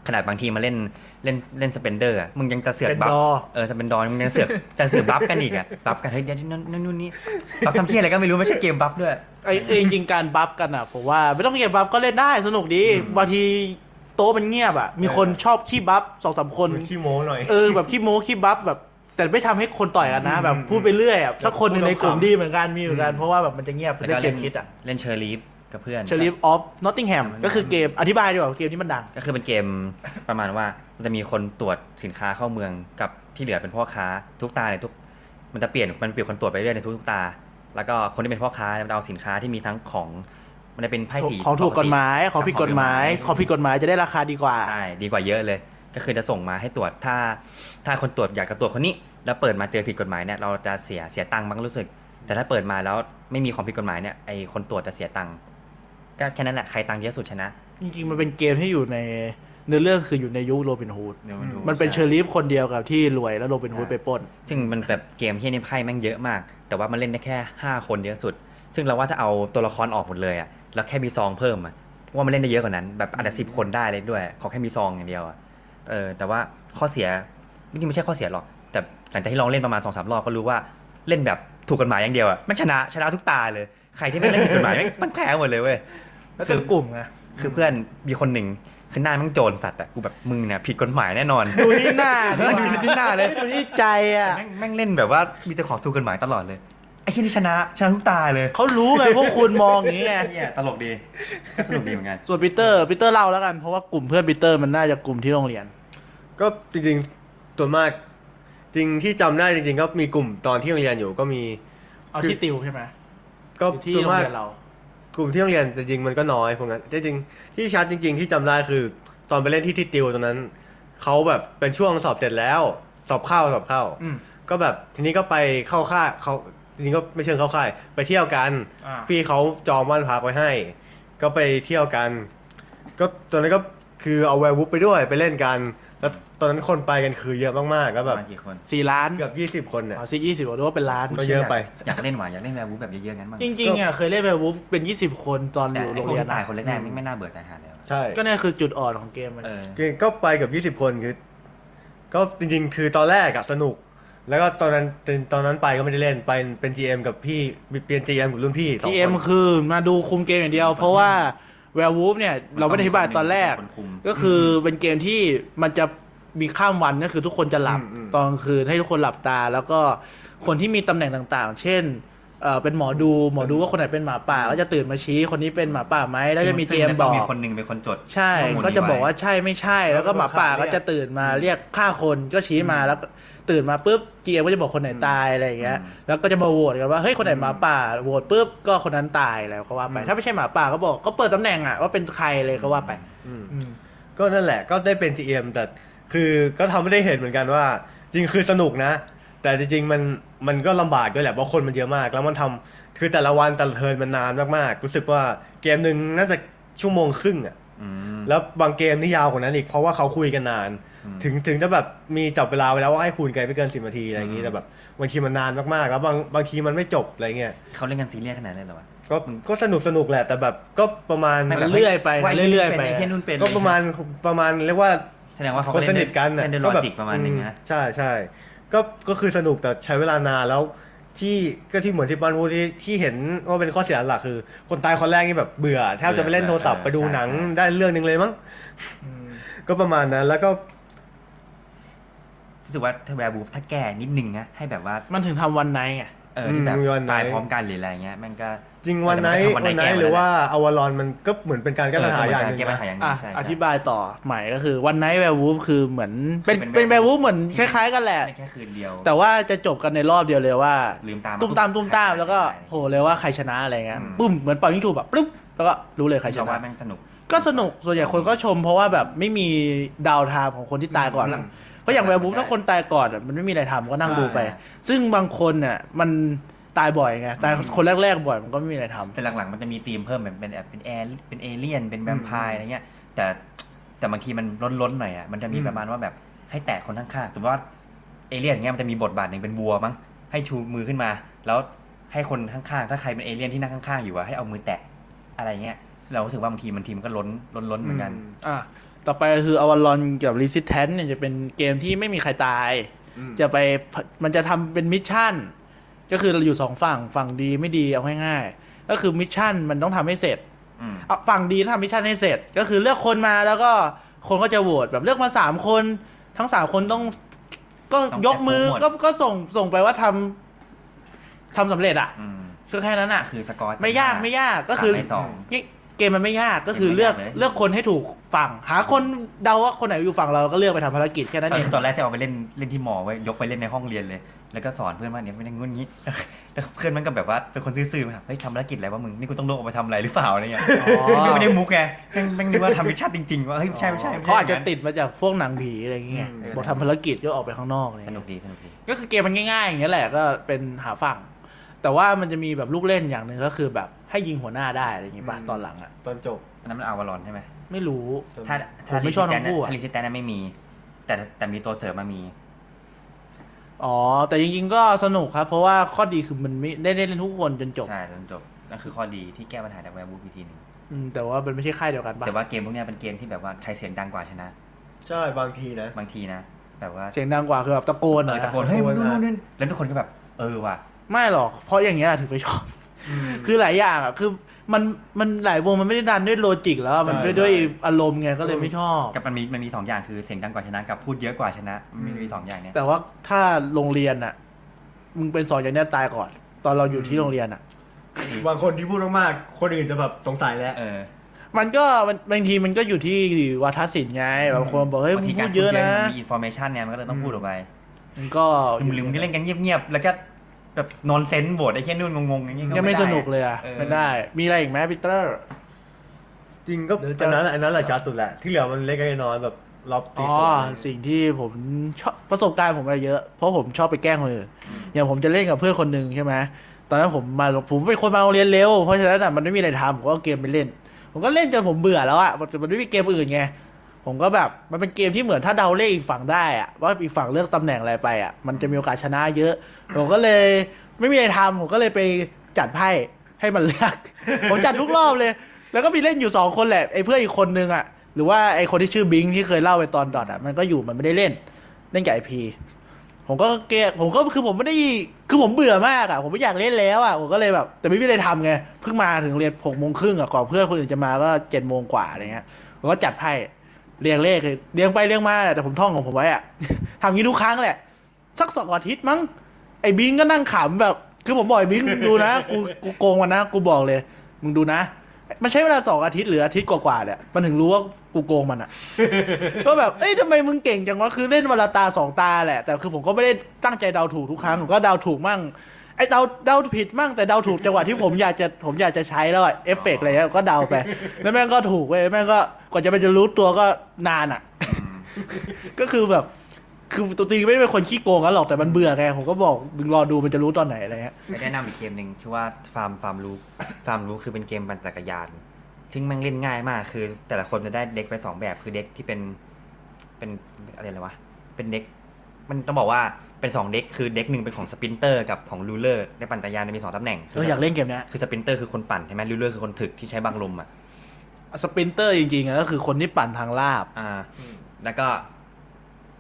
[0.08, 0.76] ขนาดบางทีมาเล่น
[1.24, 3.24] เล่นเล่น Splendor มึงยังจะเสือกเป็น bluff ดอ
[3.54, 4.48] เออ Splendor มึงยังเสือก
[4.80, 7.10] จะเสือกบัฟกันอีกอะบัฟกันเฮ้ยเดี๋ยวนั่นนั่นนู่นนี่
[7.66, 9.14] bluff ทำเหี้ยอะไรก็ไม่รู้ไม่ใช่เกมบัฟด้วย
[9.46, 13.44] ไอ้ไอ้จริงๆการบัฟกันอะผมว่า ไม่ต้องเกมบัฟก็เล่นได้สนุกดีอืมบางที
[14.16, 18.80] โต๊ะมันเงียบอะ มีคนชอบขี้บัฟสองสามคนขี้โม้หน่อย เออแบบขี้โม้ขี้บัฟแบบ
[19.16, 25.40] แต่ไม่ทำให้คนต่อยกันนะอืมแบบพูดไปเรื่อยอะสักคนหนึ่งในกลุ่มพูดเอาขำดีเหมือนกันมีเหมือนกันอืมเพราะว่าแบบมันจะเงียบแล้วเล่ก็นเกเล่มนคิดอะเล่น Sheriff
[25.72, 29.66] กับเพื่อน Sheriff of Nottingham ก็คือเกมอธิบายดีกว่าเกมนี้มันดัง ก็คือเป็นเกม
[30.30, 30.66] ประมาณว่า
[30.96, 32.72] มันจะมีคนตรวจสินค้าเข้าเมือง
[33.02, 34.06] กับที่เหลือเป็นพ่อค้า
[34.42, 34.92] ทุกตาเนี่ยทุก
[35.54, 37.22] มันจะเปลี่ยนมันเปลี่ยนคนตรวจไปเรื่อยในทุกๆตา
[37.76, 40.10] แล้วก็คนที่เป็นพ่อค้าเนี่ยมันจะเอาสินค้าที่มีทั้งของ
[40.76, 45.60] มันจะเป็นไพ่สีของถูกกฎหมายของผิดกฎหมายขขอองงผิดกฎหมายจะได้ราคาดีกว่าใช่ดีกว่าเยอะเลย
[45.96, 47.16] ก็คือจะส่งมาให้ตรวจถ้า
[47.86, 48.94] ถ้าคนตรวจอยากจะตรวจคนนี้
[49.26, 51.88] แล้วเปิดมาเจอผิดกฎหมายเนี่ยเราจะเสียเสียตังค์บ้างรู้สึก
[52.26, 52.98] แต่ถ้าเปิดมาแล้ว
[53.32, 55.36] ไม่มีของผิดกฎหมายเนี่ยไอคนตรวจจะเสียตังค์
[56.20, 57.48] ก็แค่นั้นแหละใครตังค์เยอะสุดชนะ
[57.82, 58.98] จริงๆมันเป็นเกมที่อยู่ใน
[59.68, 68.34] เนื้อเรื่องคืออยู่ในยุคโรบินฮูดเดี๋ยวาดูมันเป็นเชอริฟคนเดียวกับที่รวยแล้วโรบินฮูดไปปล้น ซึ่งมันแบบเกมที่นี่ไพ่แม่งเยอะมาก แต่ว่ามันเล่นได้แค่ 5 คนเยอะสุด
[68.76, 71.74] ซึ่งเราว่าถ้าเอาตัวละครออกหมดเลยอะ แล้วแค่มีซองเพิ่มอะ
[72.16, 75.38] ว่ามันเล่นได้เยอะกว่านั้น แบบอาจจะสิบคนได้เลยด้วย ขอแค่มีซองอย่างเดียวอะ
[75.90, 76.40] เออแต่ว่า
[76.78, 77.08] ข้อเสีย
[77.72, 78.80] จริงๆไม่ใช่ข้อเสียหรอก แต่
[79.12, 80.58] หลังจากที่ลองเล่นประมาณสองสามรอบก็รู้ว่า
[81.08, 81.40] เล่นแบบ
[81.70, 83.66] ถูกกฎหมายอย่างเดียวอะมันชนะชนะทุกตาเลย
[83.98, 85.78] ใครที่ไม่เล่นผิดกฎหมายแม่งมันแพ้หมดเลยเว้ย
[86.36, 87.02] แล้วเป็นกลุ่มไง
[87.42, 87.72] คือเพื่อน
[88.08, 88.48] มีคนหนึ่ง
[88.92, 92.44] คือหน้ามันโจรสัตว์อะกูแบบมึงเนี่ยผิดกฎหมายแน่นอนดูที่หน้าดู
[92.84, 93.86] ที่หน้าเลยดูที่ใจ
[94.18, 96.60] อะแม่งแม่งเล่นแบบว่ามีแต่ของถูกกฎหมายตลอดเลย
[97.04, 100.92] ไอ้ที่นี่ชนะชนะทุกตาเลย เขารู้ไงพวกคุณมองอย่างนี้ไงเนี่ยตลกดี
[101.56, 105.66] ก็สนุกดีเหมือนกัน ส่วนปีเตอร์ปีเตอร์เล่าแล้วกัน เพราะว่ากลุ่มเพื่อนปีเตอร์มันน่าจะกลุ่มที่โรงเรียน
[106.40, 107.90] ก็จริงๆส่วนมาก
[108.76, 111.42] จริงที่จำได้จริง ๆ ก็มีกลุ่มตอนที่โรงเรียนอยู่ก็มี
[112.12, 112.82] เอาที่ติวใช่ไหม
[113.62, 114.48] ก็อยู่ที่ส่วนโรงมากเรียนเรา
[115.16, 118.84] กลุ่มที่โรงเรียนแต่จริงๆมันก็น้อยพวกนั้นแต่จริงๆที่ชัดจริง ๆ ที่จำได้คือ
[119.32, 120.40] ตอนไปเล่นที่ที่ติวตอนนั้น
[121.04, 122.62] เขาแบบเป็นช่วงสอบเสร็จแล้ว
[123.10, 124.16] สอบเข้าสอบเข้า อืม
[124.50, 125.36] ก็แบบทีนี้ก็ไป
[125.70, 126.34] เข้าค่ายเขา
[126.76, 128.52] จริงๆก็ไม่เชิงเข้าค่าย ไปเที่ยวกัน
[128.88, 130.52] อ่าพี่เขาจองบ้านพักไว้ให้
[131.22, 132.10] ก็ไปเที่ยวกัน
[133.00, 133.60] ก็ตอนนั้นก็
[134.04, 135.58] คือเอา Werewolf ไปด้วยไปเล่นกัน
[136.02, 141.56] แล้วตอนนั้นคนไปกันคือเยอะมากๆ ก็ปแบระบมาณกี่คน สี่ล้านเกือบยี่สิบคนเนี่ย เอาซิยี่สิบหรือว่าเป็นล้านก็เยอะไป
[141.88, 151.16] อยากเล่นหว่าอยากเล่น Werewolf แบบเยอะๆงั้นบ้างจริงๆอะเคยเล่น Werewolf เป็นยี่สิบคนตอนอแต่ยู่ไอ้โรงพวกเรียนที่ตายอะคนแรกๆไม่ไม่น่าเบื่อตายหาแล้วใช่ ก็นี่คือจุดอ่อนของเกมมัน เออก็ไปเกับยี่สิบคนคือ
[152.14, 153.76] ก็จริงๆ คือตอนแรกอะสนุก
[154.30, 154.86] แล้วก็ตอนนั้น
[155.34, 156.32] ตอนนั้นไปก็ไม่ได้เล่นไป
[156.62, 157.40] เป็น GM กับพี่
[157.86, 161.12] เปลี่ยน GM กับรุ่นพี่สงทีคนเอ็มคือมาดูคุมเกมอย่างเดียว เพราะว่า
[161.76, 165.22] แวร์วูฟเนี่ยเราไม่ได้อธิบายตอนแรกคนคุมก็คือเป็นเกมที่
[165.62, 165.86] มันจะ
[166.42, 169.80] มีข้ามวันก็คือทุกคนจะหลับอืมอืมตอนกลางคืนให้ทุกคนหลับตา แล้วก็
[170.46, 171.84] คนที่มีตำแหน่งต่างๆ เช่น
[172.44, 183.06] เอ่อเป็นหมอดูหมอดูว่าคนไหนเป็นหมาป่าก็จะตื่นมาชี้คนนี้เป็นหมาป่าไหมแล้วจะมีเจซึ่งมนบต้องกมีคนหนึ่งเป็นคนจด ใช่ข้มูลก็จะนี้บอกไว่าใช่ไม่ใช่ แล้วก็หมาป่าก็จะตื่นมาเรียกฆ่าคนก็ชี้มาแล้วก็
[183.50, 192.92] ตื่นมาปุ๊บเจมก็จะบอกคนไหนตายอะไรอย่างเงี้ยแล้วก็จะมาโหวตกันว่าเฮ้ยคนไหนหมาป่าโหวตปุ๊บก็คนนั้นตายแล้วก็ว่าไป ถ้าไม่ใช่หมาป่าก็บอกก็เปิดตำแหน่งอะว่าเป็นใครเลยก็ว่าไป
[193.28, 193.70] อืมอืม
[194.18, 195.64] ก็นั่นแหละก็ได้เป็น GM แต่
[196.14, 196.30] คือ
[196.60, 197.66] ก็ทำให้ได้เห็นเหมือนกันว่า
[198.12, 198.92] จริงคือสนุกนะ
[199.42, 200.02] แต่จริงๆมัน
[200.48, 205.22] มันก็ลำบากด้วยแหละเพราะคนมันเยอะมาก แล้วมันทำคือแต่ละวันแต่ละเทิร์นมันนานมากๆรู้สึกว่า
[205.62, 206.38] เกมหนึ่งน่าจะ
[206.82, 207.88] ชั่วโมงครึ่งอะอื
[208.18, 210.93] มแล้วบางเกมนี่ยาวกว่านั้นอีกเพราะว่าเขาคุยกันนานอืม
[211.24, 211.86] ถึงถึงจะแบบ
[212.18, 214.66] มีจับเวลาไว้แล้วว่าให้คูณกันไม่เกินสิบนาทีอะไรอย่างนี้อืมแต่แบบ
[215.00, 219.18] บางทีมันนานมากๆแล้วบางบางทีมันไม่จบอะไรเงี้ยเขาเล่นกันซีเรียสขนาดนั้นเลยเหรอวะก็
[219.50, 223.80] ก็สนุกสนุกแหละแต่แบบก็ประมาณมันเรื่อยไปว่าเรื่อยๆไปไอ้เช่นนู่นเป็นก็ประมาณ
[224.28, 224.92] ประมาณเรียกว่า
[225.36, 228.12] แสดงว่าเขาคนสนิทกันเล่นด้วยลก็อแบบจิกประมาณหนึงนะใช่ใช่
[228.74, 230.62] ก็ก็คือสนุกแต่ใช้เวลานานแล้ว
[231.20, 231.36] ที่
[231.72, 233.16] ก็ที่เหมือนที่ปานพูดที่ที่เห็น
[233.48, 234.38] ว่าเป็นข้อเสียหลักคือ
[234.70, 238.32] คนตายคนแรกนี่แบบเบื่อแทบจะไปเล่นโทรศัพท์ไปดูหนังได้เรื่องหนึงเลยมั้ง
[239.04, 239.28] อืม
[239.68, 240.50] ก็ประมาณนั้นแล้วก็
[242.74, 246.04] รู้สึกว่าถ้าแวร์บูฟถ้าแก้นิดนึงนะให้แบบว่ามันถึงทำวันไนท์ไง
[246.36, 248.50] เออที่แบบอืมวันไหนตายพร้อมกันหรืออะไรเงี้ยแม่งก็
[248.86, 256.12] จริงวันไหนเออแต่มันก็ทำวันไหนวันไหนแก้มาหรือแล้วว่าอวารอนมันก็เหมือนเป็นการแก้ปัญหาอย่างหนึ่งแก้ปัญนะหาอย่างหนึอะงใช่อใช่ธิบายต่อใหม่ก็คือ One Night Werewolf คือเหมือน
[256.46, 260.74] เป็นเป็นเป็นแว werewolf ร์วูฟเหมือนคล้ายๆกันแหละได้แค่คืนเดียวแต่ว่าจะจบกันในรอบเดียวเลยว่า
[261.08, 267.00] ลืมตามตุ้มตามตุ้มตามแล้วก็โผล่เลยว่าใครชนะอะไรเงี้ยปุ้มเหมือนเป่ายิงถูกแบบปุ๊บแล้วก็รู้เลยใครชเราว่าแม่งสนุก
[267.32, 269.48] ก็สนุกส่วนใหญ่คนก็ชมเพราะว่าแบบไม่มี
[270.08, 271.42] downtime ของคนที่ตายก่อนอะ
[271.84, 274.58] เพราะอย่าง Werewolf ถ้าคนตายก่อนอะมันไม่มีอะไรทำก็นั่งดูไปใช่
[274.88, 276.10] ซึ่งบางคนเนี่ยมัน
[276.78, 282.84] ตายบ่อยไงตายคนแรกๆบ่อยมันก็ไม่มีอะไรทำแต่หลังๆมันจะมีธีมเพิ่มแบบเป็นแบบเป็นแอร์เป็นเอเลี่ยนเป็นแวมไพร์อะไรเงี้ย
[283.16, 283.26] แต่
[284.00, 284.46] แต่บางทีมัน
[284.82, 286.14] ล้นๆหน่อยอะมันจะมีอืมประมาณว่าแบบ
[286.52, 287.62] ให้แตะคนข้างๆสมมติว่า
[288.30, 289.94] เอเลี่ยนเงี้ยมันจะมีบทบาทหนึ่งเป็นวัวมั้ง
[290.32, 291.10] ให้ชูมือขึ้นมา
[291.48, 291.58] แล้ว
[292.14, 294.80] ให้คนข้างๆ ถ้าใครเป็นเอเลี่ยนที่นั่งข้างๆอยู่อะให้เอามือแตะ
[295.38, 295.78] อะไรเงี้ย
[296.14, 298.12] เรารู้สึกว่าบางทีมันทีมันก็ล้นล้นล้นเหมือนกัน
[298.48, 298.56] อะ
[299.08, 302.72] ต่อไปก็คือ Avalon กับ Resistance เนี่ยจะเป็นเกมที่ไม่มีใครตาย
[303.18, 303.58] อืมจะไป
[304.24, 305.34] มันจะทำเป็น mission
[306.12, 310.38] ก็คือเราอยู่สองฝั่งฝั่งดีไม่ดีเอาง่ายๆก็คือ mission มันต้องทำให้เสร็จ
[310.82, 313.72] อืมเอาฝั่งดีทำ mission ให้เสร็จ ก็คือเลือกคนมาแล้วก็
[314.28, 315.84] คนก็จะโหวตแบบเลือกมาสามคน
[316.38, 317.04] ทั้งสามคนต้อง
[317.94, 322.40] ก็ต้องยกมือ approve ก็ก็ส่งส่งไปว่าทำทำสำเร็จอะอืม
[322.72, 324.94] คือแค่นั้นอะ คือสกอร์ไม่ยากไม่ยากก็คือ
[326.02, 328.04] สามในสองนี่เกมมันไม่ยากก็คือเกมไม่เลือกยากเลยเลือกคนให้ถูก
[328.36, 329.02] ฝั่ง หาคน
[329.44, 334.22] เดาว่าคนไหนอยู่ฝั่งเราก็เลือกไปทำภารกิจแค่นั้นเองตอนแรกจะเอาไปเล่นเล่นที่มอไว้ยกไปเล่นในห้องเรียนเลย
[334.54, 335.88] แล้วก็สอนเพื่อนว่าเนี่ยไม่ได้งู้นงี้
[336.54, 341.80] แล้วเพื่อนมันก็แบบว่าเป็นคนซื่อๆมาเฮ้ยทำภารกิจอะไรวะมึงนี่กูต้องลงออกไปทำอะไรหรือเปล่าอะไรเงี้ยอ๋อไม่ได้มุกไง
[342.12, 351.18] แม่งแม่งนึกว่าทำ mission จริงๆว่าเฮ้ยไม่ใช่ไม่ใช่ไม่ใช่เขาอาจจะติดมาจากพวกหนังผีอะไรอย่างเงี้ยอืมบอกทำภารกิจก็ออกไปข้างนอกอะไรเงี้ยสนุกดีสนุกดีก็คือเกมมันง่ายๆอย่างเงี้ยแหละก็เป็นหาฝั่ง
[351.82, 357.40] แต่ว่ามันจะมีแบบลูกเล่นอย่างหนึ่งก็คือแบบ ให้ยิงหัวหน้าได้อะไรอย่างงี้ป่ะอืมตอนหลังอะตอนจบอันนั้นมัน Avalon ใช่ไหม
[357.72, 358.06] ไม่รู้
[358.48, 358.56] ถ้า
[358.88, 360.40] ผมไม่ชอบทั้งคู่อะถ้า Resistance ไม่มี
[361.06, 362.22] แต่แต่มีตัวเสริมมามี
[363.84, 370.60] อ๋อ แต่จริงๆ ก็สนุกครับ เพราะว่าข้อดีคือมันไม่ได้เล่นทุกคนจนจบ ใช่จนจบนั่นคือข้อดีที่แก้ปัญหาจากแวร์บูฟทีหนึง
[370.92, 374.48] อืม แต่ว่ามันไม่ใช่ค่ายเดียวกันป่ะ แต่ว่าเกมพวกเนี้ยเป็นเกมที่แบบว่าใครเสียงดังกว่าชนะ
[375.08, 376.42] ใช่บางทีนะ บางทีนะ
[376.80, 380.10] แบบว่าเสียงดังกว่าคือแบบตะโกนเอออะตะโกนเฮ้ยตะโกมึนงนู่นอะนู่นแล้วทุกคนก็แบบ
[380.40, 380.76] เออว่ะ
[381.12, 382.62] ไม่หรอก เพราะอย่างเงี้ยถึงไปชอบ
[383.46, 384.30] คือหลายอย่างอะ คือ
[384.74, 384.82] มัน
[385.20, 392.98] มันหลายวงมันไม่ได้ดันด้วยโลจิกแล้วอะมันใช่ด้วยด้วยใช่อารมณ์ไงก็เลยไม่ชอบกับมันมีมันมีสองอย่างคือเสียงดังกว่าชนะกับพูดเยอะกว่าชนะมันมีสองอย่างเนี้ยแต่ว่า
[393.28, 393.42] ถ้า
[393.74, 394.34] โรงเรียนอะ
[395.18, 396.30] มึงเป็นสอนอย่างเนี้ยตายก่อน
[396.66, 397.62] ตอนเราอยู่ที่โรงเรียนอะ
[398.48, 400.98] บางคนที่พูดมากๆคนอื่นจะแบบสงสัยแล้วเออ
[401.58, 403.18] มันก็มันบางทีมันก็อยู่ที่
[403.64, 404.26] วัฒนศิลป์ไง
[404.56, 407.52] บางคนบอกเฮ้ยบางมึทีงกาพูรดเยอะนะมีอินโฟเมชันเนี่ยมันก็เลยต้องพูดออกไป
[408.18, 408.46] มันก็
[408.94, 410.12] หรือมึงก็เล่นกันเงียบๆแล้วก็
[410.76, 415.38] แบบนอนเซนส์โบดไอ้แค่นู่นงงๆอย่างเงี้ยยังไม่ด้สนุกเลยอะออไม่ได้ มีอะไรอีกไหมพีเตอร์
[416.68, 419.56] จริงก็เดี๋ยวจะอันนั้นแหละอันนั้นแหละชัดสุดแหละ ที่เหลือมันเล็กๆน้อยๆแบบ
[419.92, 421.52] รอบตีอ๋อสองสิ่งที่ผม
[422.02, 424.48] ชอบประสบการณ์ผมมาเยอะ เพราะผมชอบไปแกล้งคนอื่น
[424.94, 426.34] อย่างผมจะเล่นกับเพื่อนคนหนึ่งใช่ไหม
[426.90, 430.68] ตอนนั้นผมมาผมเป็นคนมาโรงเรียนเร็วเพราะฉะนั้นอะมันไม่มีอะไรทำผมก็เอาเกมไปเล่น
[431.12, 433.42] ผมก็เล่นจนผมเบื่อแล้วอะมันมันไม่มีเกมอื่นไง
[434.06, 439.54] ผมก็แบบมันเป็นเกมที่เหมือนถ้าเดาเลขอีกฝั่งได้อะว่าอีกฝั่งเลือกตำแหน่งอะไรไปอะมันจะมีโอกาสชนะเยอะ
[439.96, 440.46] ผมก็เลย
[441.00, 442.00] ไม่มีอะไรทำผมก็เลยไป
[442.58, 442.90] จัดไพ่
[443.42, 443.96] ให้มันเลือก
[444.52, 445.32] ผมจัดทุกรอบเลย
[445.72, 447.84] แล้วก็มีเล่นอยู่สองคนแหละไอ้เพื่อนอีกคนนึงอะ
[448.16, 451.32] หรือว่าไอ้คนที่ชื่อบิงที่เคยเล่าไปตอนดอทอะมันก็อยู่มันไม่ได้เล่น
[451.92, 452.42] เล่นกับไอพี
[453.28, 454.76] ผมก็เกะผมก็คือผมไม่ได้
[455.30, 458.52] คือผมเบื่อมากอะผมไม่อยากเล่นแล้วอะผมก็เลยแบบ แต่ไม่มีอะไรทำไง
[458.82, 462.46] เพิ่งมาถึงเรียนหกโมงครึ่งอะก่อนเพื่อนคนอื่นจะมาก็เจ็ดโมงกว่าอะไรเงี้ย
[462.80, 463.32] ผมก็จัดไพ่
[464.04, 466.42] เรียงเลขเลยเรียงไปเรียงมาแหละแต่ผมท่องของผมไว้อะ
[467.02, 467.78] ทำอย่างนี้ทุกครั้งแหละ
[468.40, 469.20] สักสองอาทิตย์มั้ง
[469.82, 474.00] ไอ้บิงก็นั่งขำแบบ คือผมบอกไอ้บิงดูนะ กูกูโกงมันนะ กูบอกเลย
[474.42, 474.82] มึงดูนะ
[475.44, 477.82] มันใช้เวลาสองอาทิตย์หรืออาทิตย์กว่าๆเนี่ยมันถึงรู้ว่า
[478.14, 478.70] กูโกงมันอะ
[479.66, 483.32] ก็แบบเอ้ยทำไมมึงเก่งจังวะคือเล่นวันละตาสองตาแหละ แต่คือผมก็ไม่ได้
[483.66, 485.40] ตั้งใจเดาถูกทุกครั้งผมก็เดาถูกมั่ง
[485.98, 490.76] ไอ้เดาเดาผิดมั่งแต่เดาถูกจังหวะที่ผมอยากจะผมอยากจะใช้แล้วอะเอฟเฟกต์อะไรเงี้ยก็เดาไป
[491.22, 492.40] แล้วแม่งก็ถูกเว้ยแม่งก็
[492.72, 493.66] กว่าจะไปจะรู้ตัวก็
[494.08, 494.42] นานอะ
[495.80, 496.26] ก็คือแบบ
[496.94, 502.46] คือตัวจริงไม่ได้เป็นคนขี้โกงกันหรอกแต่มันเบื่อไงผมก็บอกมึงรอดูมันจะรู้ตอนไหนอะไรเงี้ยไปแนะนำอีกเกมหนึ่งชื่อว่า
[502.76, 505.28] Flamme Flamme Rouge Flamme Rouge คือเป็นเกมปั่นจักรยาน
[505.94, 509.20] ซึ่งมันเล่นง่ายมาก คือ แต่ละคนจะได้ deck ไปสองแบบคือ deck ที่เป็น
[510.18, 510.30] เป็น
[510.76, 511.14] อะไรเลยวะ
[511.56, 511.84] เป็น deck
[512.50, 513.02] มันต้องบอกว่า
[513.42, 520.68] เป็นสอง deck คือ deck หนึ่งเป็นของ sprinter กับของ rouleur ในปั่นจักรยานจะมีสองตำแหน่งเอออยากเล่นเกมเนี้ยคือ sprinter คือคนปั่นใช่ไหม rouleur คือคนถึกที่ใช้บังลมอะ
[521.64, 524.20] sprinter จริงๆอะก็คือคนที่ปั่นทางลาบอ่า
[524.84, 525.08] แล้วก็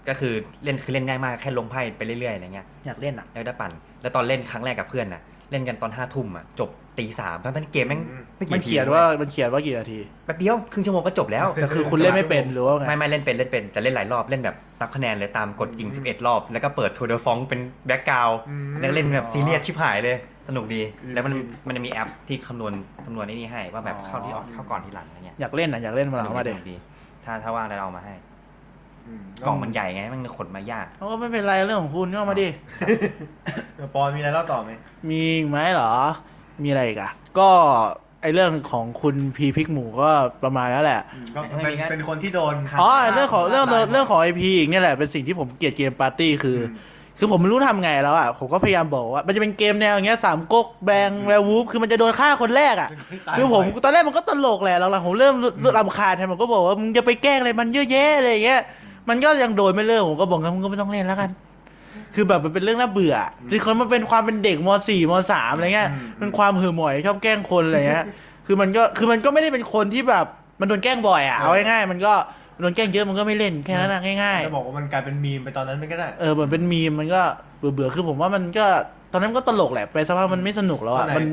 [0.09, 0.33] ก็คือ
[0.63, 3.71] เล่นคือเล่นง่ายมากแค่ลงไพ่ไปเรื่อยๆอะไรเงี้ยอยากเล่นอะแล้วได้ปั่น
[4.01, 5.21] แล้วตอนเล่นครั้งแรกกับเพื่อนน่ะ
[5.51, 6.69] เล่นกันตอนห้าทุ่มอะจบ
[6.99, 8.01] ตีสามทั้งที่เกมแม่ง
[8.37, 18.39] ไม่กี่มันนาทีเขียนว่ามันเขียนว่ากี่นาทีแป๊บเดียวครึ่งชั่วโมงก็จบแล้วแต่คือคุณเล่นไม่เป็นหรือว่าไงไม่ไม่เล่นเป็นเล่นเป็นแต่เล่นหลายรอบเล่นแบบนับคะแนนเลยตามกฎจริง 11 รอบ แล้วก็เปิด Tour de France เป็น background
[18.79, 20.17] แล้วเล่นแบบซีเรียสชิบหายเลย
[20.47, 20.81] สนุกดี
[21.13, 21.33] แล้วมัน
[21.67, 22.73] มันจะมีแอปที่คำนวณ
[23.05, 26.75] คำนวณไอ้นี่ให้ว่าแบบเข้าที่ออกเข้าก่อนที่หลังอะไรเงี้ยอยากเล่นอะอยากเล่นมาหลังมาเด็ดสนุกดี
[27.25, 28.13] ถ้าถ้าว่างแล้วเอามาให้
[29.07, 32.47] อืมกล่องมันใหญ่ไงมันขนมายากเขาก็ไม่เป็นไรเรื่องของคุณก็เอามาดิ
[33.93, 34.71] ปอนมีอะไรเล่าต่อไหม
[35.09, 35.93] มีอีกไหมเหรอ
[36.63, 37.49] มีอะไรอีกอะก็
[38.21, 40.11] ไอเรื่องของคุณพีพิกหมูก็
[40.43, 41.01] ประมาณนั้นแหละ
[41.35, 46.73] ก็เป็นเป็นคนที่โดนอ๋อเรื่องของเรื่องเรื่องของไอพีอีกเนี่ยแหละเป็นสิ่งที่ผมเกลียดเกมปาร์ตี้คืออม
[47.19, 52.89] คือผมไม่รู้ทำไงแล้วอะผมก็พยายามบอกว่า มันจะเป็นเกมแนวอย่างเงี้ยสามก๊ก Bang Werewolf คือมันจะโดนฆ่าคนแรกอะ
[53.37, 58.61] คือผมตอนแรกมันก็ตลกแหละหลังๆผมเริ่มเริ่มรำคาญแทนมันก็บอกว่ามึงจะไปแกล้งอะไรมันเยอะแยะอะไรอย่างเงี้ย
[59.09, 61.29] มันก็ยังโดนไม่เลิกผมก็บอกงั้นมึงก็ไม่ต้องเล่นแล้วกัน
[62.15, 63.15] คือแบบมันเป็นเรื่องน่าเบื่อ
[63.49, 68.05] คือคนมันเป็นความเป็นเด็กมสี่มสามอะไรเงี้ยอืมมันความหือหมอยชอบแกล้งคนอะไรเงี้ย
[68.47, 70.25] คือมันก็คือมันก็ไม่ได้เป็นคนที่แบบ
[70.59, 72.13] มันโดนแกล้งบ่อยอะ เอาง่ายๆมันก็
[72.61, 77.21] โดนแกล้งเยอะมันก็ไม่เล่นแค่นั้นนะง่ายจะบอกว่ามันกลายเป็นมีมไปตอนนั้นมันก็ได้ๆเออเหมือนเป็นมีมมันก็
[77.57, 78.65] เบื่อๆคือผมว่ามันก็
[79.11, 81.27] ตอนนั้นมันก็ตลกแหละไปสักพักมันไม่สนุกแล้วอะตอนไหนมัน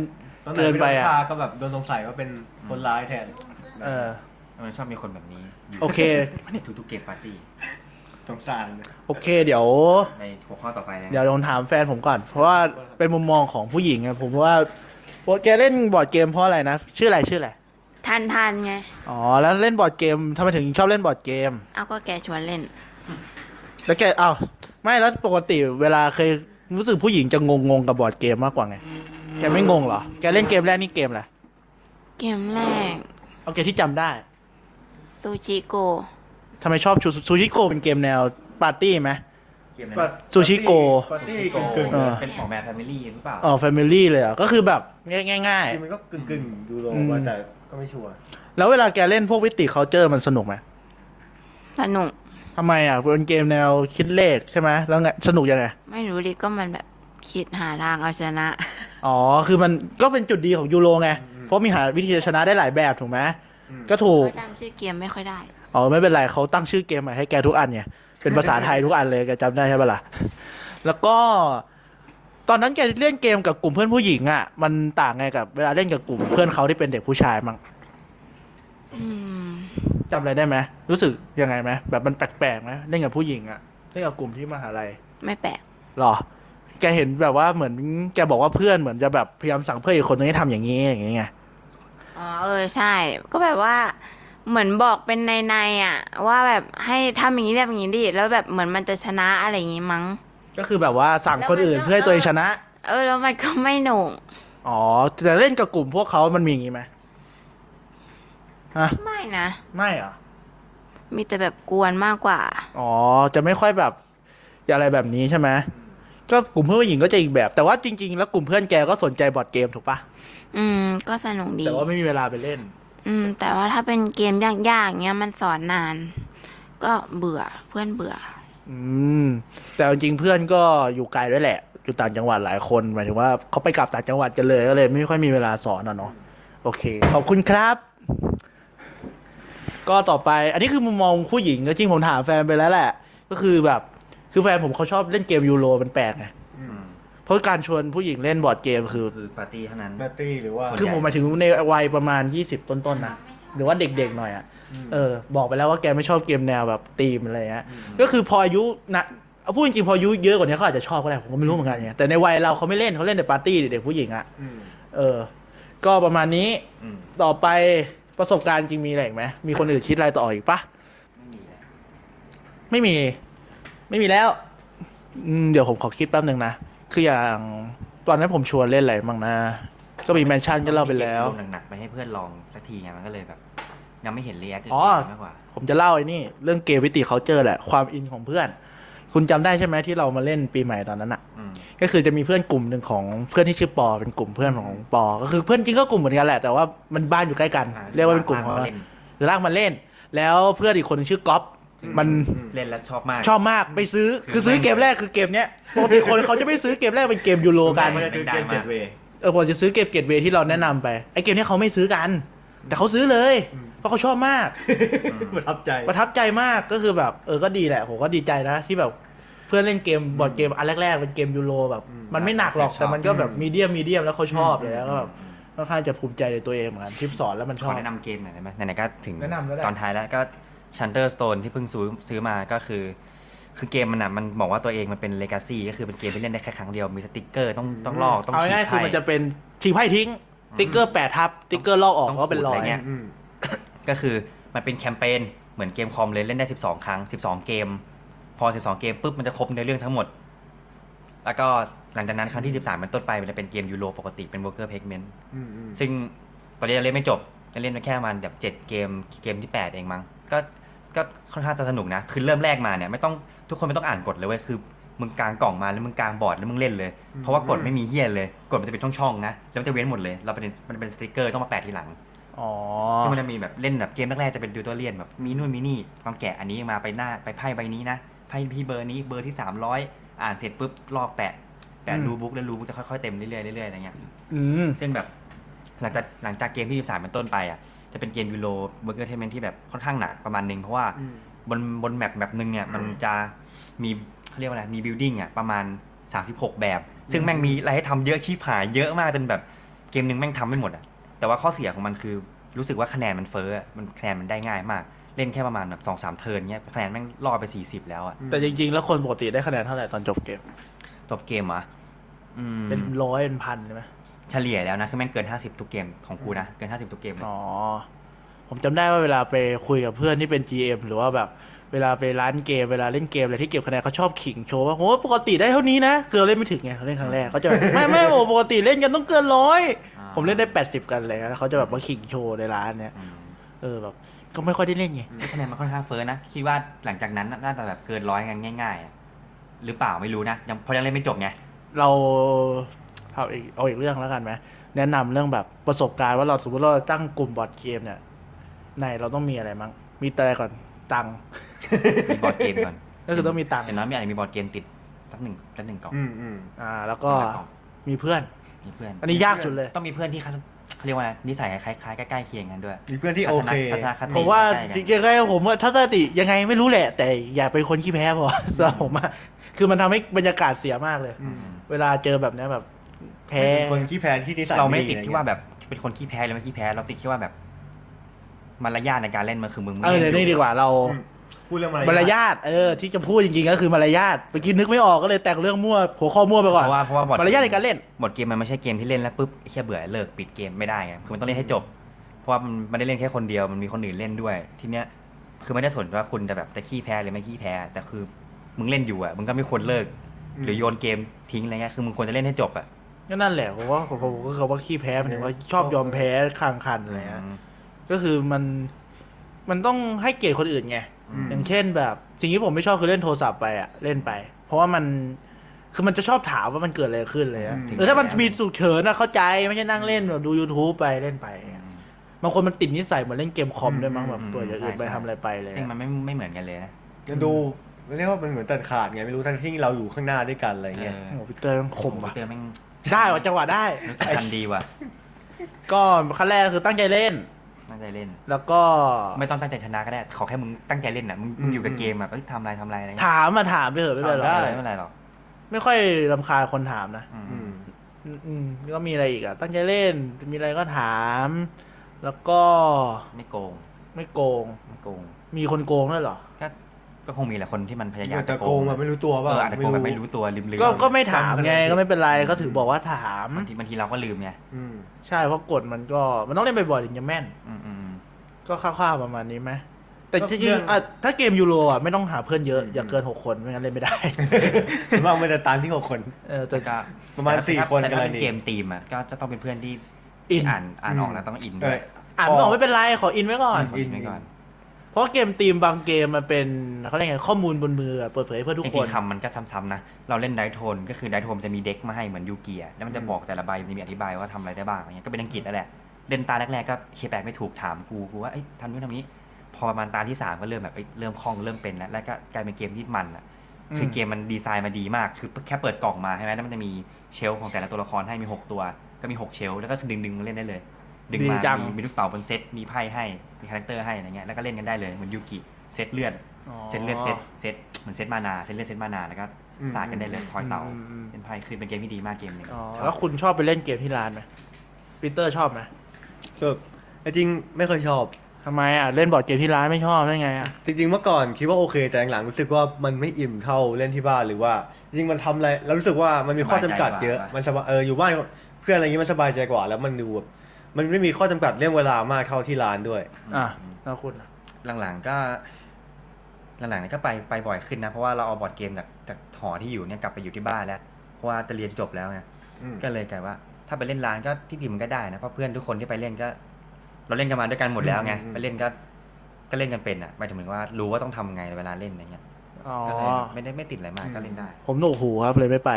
[0.45, 2.29] ตอนไหนเกินไปม่โดนฆ่าอะก็แบบโดนสงสัยว่าเป็น
[2.69, 3.27] คนร้ายแทน
[3.85, 4.07] เออ
[4.65, 5.43] มันชอบมีคนแบบนี้อ
[5.73, 6.01] ยู่โอเค
[6.53, 7.37] ในทุกๆเกมปาร์ตี้
[8.29, 9.65] สงสารนะโอเค เดี๋ยว
[10.21, 12.59] ในหัวข้อต่อไปนะเดี๋ยวลองถามแฟนผมก่อน เพราะว่า
[12.99, 14.57] เป็นมุมมองของผู้หญิงอะผมว่า
[15.45, 17.51] แกเล่นบอร์ดเกมเพราะอะไรนะ ชื่ออะไรชื่ออะไร
[18.07, 18.73] ทันทันไง
[19.09, 22.61] อ๋อ แล้วเล่นบอร์ดเกมทำไมถึงชอบเล่นบอร์ดเกม เอาก็แกชวนเล่น
[23.87, 24.35] แล้วแกอ้าว
[24.83, 26.31] ไม่แล้วปกติเวลาเคย
[26.77, 28.77] รู้สึกผู้หญิงจะงงงๆกับบอร์ดเกมมากกว่าไง
[29.39, 31.23] แกไม่งงเหรอ แกเล่นเกมแรกนี่เกมอะไร
[32.19, 32.61] เกมแร
[32.93, 32.95] ก
[33.43, 34.11] เอาเกมที่จำได้
[35.21, 35.75] Sushi Go
[36.63, 36.97] ทำไมชอบ
[37.29, 38.21] Sushi Go เป็นเกมแนว
[38.63, 39.11] ปาร์ตี้ไหม
[39.77, 40.71] เกมอะไรนะ Sushi Go
[41.13, 41.37] ปาร์ตี้
[41.77, 44.81] กึ่งๆเออ เป็นของแนว family หรือเปล่าอ๋อ family เลยเหรออะก็คือแบบ
[45.11, 47.35] ง่ายคือมันก็กึ่งกึ่งๆดูโรอืมว่าแต่
[47.71, 50.55] ก็ไม่ชัวร์ๆ แล้วเวลาแกเล่นพวก Viticulture มันสนุกไหม
[51.81, 52.09] สนุก
[52.57, 56.87] ทำไมอะเป็นเกมแนวคิดเลขใช่ไหมแล้วไงสนุกยังไง ไม่รู้ดิก็มันแบบ
[57.31, 58.47] คิดหาทางเอาชนะ
[59.07, 59.17] อ๋อ
[59.47, 59.73] คือมัน
[60.03, 61.11] ก็เป็นจุดดีของยูโรไง
[61.47, 63.19] เพราะมีหาวิธีชนะได้หลายแบบถูกไหม
[63.71, 65.39] อืมก็ถูกจำชื่อเกมไม่ค่อยได้
[65.75, 67.87] อ๋อไม่เป็นไรเขาตั้งชื่อเกมใหม่ให้แกทุกอันเนี่ย
[68.23, 70.01] เป็นภาษาไทยทุกอันเลยแกจำได้ใช่ปะล่ะ
[70.87, 71.17] แล้วก็
[72.49, 77.57] ตอนนั้นแกเล่นเกมกับกลุ่มเพื่อนผู้หญิงอะ มันต่างไงกับเวลาเล่นกับกลุ่มเพื่อนเขาที่เป็นเด็กผู้ชายมั้ง
[78.95, 79.03] อื
[79.45, 79.49] ม
[80.13, 80.57] จำอะไรได้ไหม
[80.91, 83.61] รู้สึกยังไงไหมแบบมันแปลกๆไหมเล่นกับผู้หญิงอะ
[83.93, 84.89] เล่นกับกลุ่มที่มหาลัย
[85.25, 85.61] ไม่แปลก
[85.99, 86.15] หรอ
[86.81, 87.75] แกเห็นแบบว่าเหมือน
[88.15, 91.25] แกบอกว่าเพื่อนเหมือนจะแบบพยายามสั่งเพื่อนอีกคนนึงให้ทำอย่างนี้อย่างนี้ไง
[92.19, 92.93] อ๋อเออใช่
[93.33, 93.77] ก็แบบว่า
[94.49, 95.97] เหมือนบอกเป็นในในๆอะ
[96.27, 100.05] ว่าแบบให้ทำอย่างนี้แบบอย่างนี้ดิแล้วแบบเหมือนมันจะชนะอะไรอย่างงี้มั้ง
[100.59, 102.47] ก็คือแบบว่าสั่งคนอื่นแล้วมันก็เพื่อให้ตัวเองชนะ
[102.89, 104.11] เออ แล้วมันก็ไม่หนุก
[104.69, 104.81] อ๋อ
[105.25, 106.81] แต่เล่นกับกลุ่มพวกเขามันมีอย่างนี้ไหม
[108.79, 109.47] ฮะไม่นะ
[109.77, 110.13] ไม่เหรอ
[111.17, 112.41] มีแต่แบบกวนมากกว่า
[112.79, 112.91] อ๋อ
[113.35, 113.93] จะไม่ค่อยแบบ
[114.73, 115.49] อะไรแบบนี้ใช่ไหม
[116.31, 119.97] ก็กลุ่มเพื่อนผู้หญิงก็จะอีกแบบ แต่ว่าจริง ๆ แล้วกลุ่มเพื่อนแกก็สนใจบอร์ดเกมถูกปะ
[120.57, 122.61] อืม ก็สนุกดี แต่ว่าไม่มีเวลาไปเล่น
[123.07, 124.53] อืม แต่ว่าถ้าเป็นเกมยา
[124.83, 125.95] กๆเงี้ยมันสอนนาน
[126.85, 128.15] ก็เบื่อเพื่อนเบื่อ
[128.71, 128.79] อื
[129.25, 129.27] ม
[129.77, 130.63] แต่จริงเพื่อนก็
[130.95, 136.13] อยู่ไกลด้วยแหละ อยู่ต่างจังหวัดหลายคนหมายถึงว่าเขาไปกลับต่างจังหวัดกันเลยก็เลย ไม่ค่อยมีเวลาสอนอะเนาะ
[136.65, 136.83] โอเค
[137.13, 137.77] ขอบคุณครับ
[139.89, 142.91] ก็ต่อไป อันนี้คือมุมมองผู้หญิงก็จริงผมถามแฟนไปแล้วแหละ
[143.31, 143.81] ก็คือแบบ
[144.33, 146.27] คือแฟนผมเขาชอบเล่นเกมยูโรมันแปลกไง เพ
[147.31, 153.15] ราะการชวนผู้หญิงเล่นบอร์ดเกมคือ คือปาร์ตี้เท่านั้น ปาร์ตี้หรือว่าส่วนคือใหญ่ผมหมายถึงในวัยประมาณยี่สิบต้นๆนะ
[153.57, 154.45] หรือว่าเด็กๆหน่อยอะ
[154.85, 158.63] มเออ บอกไปแล้วว่าแกไม่ชอบเกมแนวแบบตีมอะไรเงี้ยอืมก็คือพออายุ
[158.95, 159.05] นะ
[159.43, 164.59] เอาพูดจริงๆพออายุเยอะกว่านี้เขาอาจจะชอบก็ได้ผมก็ไม่รู้เหมือนกันไงแต่ในวัยเราเขาไม่เล่นเขาเล่นแต่ปาร์ตี้เด็กๆผู้หญิงอะอืม
[164.97, 165.17] เออ
[165.85, 166.49] ก็ประมาณนี้
[166.83, 167.47] อืมต่อไป
[168.19, 170.59] ประสบการณ์จริงมีอะไรอีกไหมมีคนอื่นคิดอะไรต่ออีกปะ
[172.71, 173.25] ไม่มีแล้วไม่มี
[173.91, 174.29] ไม่มีแล้ว
[175.27, 176.53] อืมเดี๋ยวผมขอคิดแป๊บหนึ่งนะ
[176.93, 177.37] คืออย่าง
[178.09, 179.35] ตอนนั้นผมชวนเล่นอะไรบ้างนะ
[180.07, 183.39] ก็มีแมนชั่นก็เล่าไปแล้วลงหนักๆไปให้เพื่อนลองสักทีไงมันก็เลยแบบ
[184.05, 188.49] ยังไม่เห็นเรียกอ๋อมากกว่าผมจะเล่าไอ้นี่ เรื่องเกม Viticulture แหละความอินของเพื่อน
[189.15, 196.65] คุณจำได้ใช่ไหมที่เรามาเล่นปีใหม่ตอนนั้นอะอืมก็คือจะมีเพื่อนกลุ่มหนึ่งของเพื่อนที่ชื่อปอเป็นกลุ่มเพื่อนของปอ ก็คือเพื่อนจริงก็กลุ่มเหมือนกันแหละ แต่ว่า
[196.95, 198.77] มันบ้านอยู่ใกล้กันอ่เรียกว่าเป็นกลุ่มของเล่เราน
[199.17, 199.73] หรือลากมาเล่น
[200.17, 201.43] แล้วเพื่อนอีกคนหนึงชื่อก๊อฟ
[201.99, 202.09] มัน
[202.55, 208.89] เล่นแล้วชอบมากชอบมากไปซื้อคือซื้อเกมแรกคือเกมเนี้ยปกติคนเขาจะไม่ซื้อเกมแรกเป็นเกมยูโรกันมันจะคือเกม gateway
[209.21, 212.11] เออผมจะซื้อเกม gateway ที่เราแนะนำไปไอ้เกมเนี้ยเขาไม่ซื้อกัน
[212.67, 214.47] แต่เขาซื้อเลยอืมเพราะเขาชอบมาก
[215.37, 218.91] ประทับใจประทับใจมากก็คือแบบเออก็ดีแหละผมก็ดีใจนะที่แบบ
[219.49, 232.83] เพื่อนเล่นเกมบอร์ดเกมอันแรกๆเป็นเกมยูโรแบบอืมมันไม่หนักหรอกชอบแต่มันก็แบบอืม medium medium แล้วเขาชอบเลยแล้วก็แบบอืมค่อนข้างจะภูมิใจในตัวเองเหมือนกันที่สอนแล้วมันชอบ ขอแนะนำเกมหน่อยได้ไหมไหนๆก็ถึงแนะนำแล้วได้ตอนท้ายแล้วก็ Shutter Stone ที่เพิ่งซื้อซื้อมาก็คือ
[233.59, 239.21] คือเกมมันอะมันบอกว่าตัวเองมันเป็น legacy ก็คือเป็นเกมที่เล่นได้แค่ครั้งเดียวมีสติกเกอร์ต้องต้องลอกต้องเอาฉีกง่ายๆคือไพ่มันจะเป็น
[239.63, 240.09] ทิ้งไพ่ทิ้ง
[240.59, 243.03] สติกเกอร์แปะทับ สติกเกอร์ลอกออกต้องก็เป็นรอขูดอะไรอย่างเงี้ย อืม
[243.89, 244.15] ก็คือ
[244.55, 245.21] มันเป็นแคมเปญ
[245.55, 247.69] เหมือนเกมคอมเลยเล่นได้ 12 ครั้ง 12 เกม
[248.39, 250.07] พอ 12 เกมปุ๊บมันจะครบเนื้อเรื่องทั้งหมด
[251.25, 251.47] แล้วก็
[251.95, 255.91] หลังจากนั้นครั้งที่ 13เป็นต้นไปมันจะเป็นเกมยูโรปกติเป็น worker placement อืมอืมซึ่ง
[256.59, 257.19] ตอนนี้เราเล่นไม่จบ
[257.51, 258.89] เราเล่นไปแค่ประมันแบบเจ็ดเกม
[259.23, 260.03] เกมที่ 8 เองมั้ง
[260.33, 260.39] ก็
[260.97, 261.03] ก็
[261.33, 263.15] ค่อนข้างจะสนุกนะ คือเริ่มแรกมาเนี่ยไม่ต้อง
[263.49, 264.59] ทุกคนไม่ต้องอ่านกฎเลยเว้ยคือ
[265.01, 271.89] มึงกางกล่องมาแล้วมึงกางบอร์ดแล้วมึงเล่นเลย เพราะว่ากฎไม่มีเฮียเลยกฎมันจะเป็นช่องๆนะแล้วมันจะเว้นหมดเลยเราเป็นมันเป็นสติกเกอร์ต้องมาแปะทีหลัง
[272.39, 272.51] อ๋อ
[273.01, 277.97] ซึ่งมันจะมีแบบเล่นแบบเกมแรกๆจะเป็นดูตัวเรียนแบบมีนู่นมีนี่ลองแกะอันนี้มาไปหน้าไปไพ่ใบนี้นะ
[278.29, 279.35] ไพ่พี่เบอร์นี้เบอร์ที่
[279.79, 281.33] 300อ่านเสร็จปุ๊บลอกแปะ
[281.85, 283.97] แปะอืม rulebook แล้ว rulebook จะค่อยๆเต็มเรื่อยๆเรื่อยๆอะไรเงี้ย
[284.35, 285.07] อืมซึ่งแบบ
[285.83, 287.59] หลังจากหลังจากเกมที่13เป็นต้นไปอะ
[287.93, 288.49] จะเป็นเกม Euro
[288.83, 291.15] worker placement ที่แบบค่อนข้างหนักประมาณนึงเพราะว่าอืม
[291.51, 293.13] บนบน map map หนึ่งเนี่ยมันจะ
[293.83, 293.91] มี
[294.31, 295.65] เขาเรียกว่าอะไรมี building อะประมาณ
[296.13, 296.81] 36 แบบ
[297.13, 299.41] ซึ่งแม่งมีอะไรให้ทำเยอะชิบหายเยอะมากจนแบบ
[299.91, 300.85] เกมหนึ่งแม่งทำไม่หมดอะ
[301.19, 302.15] แต่ว่าข้อเสียของมันคือ
[302.59, 304.83] รู้สึกว่าคะแนนมันเฟ้ออะมันคะแนนมันได้ง่ายมาก
[305.17, 310.41] เล่นแค่ประมาณแบบสองสาม turn เนี้ยคะแนนแม่งล่อไป 40 แล้วอะแต่จริงๆ แล้วคนปกติได้คะแนนเท่าไหร่ตอนจบเกม
[311.11, 311.63] จบเกมเหรอะ
[312.39, 313.83] อืมเป็นร้อยเป็นพันใช่ไหม
[314.31, 317.39] เฉลี่ยแล้วนะ คือแม่งเกิน 50 ทุกเกมของกูนะ เกิน 50 ทุกเกมเลยอ๋อ
[318.49, 319.37] ผมจำได้ว่าเวลาไป
[319.69, 321.29] คุยกับเพื่อนที่เป็น GM หรือว่าแบบ
[321.73, 329.61] เวลาไปร้านเกมเวลาเล่นเกมอะไรที่เก็บคะแนนเขาชอบขิงโชว์ว่าโอ้ปกติได้เท่านี้นะ คือเราเล่นไม่ถึงไงเราเล่นครั้งแรกเขาจะไม่ไม่โอ้ปกติเล่นกันต้องเกินร้อย
[329.99, 333.15] อ่าผมเล่นได้ 80 กันเลยแล้วเขาจะแบบมาขิงโชว์ในร้านเนี่ยอืม
[333.63, 333.95] เออแบบ
[334.35, 335.03] ก็ไม่ค่อยได้เล่นไง
[335.33, 338.93] คะแนนมันค่อนข้างเฟ้อนะคิดว่าหลังจากนั้นน่าจะแบบเกินร้อยกันง่ายๆอะ
[339.65, 341.29] หรือเปล่าไม่รู้นะยังเพราะยังเล่นไม่จบไง
[341.79, 341.89] เรา
[343.21, 344.33] เอาอีกเอาอีกเรื่องแล้วกันไหม
[344.77, 347.99] แนะนำเรื่องแบบประสบการณ์ว่าเราสมมติเราตั้งกลุ่มบอร์ดเกมเนี่ย
[348.81, 349.71] ในเราต้องมีอะไรมั้ง
[350.03, 350.51] มีแต่ก่อน
[350.93, 351.15] ตังค์
[352.15, 352.75] มีบอร์ดเกมก่อน
[353.07, 354.65] ก็คือต้องมีตังค์อย่างน้อยมีอะไรมีบอร์ดเกมติด
[355.13, 357.49] สักหนึ่งสักหนึ่งกล่องอืมอืมอ่า แล้วก็สักหนึ่งล่อง
[357.89, 358.23] มีเพื่อน
[358.67, 360.33] มีเพื่อน อันนี้ยากสุดเลย ต้องมีเพื่อนที่เขา
[360.77, 369.11] เขาเรียกว่าอะไรนิสัยคล้ายๆใกล้ๆเคียงกันด้วย มีเพื่อนที่โอเคทัศนคติผมว่าใกล้จๆกันริงๆผมว่าทัศนคติยังไงไม่รู้แหละ แต่อย่าเป็นคนขี้แพ้พอสำหรับผมอะ
[369.59, 371.37] คือมันทำให้บรรยากาศเสียมากเลยอืม
[371.71, 372.65] เวลาเจอแบบเนี้ยแบบ
[373.29, 377.33] แพ้เป็นคนขี้แพ้ที่นิสัยเราไม่ดีติดอะไรที่เงี้ยว่าแบบเป็นคนขี้แพ้หรือไม่ขี้แพ้เราติดที่ว่าแบบ
[378.65, 381.03] มารยาทในการเล่นมันคือมึงเออเดี๋ยวนี่ดีกว่าเราอืม
[381.49, 391.63] พูดเรื่องมารยาทเออที่จะพูดจริงๆก็คือมารยาทเมื่อกี้นึกไม่ออกก็เลยแต่งเรื่องมั่วหัวข้อมั่วไปก่อนเพราะว่าเพราะว่าบทมารยาทในการเล่นบทเกมมันไม่ใช่เกมที่เล่นแล้วปุ๊บแค่เบื่อเลิกปิดเกมไม่ได้ไงคือมันต้องเล่นให้จบ
[392.21, 394.85] เพราะว่ามันไม่ได้เล่นแค่คนเดียวมันมีคนอื่นเล่นด้วย ทีเนี้ย
[395.45, 398.03] คือไม่ได้สนว่าคุณจะแบบจะขี้แพ้หรือไม่ขี้แพ้ แต่คือ
[398.59, 399.85] มึงเล่นอยู่อะมึงก็ไม่ควรเลิก
[400.45, 400.99] หรือโยนเกม
[401.33, 402.67] ทิ้งอะไรเงี้ยคือมึงควรจะเล่นให้จบอะ
[403.11, 406.09] ก็นั่นแหละผมว่าผมผมก็เขาว่าขี้แพ้หมายถึงว่าชอบยอมแพ้
[406.41, 407.25] ข้างคันอะไรเงี้ย
[407.91, 408.43] ก็คือมัน
[409.51, 410.79] มันต้องให้เกียรติคนอื่นไง
[411.13, 414.11] อืมอย่างเช่นแบบ สิ่งที่ผมไม่ชอบคือเล่นโทรศัพท์ไปอะเล่นไป
[414.47, 414.85] เพราะว่ามัน
[415.75, 421.65] คือมันจะชอบถามว่ามันเกิดอะไรขึ้นเลยอะอืมเออถ้ามันมีสุกเฉินอะเข้าใจไม่ใช่นั่งเล่นแบบดู YouTube ไปเล่นไปอะ
[422.23, 426.71] บางคนมันติดนิสัยเหมือนเล่นเกมคอมด้วยมั้งแบบอืมตัวอย่างอื่นไปใช่ทำอะไรไปเลยซึ่งอะมันไม่ไม่เหมือนกันเลยนะ
[427.11, 427.33] มันดู
[427.97, 432.43] เรียกว่ามันเหมือนตัดขาดไงไม่รู้ทั้งที่เราอยู่ข้างหน้าด้วยกันอะไรเงี้ยเออโอ้โหพีเตอร์มันคมว่ะเตือนแม่ง
[432.93, 434.63] ได้ว่ะจังหวะได้รู้สึกทันดีว่ะ
[435.73, 435.83] ก็
[436.19, 437.15] ขั้นแรกคือตั้งใจเล่น
[437.71, 438.63] ตั้งใจเล่น แล้วก็
[439.19, 444.91] ไม่ต้องตั้งใจชนะก็ได้ ขอแค่มึงตั้งใจเล่นน่ะมึงมึงอยู่กับอืมเกมอะเอ้ยทำอะไรทำอะไรอะไรเงี้ยถามมาถามไปเถอะไม่เป็นไรหรอกถามได้ไม่เป็นไรหรอก
[445.53, 445.79] ไม่ค่อย
[446.13, 447.51] รำคาญคนถามนะอืมอืม
[448.05, 448.45] อืมอืม
[448.75, 449.95] ก็มีอะไรอีกอะ ตั้งใจเล่น
[450.31, 451.29] มีอะไรก็ถาม
[452.05, 452.43] แล้วก็
[453.17, 453.53] ไม่โกง
[453.97, 455.01] ไม่โกงไม่โกง
[455.37, 456.47] มีคนโกงด้วยเหรอก็
[457.07, 464.75] ก็คงมีแหละคนที่มันพยายามแต่โกงแบบไม่รู้ตัวเอป่ะออาจจะโกงแบบไม่รู้ตัวลืมลืมก็ก็ไม่ถามไงจำขนาดนี้ก็ไม่เป็นไรก็ถือบอกว่าถามบางทีบางทีเราก็ลืมไงอืม
[465.09, 467.95] ใช่เพราะกฎมันก็มันต้องเล่นบ่อยๆถึงจะแม่นอืมอืมอืม
[468.49, 469.53] ก็คร่าวๆประมาณนี้ไหม
[470.11, 473.97] แต่ก็จริงเรื่องๆอะถ้าเกมยูโรอะไม่ต้องหาเพื่อนเยอะอืมอย่าเกินหกคนไม่งั้นเล่นไม่ได้
[474.91, 476.77] ส่วนมากมันจะสามถึงหกคน เออแต่แต่ก็
[477.17, 479.73] ประมาณแต่ถ้าสี่คนแต่ถ้ากันเป็นเลยนี่เกมทีมอะก็จะต้องเป็นเพื่อนที่
[480.33, 481.81] อินที่อ่านอ่านออกอืมแล้วต้องอินเออด้วย
[482.19, 484.21] อ่านไม่ออกไม่เป็นไรขออินไว้ก่อนอินไว้ก่อน
[484.91, 486.47] เพราะเกมทีมบางเกมมันเป็น
[486.89, 495.69] เขาเรียกไงข้อมูลบนมืออะเปิดเผยให้เพื่อนทุกคน จริงๆคำมันก็ซ้ำๆนะ เราเล่น Dice Throne ก็คือ Dice Throne จะมี deck มาให้เหมือน Yu-Gi-Oh แล้วมันจะบอกแต่ละใบมันจะมีอธิบายว่าทำอะไรได้บ้างอะไรเงี้ยก็เป็นอังกฤษนั่นแหละ
[496.09, 499.05] เล่นตาแรกๆก็เคแปลไม่ถูกถามกูกูว่าเอ้ยทำนู่นทำนี้
[499.57, 503.25] พอประมาณตาที่สามก็เริ่มแบบเอ้ยเริ่มคล่องเริ่มเป็นแล้วแล้วก็กลายเป็นเกมที่มันอะ
[503.79, 506.71] คือเกมมันดีไซน์มาดีมาก คือแค่เปิดกล่องมาใช่ไหมแล้วมันจะมี
[507.15, 508.63] shelf ของแต่ละตัวละครให้มีหกตัว
[509.01, 510.61] ก็มีหก shelf แล้วก็ดึงดึงๆมาเล่นได้เลย
[511.13, 513.05] ดึงมาดีจังมีมีลูกเต๋าบนเซต มีไพ่ให้
[513.41, 515.39] มี character ให้อะไรเงี้ย แล้วก็เล่นกันได้เลยเหมือน Yu-Gi
[515.75, 516.13] เซตเลือด
[516.49, 519.25] อ๋อเซตเลือดเซต เซตเหมือนเซต mana เซตเลือดเซต mana แล้วก็
[519.61, 524.21] อืมสาดกันได้เลยทอยเต่าอืมอืมเป็นไพ่คือเป็นเกมที่ดีมากเกมหนึ่งอ๋อชอบแล้วคุณชอบไปเล่นเกมที่ร้านไหม
[525.01, 525.61] ปีเตอร์ชอบไหม
[526.41, 526.49] ก็
[527.05, 528.05] จริงๆไม่เคยชอบ
[528.47, 534.53] ทำไมอะเล่นบอร์ดเกมที่ร้านไม่ชอบได้ไงอะจริงๆเมื่อก่อนคิดว่าโอเค แต่หลังๆรู้สึกว่ามันไม่อิ่มเท่าเล่นที่บ้านหรือว่า
[534.89, 538.11] จริงๆมันทำอะไรแล้วรู้สึกว่ามันมีข้อจำกัดเยอะมันสบายเอออยู่บ้าน
[538.63, 540.27] เพื่อนอะไรอย่างงี้มันสบายใจกว่า แล้วมันดูแบบ
[540.77, 543.03] มันไม่มีข้อจำกัดเรื่องเวลามากเท่าที่ร้านด้วย
[543.37, 543.47] อะ
[543.85, 544.29] แล้วคุณอะ
[544.81, 545.17] หลังๆก็
[546.59, 550.81] หลังๆนี่ก็ไปไปบ่อยขึ้นนะ เพราะว่าเราเอาบอร์ดเกมจากจากหอที่อยู่เนี่ยกลับไปอยู่ที่บ้านแล้ว
[551.17, 552.21] เพราะว่าจะเรียนจบแล้วไง
[552.63, 553.35] อืม ก็เลยกลายว่า
[553.69, 556.29] ถ้าไปเล่นร้านก็ที่ดีมันก็ได้นะเพราะเพื่อนทุกคนที่ไปเล่นก็
[557.07, 558.67] เราเล่นกันมาด้วยกันหมดแล้วไงอืมไปเล่นก็
[559.51, 562.25] ก็เล่นกันเป็นอะหมายถึงว่ารู้ว่าต้องทำไงเวลาเล่นอะไรเงี้ย
[562.69, 565.73] อ๋อ ก็เลยไม่ได้ไม่ติดอะไรมากก็เล่นได้ ผมหนวกหูครับเลยไม่ไป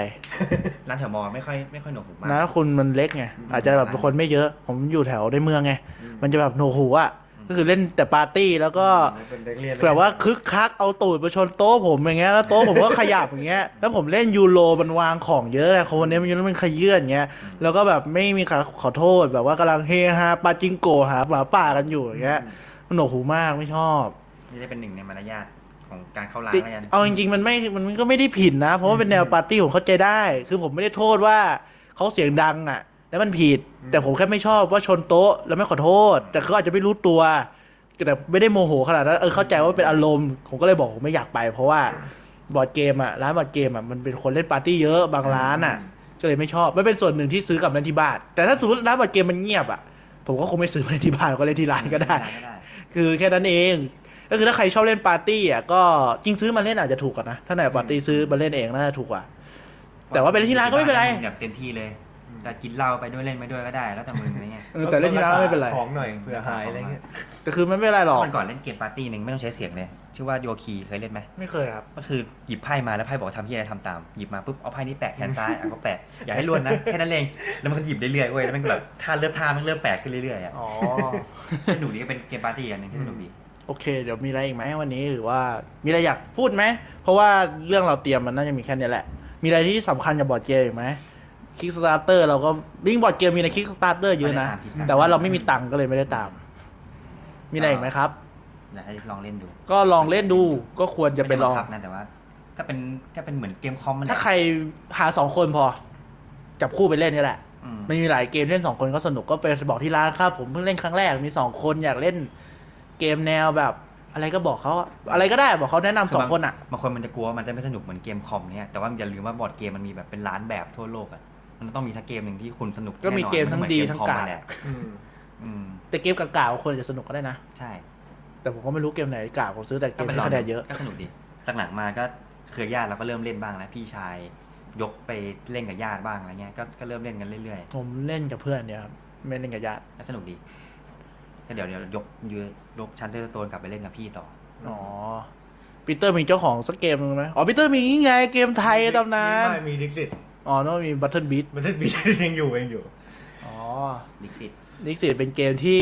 [0.89, 5.73] ร้านแถวมอไม่ค่อยไม่ค่อยหนวกหูมาก นะคุณมันเล็กไงอาจจะแบบคนไม่เยอะ ผมอยู่แถวในเมืองไง
[6.21, 7.09] มันจะแบบหนวกหูอะ
[7.47, 8.87] ก็คือเล่นแต่ปาร์ตี้แล้วก็
[9.29, 17.27] เป็นเด็กเรียนแบบว่าคึกคักเอาตูดมาชนโต๊ะผมอย่างเงี้ยแล้วโต๊ะผมก็ขยับอย่างเงี้ยแล้วผมเล่นยูโรมันวางของเยอะไงคนวันนี้มันยูโรมันขยื่นอย่างเงี้ย
[17.61, 22.41] แล้วก็แบบไม่มีใครขอโทษแบบว่ากำลังเฮฮาปาจิงโกหาหมาป่ากันอยู่อย่างเงี้ย
[22.87, 24.05] มันหนวกหูมากไม่ชอบ
[24.51, 25.45] นี่ได้เป็นหนึ่งในมารยาท
[25.93, 31.37] ของการเข้าร้านแล้วกันเอาจริงๆมันไม่มันก็ไม่ได้ผิดนะ เพราะว่าเป็นแนวปาร์ตี้ผมเข้าใจได้ คือผมไม่ได้โทษว่า
[31.95, 33.59] เขาเสียงดังอะ แล้วมันผิด
[33.91, 37.21] แต่ผมแค่ไม่ชอบว่าชนโต๊ะแล้วไม่ขอโทษ แต่เขาอาจจะไม่รู้ตัว
[38.05, 41.81] แต่ไม่ได้โมโหขนาดนั้นเออเข้าใจว่าเป็นอารมณ์ผมก็เลยบอกผมไม่อยากไป เพราะว่า
[42.55, 45.75] บอร์ดเกมอะร้านบอร์ดเกมอะมันเป็นคนเล่นปาร์ตี้เยอะบางร้านอะ
[46.21, 49.81] ก็เลยไม่ชอบไม่เป็นส่วนหนึ่งที่ซื้อกลับเล่นที่บ้านแต่ถ้าสมมติร้านบอร์ดเกมมันเงียบอะ
[50.27, 52.55] ผมก็คงไม่ซื้อมาเล่นที่บ้านก็เล่นที่ร้านก็ได้ก็ได้
[52.95, 53.73] คือแค่นั้นเอง
[54.33, 55.81] ก็คือถ้าใครชอบเล่นปาร์ตี้อะก็
[56.23, 59.23] จริงซื้อมาเล่นอาจจะถูกกว่านะถ้าไหนปาร์ตี้ซื้อมาเล่นเองน่าจะถูกกว่า
[60.09, 61.89] แต่ว่าไปเล่นที่ร้านก็ไม่เป็นไรแบบเต็มที่เลย
[62.43, 67.01] แต่กินเหล้าไปด้วยเล่นไปด้วยก็ได้แล้วแต่มึงอะไรเงี้ยเออแต่เล่นที่ร้านไม่เป็นไรของหน่อยเผื่อหายอะไรเงี้ย
[67.43, 77.25] แต่คือมันไม่เป็นไรหรอกวันก่อนเล่นเกมปาร์ตี้หนึ่งไม่ต้องใช้เสียงเลยชื่อว่า Yogi เคยเล่นไหมไม่เคยครับก็คือหยิบไพ่มาแล้วไพ่บอกทำที่อะไรทำตามหยิบมาปุ๊บเอาไพ่นี้แปะแขนซ้ายอะก็แปะอย่าให้ล้วนนะแค่นั้นเอง
[77.61, 80.67] แล้วมันก็หยิบเรื่อยๆเว้ยแล้วมันก็แบบท่าเริ่มท่ามันเริ่มแปลกขึ้นเรื่อยๆอะอ๋อ
[81.75, 83.27] สนุกดีก็เป็นเกมปาร์ตี้อันหนึ่งที่สนุกดี
[83.67, 85.39] โอเค เดี๋ยวมีอะไรอีกไหมวันนี้หรือว่า
[85.83, 86.63] มีอะไรอยากพูดไหม
[87.03, 87.29] เพราะว่า
[87.67, 89.05] เรื่องเราเตรียมมันน่าจะมีแค่นี้แหละ
[89.43, 90.85] มีอะไรที่สำคัญกับบอร์ดเกมอีกไหม
[91.59, 92.49] Kickstarter เราก็
[92.85, 96.29] บิงบอร์ดเกมมีใน Kickstarter เยอะนะไม่ได้ตามที่แต่ว่าเราไม่มีตังค์ก็เลยไม่ได้ตาม
[97.53, 98.09] มีอะไรอีกไหมครับ
[98.73, 100.41] อยากให้ลองเล่นดู ก็ลองเล่นดู
[100.79, 102.01] ก็ควรจะไปลองม่ด้บังคับนะแต่ว่า
[102.57, 102.77] ก็เป็น
[103.15, 104.31] ก็เป็นเหมือนเกมคอมมันแหละถ้าใคร
[104.97, 105.65] หาสองคนพอ
[106.61, 112.15] จับคู่ไปเล่นนี่แหละอืมมันมีหลายเกมเล่นสองคนก็สนุกก็ไปบอกที่ร้านครับผมเพิ่งเล่นครั้งแรกมีสองคนอยากเล่น
[112.99, 113.73] เกมแนวแบบ
[114.13, 121.21] อะไรก็บอกเขาอะอะไรก็ได้บอกเขาแนะนำสองคนอะบางคนมันจะกลัวว่ามันจะไม่สนุกเหมือนเกมคอมเนี่ยแต่ว่าอย่าลืมว่าบอร์ดเกมมันมีแบบเป็นล้านแบบทั่วโลกอะ
[121.59, 124.83] มันต้องมีทักเกมหนึ่งที่คุณสนุกก็มีแน่นอนเกมทั้งนไหอนดีเทั้งคอมกากนั่นแหละอืม
[125.43, 127.71] อืมแต่เกมกากๆคนจะสนุกก็ได้นะใช่
[128.41, 131.07] แต่ผมก็ไม่รู้เกมไหนกากผมซื้อแต่เกมไปที่คะแนนเยอะก็สนุกดี
[131.57, 132.03] หลังๆมาก็
[132.51, 134.15] เครือญาติเราก็เริ่มเล่นบ้างแล้วพี่ชาย
[134.81, 135.11] ยกไป
[135.51, 138.91] เล่นกับญาติบ้างอะไรเงี้ยก็ก็เริ่มเล่นกันเรื่อยผมเล่นกับเพื่อนเนี่ยครับ
[139.27, 140.35] ไม่เล่นกับญาติๆก็สนุกดี
[141.47, 144.25] ก็เดี๋ยวเดี๋ยวยกยก Charterstone กลับไปเล่นกับพี่ต่อ
[144.67, 144.79] อ๋อ
[145.85, 150.09] ปีเตอร์มีเจ้าของสักเกมนึงไหมอ๋อปีเตอร์มีนี่ไงเกมไทยตำนานไม่มี Dixit
[150.47, 151.87] อ๋อต้องมีบัตเทิลบีทมันจะมี
[152.23, 152.83] ยังอยู่ยังอยู่
[153.45, 153.55] อ๋อ
[154.23, 154.51] ดิกซิต
[154.85, 155.81] นิกสิเป็นเกมที่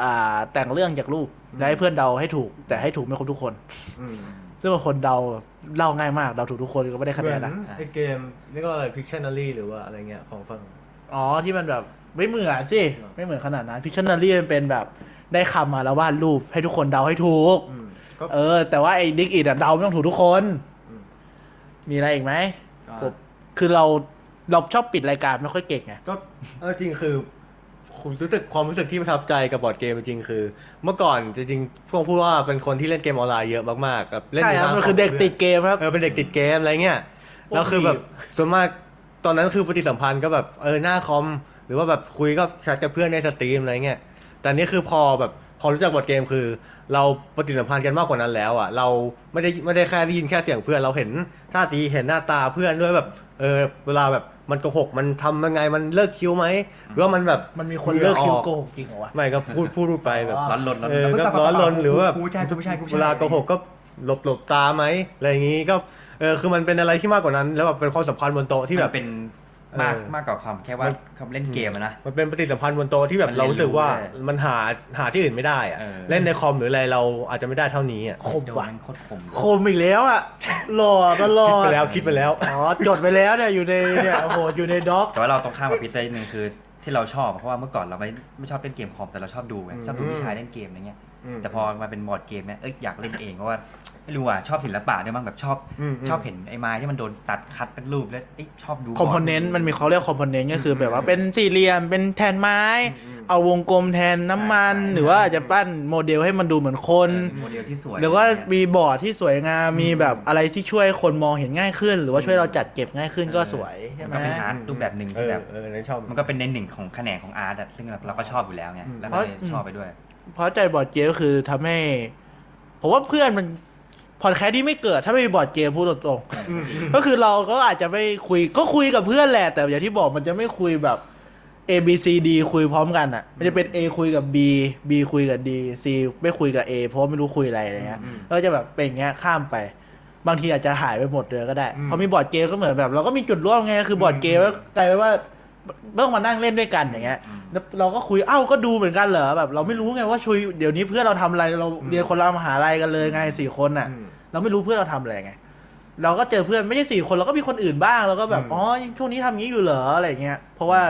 [0.00, 1.28] อ่าแต่งเรื่องจากรูป
[1.58, 3.52] และให้เพื่อนเดาให้ถูก แต่ให้ถูกไม่ครบทุกคน
[4.00, 4.18] อืม
[4.60, 5.16] ซึ่งบางคนเดา
[5.76, 8.18] เล่าง่ายมากเดาถูกทุกคนก็ไม่ได้คะเหแนมือนนนะไอเกม
[8.52, 10.60] นี่ก็อะไรพิกชันนารีหรือว่าอะไรเงี้ยของฝั่ง
[11.14, 11.82] อ๋อที่มันแบบ
[12.16, 12.82] ไม่เหมือนสิ
[13.16, 14.86] ไม่เหมือนขนาดนั้นพิชชันนารีมันเป็นแบบ
[15.32, 17.86] ได้คำมาแล้ววาดรูปให้ทุกคนเดาให้ถูก อืม
[18.18, 20.42] ก็เออ แต่ว่าไอ้ดิกอิดเดาไม่ต้องถูกทุกคน
[20.98, 21.02] ม
[21.90, 22.34] มีอะไรอีกไหม
[22.88, 23.12] ก็ผม
[23.58, 23.84] คือเรา
[24.52, 26.14] เราชอบปิดรายการไม่ค่อยเก่งไง ก็
[26.58, 27.14] เอาจริงคือ
[28.00, 30.42] คุณรู้สึกความรู้สึกที่ประทับใจกับบอร์ดเกมจริงๆคือ
[30.84, 36.98] เมื่อก่อนจริงๆพวกพูดว่าเป็นคนที่เล่นเกมออนไลน์เยอะมากๆแบบเล่นใช่ครับยู่หามันคือเด็กติดเกมครับ เออเป็นเด็กติดเกมอะไรเงี้ย
[37.54, 37.96] แล้วคือแบบ
[38.36, 38.66] ส่วนมาก
[39.24, 41.26] ตอนนั้นคือปฏิสัมพันธ์ก็แบบเออหน้าคอม
[41.66, 43.98] หรือว่าแบบคุยก็แชทกับเพื่อนใน Steam อะไรเงี้ย
[44.40, 46.46] แต่อันนี่คือพอแบบพอรู้จักบอร์ดเกมคือ
[46.94, 47.02] เรา
[47.36, 48.86] ปฏิสัมพันธ์กันมากกว่านั้นแล้วอะ เรา
[49.32, 51.10] ไม่ได้ไม่ได้แค่ได้ยินแค่เสียงเพื่อนเราเห็น
[51.54, 53.06] ท่าทีเห็นหน้าตาเพื่อนด้วยแบบ
[53.40, 56.46] เออเวลาแบบมันโกหกมันทำยังไงมันเลิกคิ้วไหม
[56.88, 63.56] หรือว่ามันแบบมันมีคนเลิกคิวหงื่ออโกหกจริงเหรอวะไม่ก็พูดพูดพูดไปแบบอ๋อร้อนรนร้อนเออรนก็ร้อนรนหรือว่าแบบกูผู้ชายกูผู้ชายกูผู้ชายเวลาโกหกก็
[64.04, 64.84] หลบหลบตาไหม
[65.16, 65.74] อะไรอย่างงี้ก็
[66.20, 69.08] เออคือมันเป็นอะไรที่มากกว่านั้น แล้วแบบเป็นความสัมพันธ์บนโต๊ะที่ที่แบแบบบเป็น
[69.82, 74.56] มากเออมากกว่าความแค่ว่ามันคำเล่นเกมอะนะมันเป็นปฏิสัมพันธ์บนโต๊ะที่แบบมันเรีเรายนรู้สึกว่ารู้ได้มันหา
[74.98, 80.20] หาที่อื่นไม่ได้อะเออเล่นในคอมหรืออะไรเราอาจจะไม่ได้เท่านี้อะคมโดนว่ะแม่งโคตรคมคมอีกแล้วอะ
[80.76, 86.44] หล่อตลอคิดดไปแล้วคิดไปแล้วอ๋อจดไปแล้วเนี่ยอยู่ในเนี่ยโอ้โหอยู่ใน docแต่ว่าเราตรงข้ามกับพีเตอร์นิดนึงคือ
[86.82, 88.08] ที่เราชอบเพราะว่าเมื่อก่อนเราไม่
[88.38, 91.09] ไม่ชอบเล่นเกมคอมแต่เราชอบดูไงอืมชอบดูพี่ชายเล่นเกมอะไรเงี้ยอืม
[91.42, 93.58] แต่พอมาเป็นบอร์ดเกมเนี่ยเอ้ยอยากเล่นเองเพราะว่า
[94.04, 102.60] ไม่รู้อะชอบศิลปะด้วยมั้งแบบชอบอืมชอบเห็นไอ้ไม้ที่มันโดนตัดคัดเป็นรูปแล้วเอ้ยชอบดู componentมันมีเขาเรียก component ก็คือแบบว่าเป็นสี่เหลี่ยมเป็นแทนไม้
[103.06, 119.88] อืมเอาวงกลมแทนน้ำมัน หรือว่าอาจจะปั้นโมเดลให้มันดูเหมือนคนเออเป็นโมเดลที่สวยหรือว่าอะไรเงี้ยมีบอร์ดที่สวยงามมีแบบอะไรที่ช่วยคนมองเห็นง่ายขึ้น หรือว่าช่วยเราจัดเก็บง่ายขึ้นก็สวยใช่มันไหมก็เป็น art รูปแบบหนึ่งเอที่อแบบเออนั่นชอบมันก็เป็นในหนึ่งของแขนงของ art อะซึ่งเราก็ชอบอยู่แล้วไงอืมแล้วก็เลยชอบไปด้วย
[120.34, 121.78] เพราะใจบอร์ดเกมก็คือทำให้
[122.80, 123.46] ผมว่าเพื่อนมัน
[124.22, 130.98] พอดแคสต์นี้ไม่เกิดถ้าไม่มีบอร์ดเกมพูดตรงๆอืมอืมก็คือเราก็อาจจะไม่คุยก็คุยกับเพื่อนแหละ แต่อย่างที่บอกมันจะไม่คุยแบบ
[131.70, 134.36] A B C D คุยพร้อมกันอะ มันจะเป็น A คุยกับ B
[134.90, 135.50] B คุยกับ D
[135.84, 135.86] C
[136.22, 139.56] ไม่คุยกับ A เพราะไม่รู้คุยอะไรอะไรเงี้ยอืมแล้วก็จะแบบเป็นอย่างเงี้ยข้ามไป
[140.26, 145.10] บางทีอาจจะหายไปหมดเลยก็ได้อืมพอมีบอร์ดเกมก็เหมือนแบบ เราก็มีจุดร่วมไงคือบอร์ดเกมอืมก็กลายเป็นว่า
[145.98, 155.32] ต้องมานั่งเล่นด้วยกันอย่างเงี้ยอืมแล้วเราก็คุยเอ้าก็ดูเหมือนกันเหรอแบบ เราไม่รู้ไงว่าชุยเดี๋ยวนี้เพื่อนเราทำอะไรเราเรียนคนละมหาลัยกันเลยไงสี่คนอะอืมเราไม่รู้เพื่อนเราทำอะไรไง
[156.02, 158.62] เราก็เจอเพื่อนไม่ใช่สี่คนเราก็มีคนอื่นบ้างเราก็แบบอืมอ๋อ
[158.98, 160.80] ช่วงนี้ทำงี้อยู่เหรออะไรเงี้ยเพราะว่า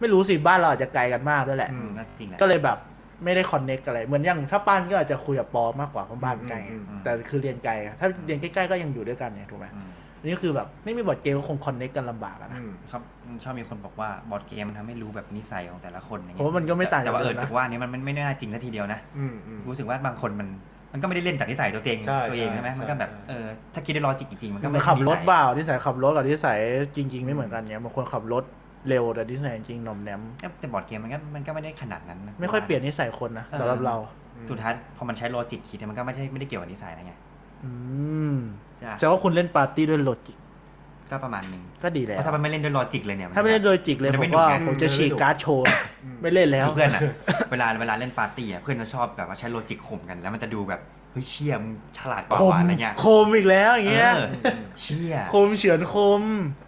[0.00, 2.78] ไม่รู้สิบ้านเราอาจจะไกลกันมากด้วยแหละอืมก็จริงแหละก็เลยแบบ
[3.24, 13.02] ไม่ได้ connect อะไร เหมือนอย่างถ้าปั้นก็อาจจะคุยกับปอมากกว่าเพราะบ้านใกล้ไงอืมอืมแต่คือเรียนไกลอะถ้าเรียนใกล้ๆก็ยังอยู่ด้วยกันไงถูกไหมอืมอั นนี่คือแบบไม่มีบอร์ดเกมก็คง connect กันลำบากอะนะอืมครับ
[13.42, 20.48] ชอบมีคนบอกว่าบอร์ดเกมมันทำให้รู้แบบนิสัยของแต่ละคนอย่างเงี้ยเพราะมันก็ไม่ต่างแต่ว่าเออจากเดิมนะแต่ว่าอันนี้มันมันไม่น่าจริงซะทีเดียวนะอืมอืมรู้สึกว่าบางคนมัน
[20.92, 26.58] มันก็ไม่ได้เล่นจากนิสัยตัวเองใช่ตัวเองใช่ใช่ไหมใช่มันก็แบบใช่เออถ้าคิดด้วย logic จริงๆมันก็มันไม่ใช่ขับรถนิสัยเปล่านิสัยขับรถกับนิสัย
[26.96, 28.44] จริง ๆ ไม่เหมือนกันเนี่ยบางคนขับรถ
[28.88, 30.20] เร็วแต่นิสัยจริงหน่อมแนม
[30.58, 33.96] แต่บอร์ดเกมมันก็มันก็ไม่ได้ขนาดนั้นนะไม่ค่อยเปลี่ยนนิสัยคนนะสำหรับเรา
[34.50, 37.14] สุดท้ายพอมันใช้ logic คิดเนี่ยมันก็ไม่ได้ไม่ได้เกี่ยวกับนิสัยนะไง
[37.64, 37.72] อื
[38.32, 38.34] ม
[38.78, 40.36] ใช่ปะแต่ว่าคุณเล่นปาร์ตี้ด้วย logic
[41.10, 45.64] ก็ประมาณหนึงก็ดีแล้วเพราะถ้ามันไม่เล่นด้วย logic เลยเนี่ยถ้าไม่เล่นด้วย logic เลยมันไม่หนุกว่าไงผมจะฉีกการ์ดโชว์
[46.04, 47.02] อืมไม่เล่นแล้ว คือเพื่อนอะ
[47.50, 50.80] เวลาเวลาเล่นปาร์ตี้อะเพื่อนจะชอบแบบว่าใช้ logic ข่มกันแล้วมันจะดูแบบ
[51.12, 54.28] เฮ้ยเชี่ยมึงฉลาดกว่าคมว่ะอะไรเงี้ยคมอีกแล้วอย่างเงี้ยเออ
[54.82, 56.22] เชี่ย คมเฉือนคม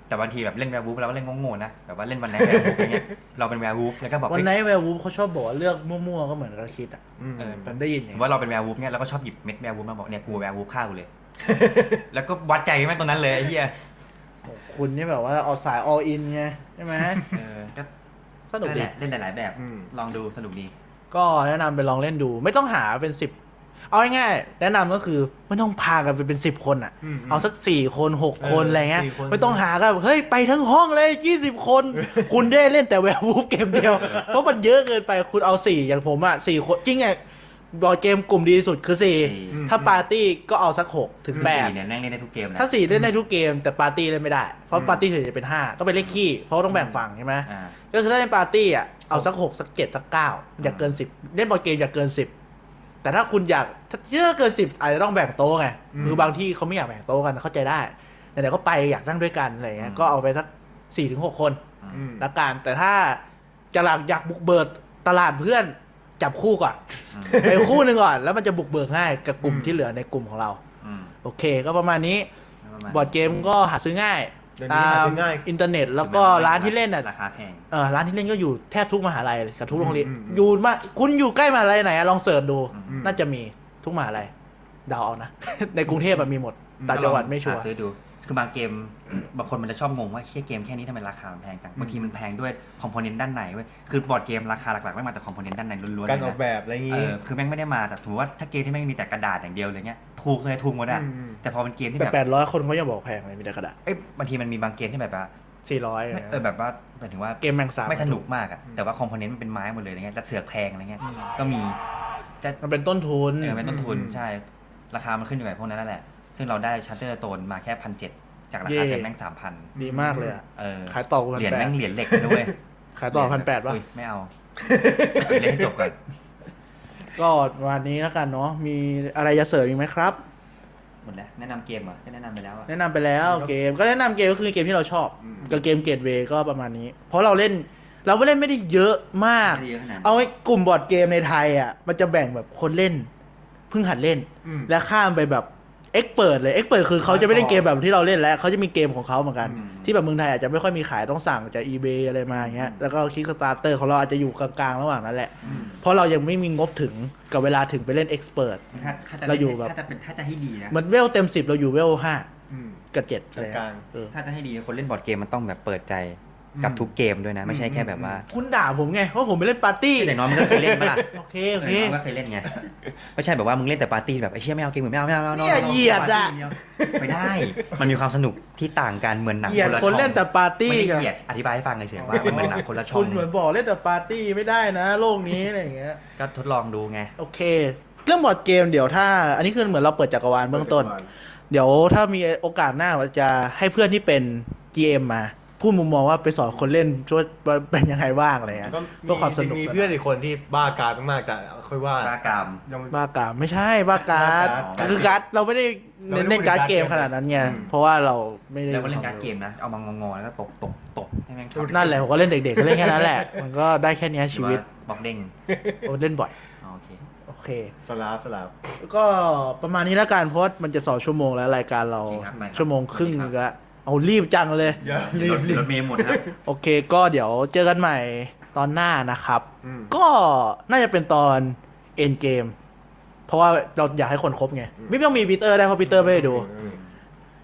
[0.08, 3.06] แต่บางทีแบบเล่น werewolf เราก็เล่นโง่ๆนะแบบว่าเล่น One Night Werewolf อะไรเงี้ย
[3.38, 11.08] เราเป็น werewolf แล้วก็บอกเฮ้ย One Night Werewolf เขาชอบบอกว่าเลือกมั่วๆก็เหมือนกับคิดอะอืมเออผมได้ยินอย่างสมมเงี้ติยว่าเราเป็น werewolf เนี่ยเราก็ชอบหยิบเม็ด werewolf มาบอกเนี่ยกู werewolf ฆ่ากูเลย
[12.14, 13.66] แล้วก็วัดใจแม่งตรงนั้นเลยไอ้เหี้ย
[14.42, 16.42] โอ้โหคคุณนี่แบบว่าเอาสาย all in ไง
[16.74, 16.94] ใช่ไหม
[17.38, 17.82] เออก็
[18.52, 20.66] สนุกนั่นดีแหละเล่นหลายๆแบบอืมลองดูสนุกดี
[21.14, 23.30] ก็แนะนำไปลองเล่นดู ไม่ต้องหาเป็นสิบ
[23.90, 31.84] เอาง่ายๆแนะนำก็คือไม่ต้องพากันไปเป็นสิบคนอะอืมเอาสักสี่คนหกคนเอออะไรเงี้ยสี่คนไม่ต้องหากันเฮ้ยไปทั้งห้องเลยยี่สิบคน
[32.32, 33.94] คุณได้เล่นแต่แวร์วูฟเกมเดียว
[34.26, 37.14] เพราะมันเยอะเกินไปคุณเอาสี่อย่างผมอะสี่คนจริงอะ
[37.82, 47.60] บอร์ดเกมกลุ่มดีที่สุดคือสี่สี่อืมถ้าปาร์ตี้ก็เอาสักหกถึงคือแปดสี่เนี่ยแม่งเล่นได้ทุกเกมนะถ้าสี่เล่นได้ทุกเกมแต่ปาร์ตี้เล่นไม่ได้ เพราะอืมปาร์ตี้ถึงจะเป็นห้าต้องเป็นเลขคี่เพราะว่าต้องแบ่งฝั่งใช่ไหมอ่า
[47.92, 50.28] ก็คือถ้าเล่นปาร์ตี้อะเอาสักหกสักเจ็ดสักเก้า
[50.62, 52.28] อย่าเกินสิบเล่นบอร์ดเกมอย่าเกินสิบ
[53.02, 57.80] แต่ถ้าคุณอยากถ้าเยอะเกินสิบอาจจะต้องแบ่งโต๊ะไงอืมคือบางทีเขาไม่อยากแบ่งโต๊ะกันเข้าใจได้
[58.32, 60.46] แต่เดี๋ยวก็ไปอยากนั่งด้วยกันอะไรเงี้ยอืมก็เอาไปสัก
[60.96, 61.52] สี่ถึงหกคน
[61.96, 62.92] อืมละกันแต่ถ้า
[63.74, 64.66] จะหลักอยากบุกเบิด
[65.08, 65.64] ตลาดเพื่อน
[66.22, 66.74] จับคู่ก่อน
[67.14, 70.50] อืมไปคู่หนึ่งก่อน แล้วมันจะบุกเบิกง่ายกับกลุ่มอืมที่เหลือในกลุ่มของเรา
[70.86, 72.18] อืมโอเค ก็ประมาณนี้
[72.74, 74.20] ประมาณบอร์ดเกมก็หาซื้อง่าย
[74.58, 82.58] เดี๋ยวนี้ตามหาซื้อง่าย อินเทอร์เน็ต แล้วก็ร้านที่เล่นอะราคาแพง เออร้านที่เล่นก็อยู่แทบทุกมหาลัยกับทุกโรงเรียนอืมอืม อยู่มาคุณอยู่ใกล้มหาลัยไหนอะลอง search ดู
[82.90, 83.42] อืม น่าจะมี
[83.84, 84.26] ทุกมหาลัย
[84.88, 85.30] เดาเอานะ
[85.76, 87.88] ในกรุงเทพอะมีหมดอืม ต่างจังหวัดไม่ชัวร์ หาซื้อดู
[88.28, 88.72] คือบางเกม
[89.38, 92.50] บางคนมันจะชอบงงว่าเชี่ยเกมแค่นี้ทำไมราคามันแพงจังบางทีมันแพงด้วย
[92.82, 105.24] component ด้านในเว้ยคือบอร์ดเกมราคาหลักๆไม่มาจาก component ด้านในล้วนๆการเลยออกนะแบบอะไรอย่างเองี้เออคือแม่งไม่ได้มาแต่ถือว่าถ้าเกมที่แม่งมีแต่กระดาษอย่างเดียวเลยเงี้ยถูกเลยถูกหมดอะอืมอืมแต่พอเป็นเกมที่แต่แบบแปดร้อยคนเขายังบอกแพงเลยมีแต่กระดาษเอ้ยบางทีมันมีบางเกมที่แบบว่า
[105.68, 106.68] สี่ร้อยไม่เออแบบว่า
[106.98, 111.00] หมายถึงว่าเกมแมงสาบไม่สนุกมากอะแต่ว่า component มันเป็นไม้หมดเลยอะไรเงี้ยจะเสือกแพงอะไรเงี้ย
[111.38, 111.60] ก็มี
[112.42, 114.26] จะมันเป็นต้นทุนเออเป็นต้นทุนอืมใช่
[114.96, 116.02] ราคามันขึ้นอยู่กับพวกนั้นนั่นแหละ
[116.38, 118.12] ซึ่งเราได้ Charterstone มาแค่พันเจ็ด
[118.52, 119.52] จากราคาเย่เต็มแม่งสามพัน
[119.82, 122.44] ดีมากเลยอะเออขายต่อกูพันเหรียญแปดแม่งเหรียญเหล็กเลยด้วย
[123.00, 124.18] ขายต่อพันแปดป่ะอุ๊ยไม่เอา
[125.40, 125.90] เล่นให้จบก่อน
[127.20, 127.28] ก็
[127.66, 128.76] วันนี้แล้วกันเนาะมี
[129.16, 130.12] อะไรจะเสริมอีกไหมครับ
[131.04, 137.52] หมดแล้วแนะนำเกมเหรอก็แนะนำไปแล้วอะแนะนำไปแล้วเกมก็แนะนำเกมก็คือเกมที่เราชอบอืมกับเกมเกตเวก็ประมาณนี้ เพราะเราเล่น
[138.06, 138.94] เราไม่เล่นไม่ได้เยอะ
[139.26, 142.94] มากไม่ได้เยอะขนาดนั้นเอาไอ้กลุ่มบอร์ดเกมในไทยอะ มันจะแบ่งแบบคนเล่น
[143.70, 145.44] เพิ่งหัดเล่นอืมและข้ามไปแบบ
[145.92, 156.94] expert เลย expert คือเขาจะไม่เล่นเกมแบบที่เราเล่นแล้วเขาจะมีเกมของเขาเหมือนกันอืมที่แบบเมืองไทยอาจจะไม่ค่อยมีขายต้องสั่งจาก eBay อะไรมาอย่างเงี้ยแล้วก็ Kickstarter ของเราอาจจะอยู่กลางๆระหว่างนั้นแหละอืมเพราะเรายังไม่มีงบถึง
[157.32, 162.14] กับเวลาถึงไปเล่นเอ็กเปิดถ้าถ้าจะเราอยู่แบบถ้าจะเป็นถ้าจะให้ดีนะเหมือนเวลเต็มสิบเราอยู่เวลห้า
[162.52, 166.27] อืมกับเจ็ดอะไรกลางเออถ้าจะให้ดีคนเล่นบอร์ดเกมมันต้องแบบเปิดใจอืม
[166.64, 172.38] กับทุกเกมด้วยนะ ไม่ใช่แค่แบบว่า คุณด่าผมไงว่าผมไปเล่นปาร์ตี้แต่อย่างน้อยมึงก็เคยเล่นปะล่ะโอเคโอเคมึงก็เคยเล่นไง
[173.14, 176.26] ไม่ใช่แบบว่ามึงเล่นแต่ปาร์ตี้แบบไอ้เชี่ยไม่เอาเกมอื่นไม่เอาไม่เอาไม่เอาเนี่ยเหยียดอะ
[177.00, 177.32] ไม่ได้
[177.80, 187.40] มันมีความสนุกที่ต่างกันเหมือนหนังเหยียดคนละคนเล่นแต่ช่องปาร์ตี้ไม่ได้กันเหยียดอธิบายให้ฟังเฉยๆว่ามันเหมือนหนังคนละช่องคุณเหมือนบอกเล่นแต่ปาร์ตี้ไม่ได้นะ โลกนี้อะไรอย่างเงี้ยก็ทดลองดูไงโอเค
[188.04, 189.06] เรื่องบอร์ดเกมเดี๋ยวถ้า
[189.36, 190.84] อันนี้คือเหมือนเราเปิดจักรวาลเบื้องต้น
[191.52, 194.22] เดี๋ยวถ้ามีโอกาสหน้าเราจะให้เพื่อนที่เป็น
[194.74, 195.22] GM มา
[195.60, 197.22] พูดมุมมองว่าไปสอนคนเล่นช่วย
[197.70, 201.36] เป็นยังไงบ้างอะไรเงี้ยก็เพื่อความสนุกมีเพื่อนอีกคนที่บ้าการมากๆแต่
[201.68, 205.64] ค่อยว่าบ้ากามยังบ้ากามไม่ใช่บ้าการ์ดบ้าการ์ดคือการ์ดเราไม่ได้
[206.10, 208.16] เน้นเล่นการ์ดเกมขนาดนั้นไงอืมเพราะว่าเรา
[208.52, 214.58] ไม่ได้แล้วก็เล่นการ์ดเกมนะเอามางอๆแล้วก็ตบตบตบให้แม่งเข้านั่นแหละผมก็เล่นเด็กๆก็เล่นแค่นั้นแหละ มันก็ได้แค่เนี้ยชีวิต
[214.88, 215.16] บล็อกเด้ง
[215.88, 216.30] ผมเล่นบ่อย
[216.64, 216.88] อ๋อโอเค
[217.26, 217.48] โอเค
[217.88, 218.48] สลับสลับ
[218.94, 219.04] ก็
[219.62, 223.52] ประมาณนี้แล้วกันเพราะว่ามันจะสองชั่วโมงแล้วรายการเราโอเคครับไปครับชั่วโมงครึ่งสวัสดีครับแล้ว
[223.88, 227.98] เอารีบจังเลย อย่ารีรีบบรีรีบบรถเมย์หมดครับ โอเค ก็เดี๋ยวเจอกันใหม่
[228.56, 230.06] ตอนหน้านะครับ อืม ก็
[230.70, 231.38] น่าจะเป็นตอน
[231.96, 232.44] เอ็นเกม
[233.26, 236.72] เพราะว่าเราอยากให้คนครบไงอืมไม่ต้องมีปีเตอร์ได้เพราะปีเตอร์ไม่ได้ดูอืม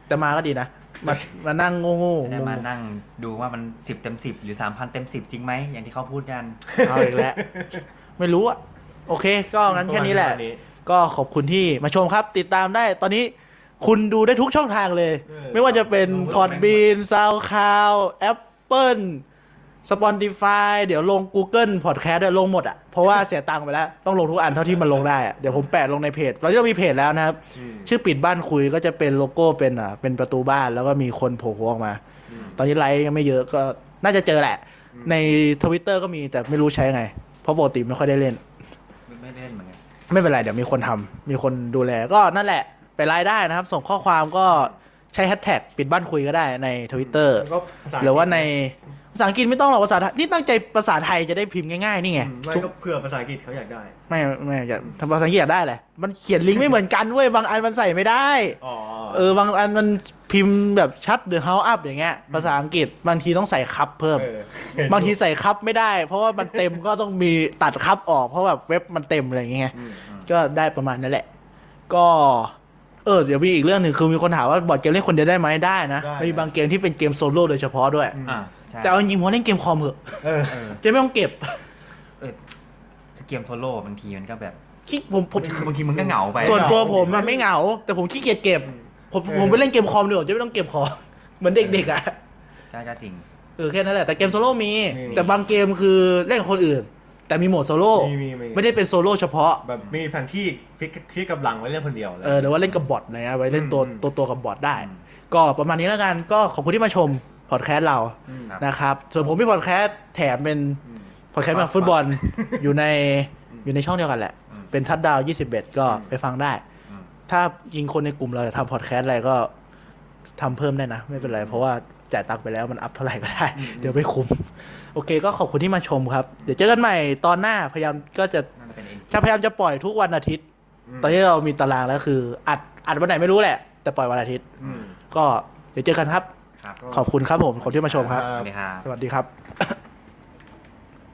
[0.06, 0.66] แต่มาก็ดีนะ
[1.06, 1.14] มา
[1.46, 2.80] มานั่งโง่ๆงจะได้งมานั่ง
[3.24, 7.34] ดูว่ามันสิบเต็มสิบหรือสามพันเต็มสิบจริงไหมอย่างที่เขาพูดกันๆเอาอีกแล้ว
[8.18, 8.56] ไม่รู้อะ
[9.08, 10.54] โอเค ก็งั้นแค่นี้แหละประมาณนี้
[10.90, 13.24] ก็ขอบคุณที่มาชมครับ ติดตามได้ตอนนี้
[13.86, 19.01] คุณดูได้ทุกช่องทางเลยเออไม่ว่าจะเป็นลงพอดบีนซาวคาวApple
[19.90, 31.93] Spotify เดี๋ยวลง Google Podcast ด้วยลงหมดอะ เพราะว่าเสียตังค์ไปแล้ว ต้องลงทุกอันเท่าที่มันลงได้อะเดี๋ยวผมแปะลงในเพจ เราจะมีเพจแล้วนะครับอืมชื่อปิดบ้านคุยก็จะเป็นโลโก้เป็นอะเป็นประตูบ้านแล้วก็มีคนโผล่หัวออกมา
[32.31, 33.61] อืมตอนนี้ไลค์ยังไม่เยอะก็
[34.05, 34.56] น่าจะเจอแหละ
[34.94, 35.15] อืมใน
[35.62, 37.02] ทวิตเตอร์ก็มีแต่ไม่รู้ใช้ไง
[37.43, 38.35] เพราะปกติไม่ค่อยได้เล่น
[39.23, 39.77] ไม่เล่นเหมือนกัน
[40.12, 42.62] ไม่เป็นไรเดี๋ยวมีคนทำมีคนดูแลก็นั่นแหละ
[42.96, 44.46] ไปไลน์ได้นะครับ ส่งข้อความก็
[45.14, 48.38] ใช้แฮชแท็กปิดบ้านคุยก็ได้ในทวิตเตอร์แล้วก็ภษหรือว่าใน
[49.12, 58.26] ภาษาอังกฤษไม่ต้องหรอกภาษาไทยนี่ตั้งใจภาษาไทยจะได้พิมพ์ง่ายๆนี่ไงอืมไม่ทุกก็เผื่อภาษาอังกฤษเขาอยากได้ ไม่ไม่อยากทำภาษาอังกฤษอยากได้แหละมันเขียนลิงก์ไม่เหมือนกันเว้ยบางอันมันใส่ไม่ได้
[58.66, 58.74] อ๋อ
[59.16, 59.86] เออบางอันมัน
[60.32, 64.40] พิมพ์แบบชัดหรือ how up อย่างเงี้ยภาษาอังกฤษบางทีต้องใส่คับเพิ่มเออ
[64.74, 67.30] เห็นบางทีใส่คับไม่ได้ เพราะว่ามันเต็มก็ต้องมี
[67.62, 69.90] ตัดคับออกเพราะแบบเว็บมันเต็มอะไรอย่างเงี้ยอืม
[70.30, 71.26] ก็ได้ประมาณนั้นแหละ
[71.94, 72.06] ก็
[73.05, 78.39] เออเดี๋ยวมีอีกเรื่องหนึ่งคือมีคนถามว่าบอร์ดเกมเล่นคนเดียวได้ไหมได้นะได้ มีบางเกมที่เป็นเกมโซโล่โดยเฉพาะด้วยอืมอ่า
[78.70, 81.31] ใช่แต่เอาจริงๆผมว่าเล่นเกมคอมเหอะเออ เออจะไม่ต้องเก็บ
[82.20, 82.32] เออ
[83.16, 84.55] คือเกมโซโล่บางทีมันก็แบบ
[84.89, 88.60] ขี้ผมผมบางทีมันก็เหงาไป ส่วนตัวผมมันไม่เหงา แต่ผมขี้เกียจเก็บ
[89.12, 90.89] ผมเออ ผมไปเล่นเกมคอมดีกว่าจะไม่ต้องเก็บของ
[91.39, 92.02] เหมือนเด็กๆอะ
[92.72, 93.12] ก็ก็จริง
[93.56, 96.82] เออแค่นั้นแหละแต่เกมโซโล่มี มี แต่บางเกมคือเล่นกับคนอื่น
[97.28, 100.46] แต่มีโหมดโซโล่มีมีมี ไม่ได้เป็นโซโล่เฉพาะ แบบมีแผนที่
[100.78, 104.96] พลิกพลิกกำลังไว้เล่นคนเดียวเลย เออหรือว่าเล่นกับบอทอะไรเงี้ยไว้เล่นตัวอืม ตัวตัวกับบอทได้อืม
[105.34, 107.09] ก็ประมาณนี้แล้วกันก็ขอบคุณที่มาชม
[107.51, 107.98] พอดแคสต์เรา
[108.30, 111.01] อืมครับนะครับส่วนผมมีพอดแคสต์แถมเป็นอืม
[111.34, 112.02] พอดแคสต์แบบฟุตบอล
[112.62, 112.84] อยู่ใน
[113.51, 115.18] อืมอยู่ในช่องเดียวกันแหละ อืมเป็นทัดดาว
[115.48, 116.52] 21 ก็อืม ไปฟังได้
[116.90, 117.40] อืม ถ้า
[117.76, 119.34] ยิงคนในกลุ่มเราทำพอดแคสต์อะไรก็
[120.40, 121.72] ทำเพิ่มได้นะ ไม่เป็นไร เพราะว่า
[122.12, 123.46] จ่ายตังค์ไปแล้วมันอัพเท่าไหร่ก็ได้
[123.80, 124.26] เดี๋ยวไม่คุ้ม
[124.94, 126.96] โอเคก็ขอบคุณที่มาชมครับ เดี๋ยวเจอกันใหม่
[127.26, 130.46] ตอนหน้าพยายามก็จะน่าจะเป็นเอ็นจะพยายามจะปล่อยทุกวันอาทิตย์
[131.02, 134.80] ตอนนี้เรามีตารางแล้วคือ อัดอัดวันไหนไม่รู้แหละ แต่ปล่อยวันอาทิตย์ อืม
[135.16, 135.24] ก็
[135.72, 136.22] เดี๋ยวเจอกันครับ
[136.64, 139.24] ครับขอบคุณครับผมขอบคุณที่มาชมครับ สวัสดีครับ สวัสดีครับ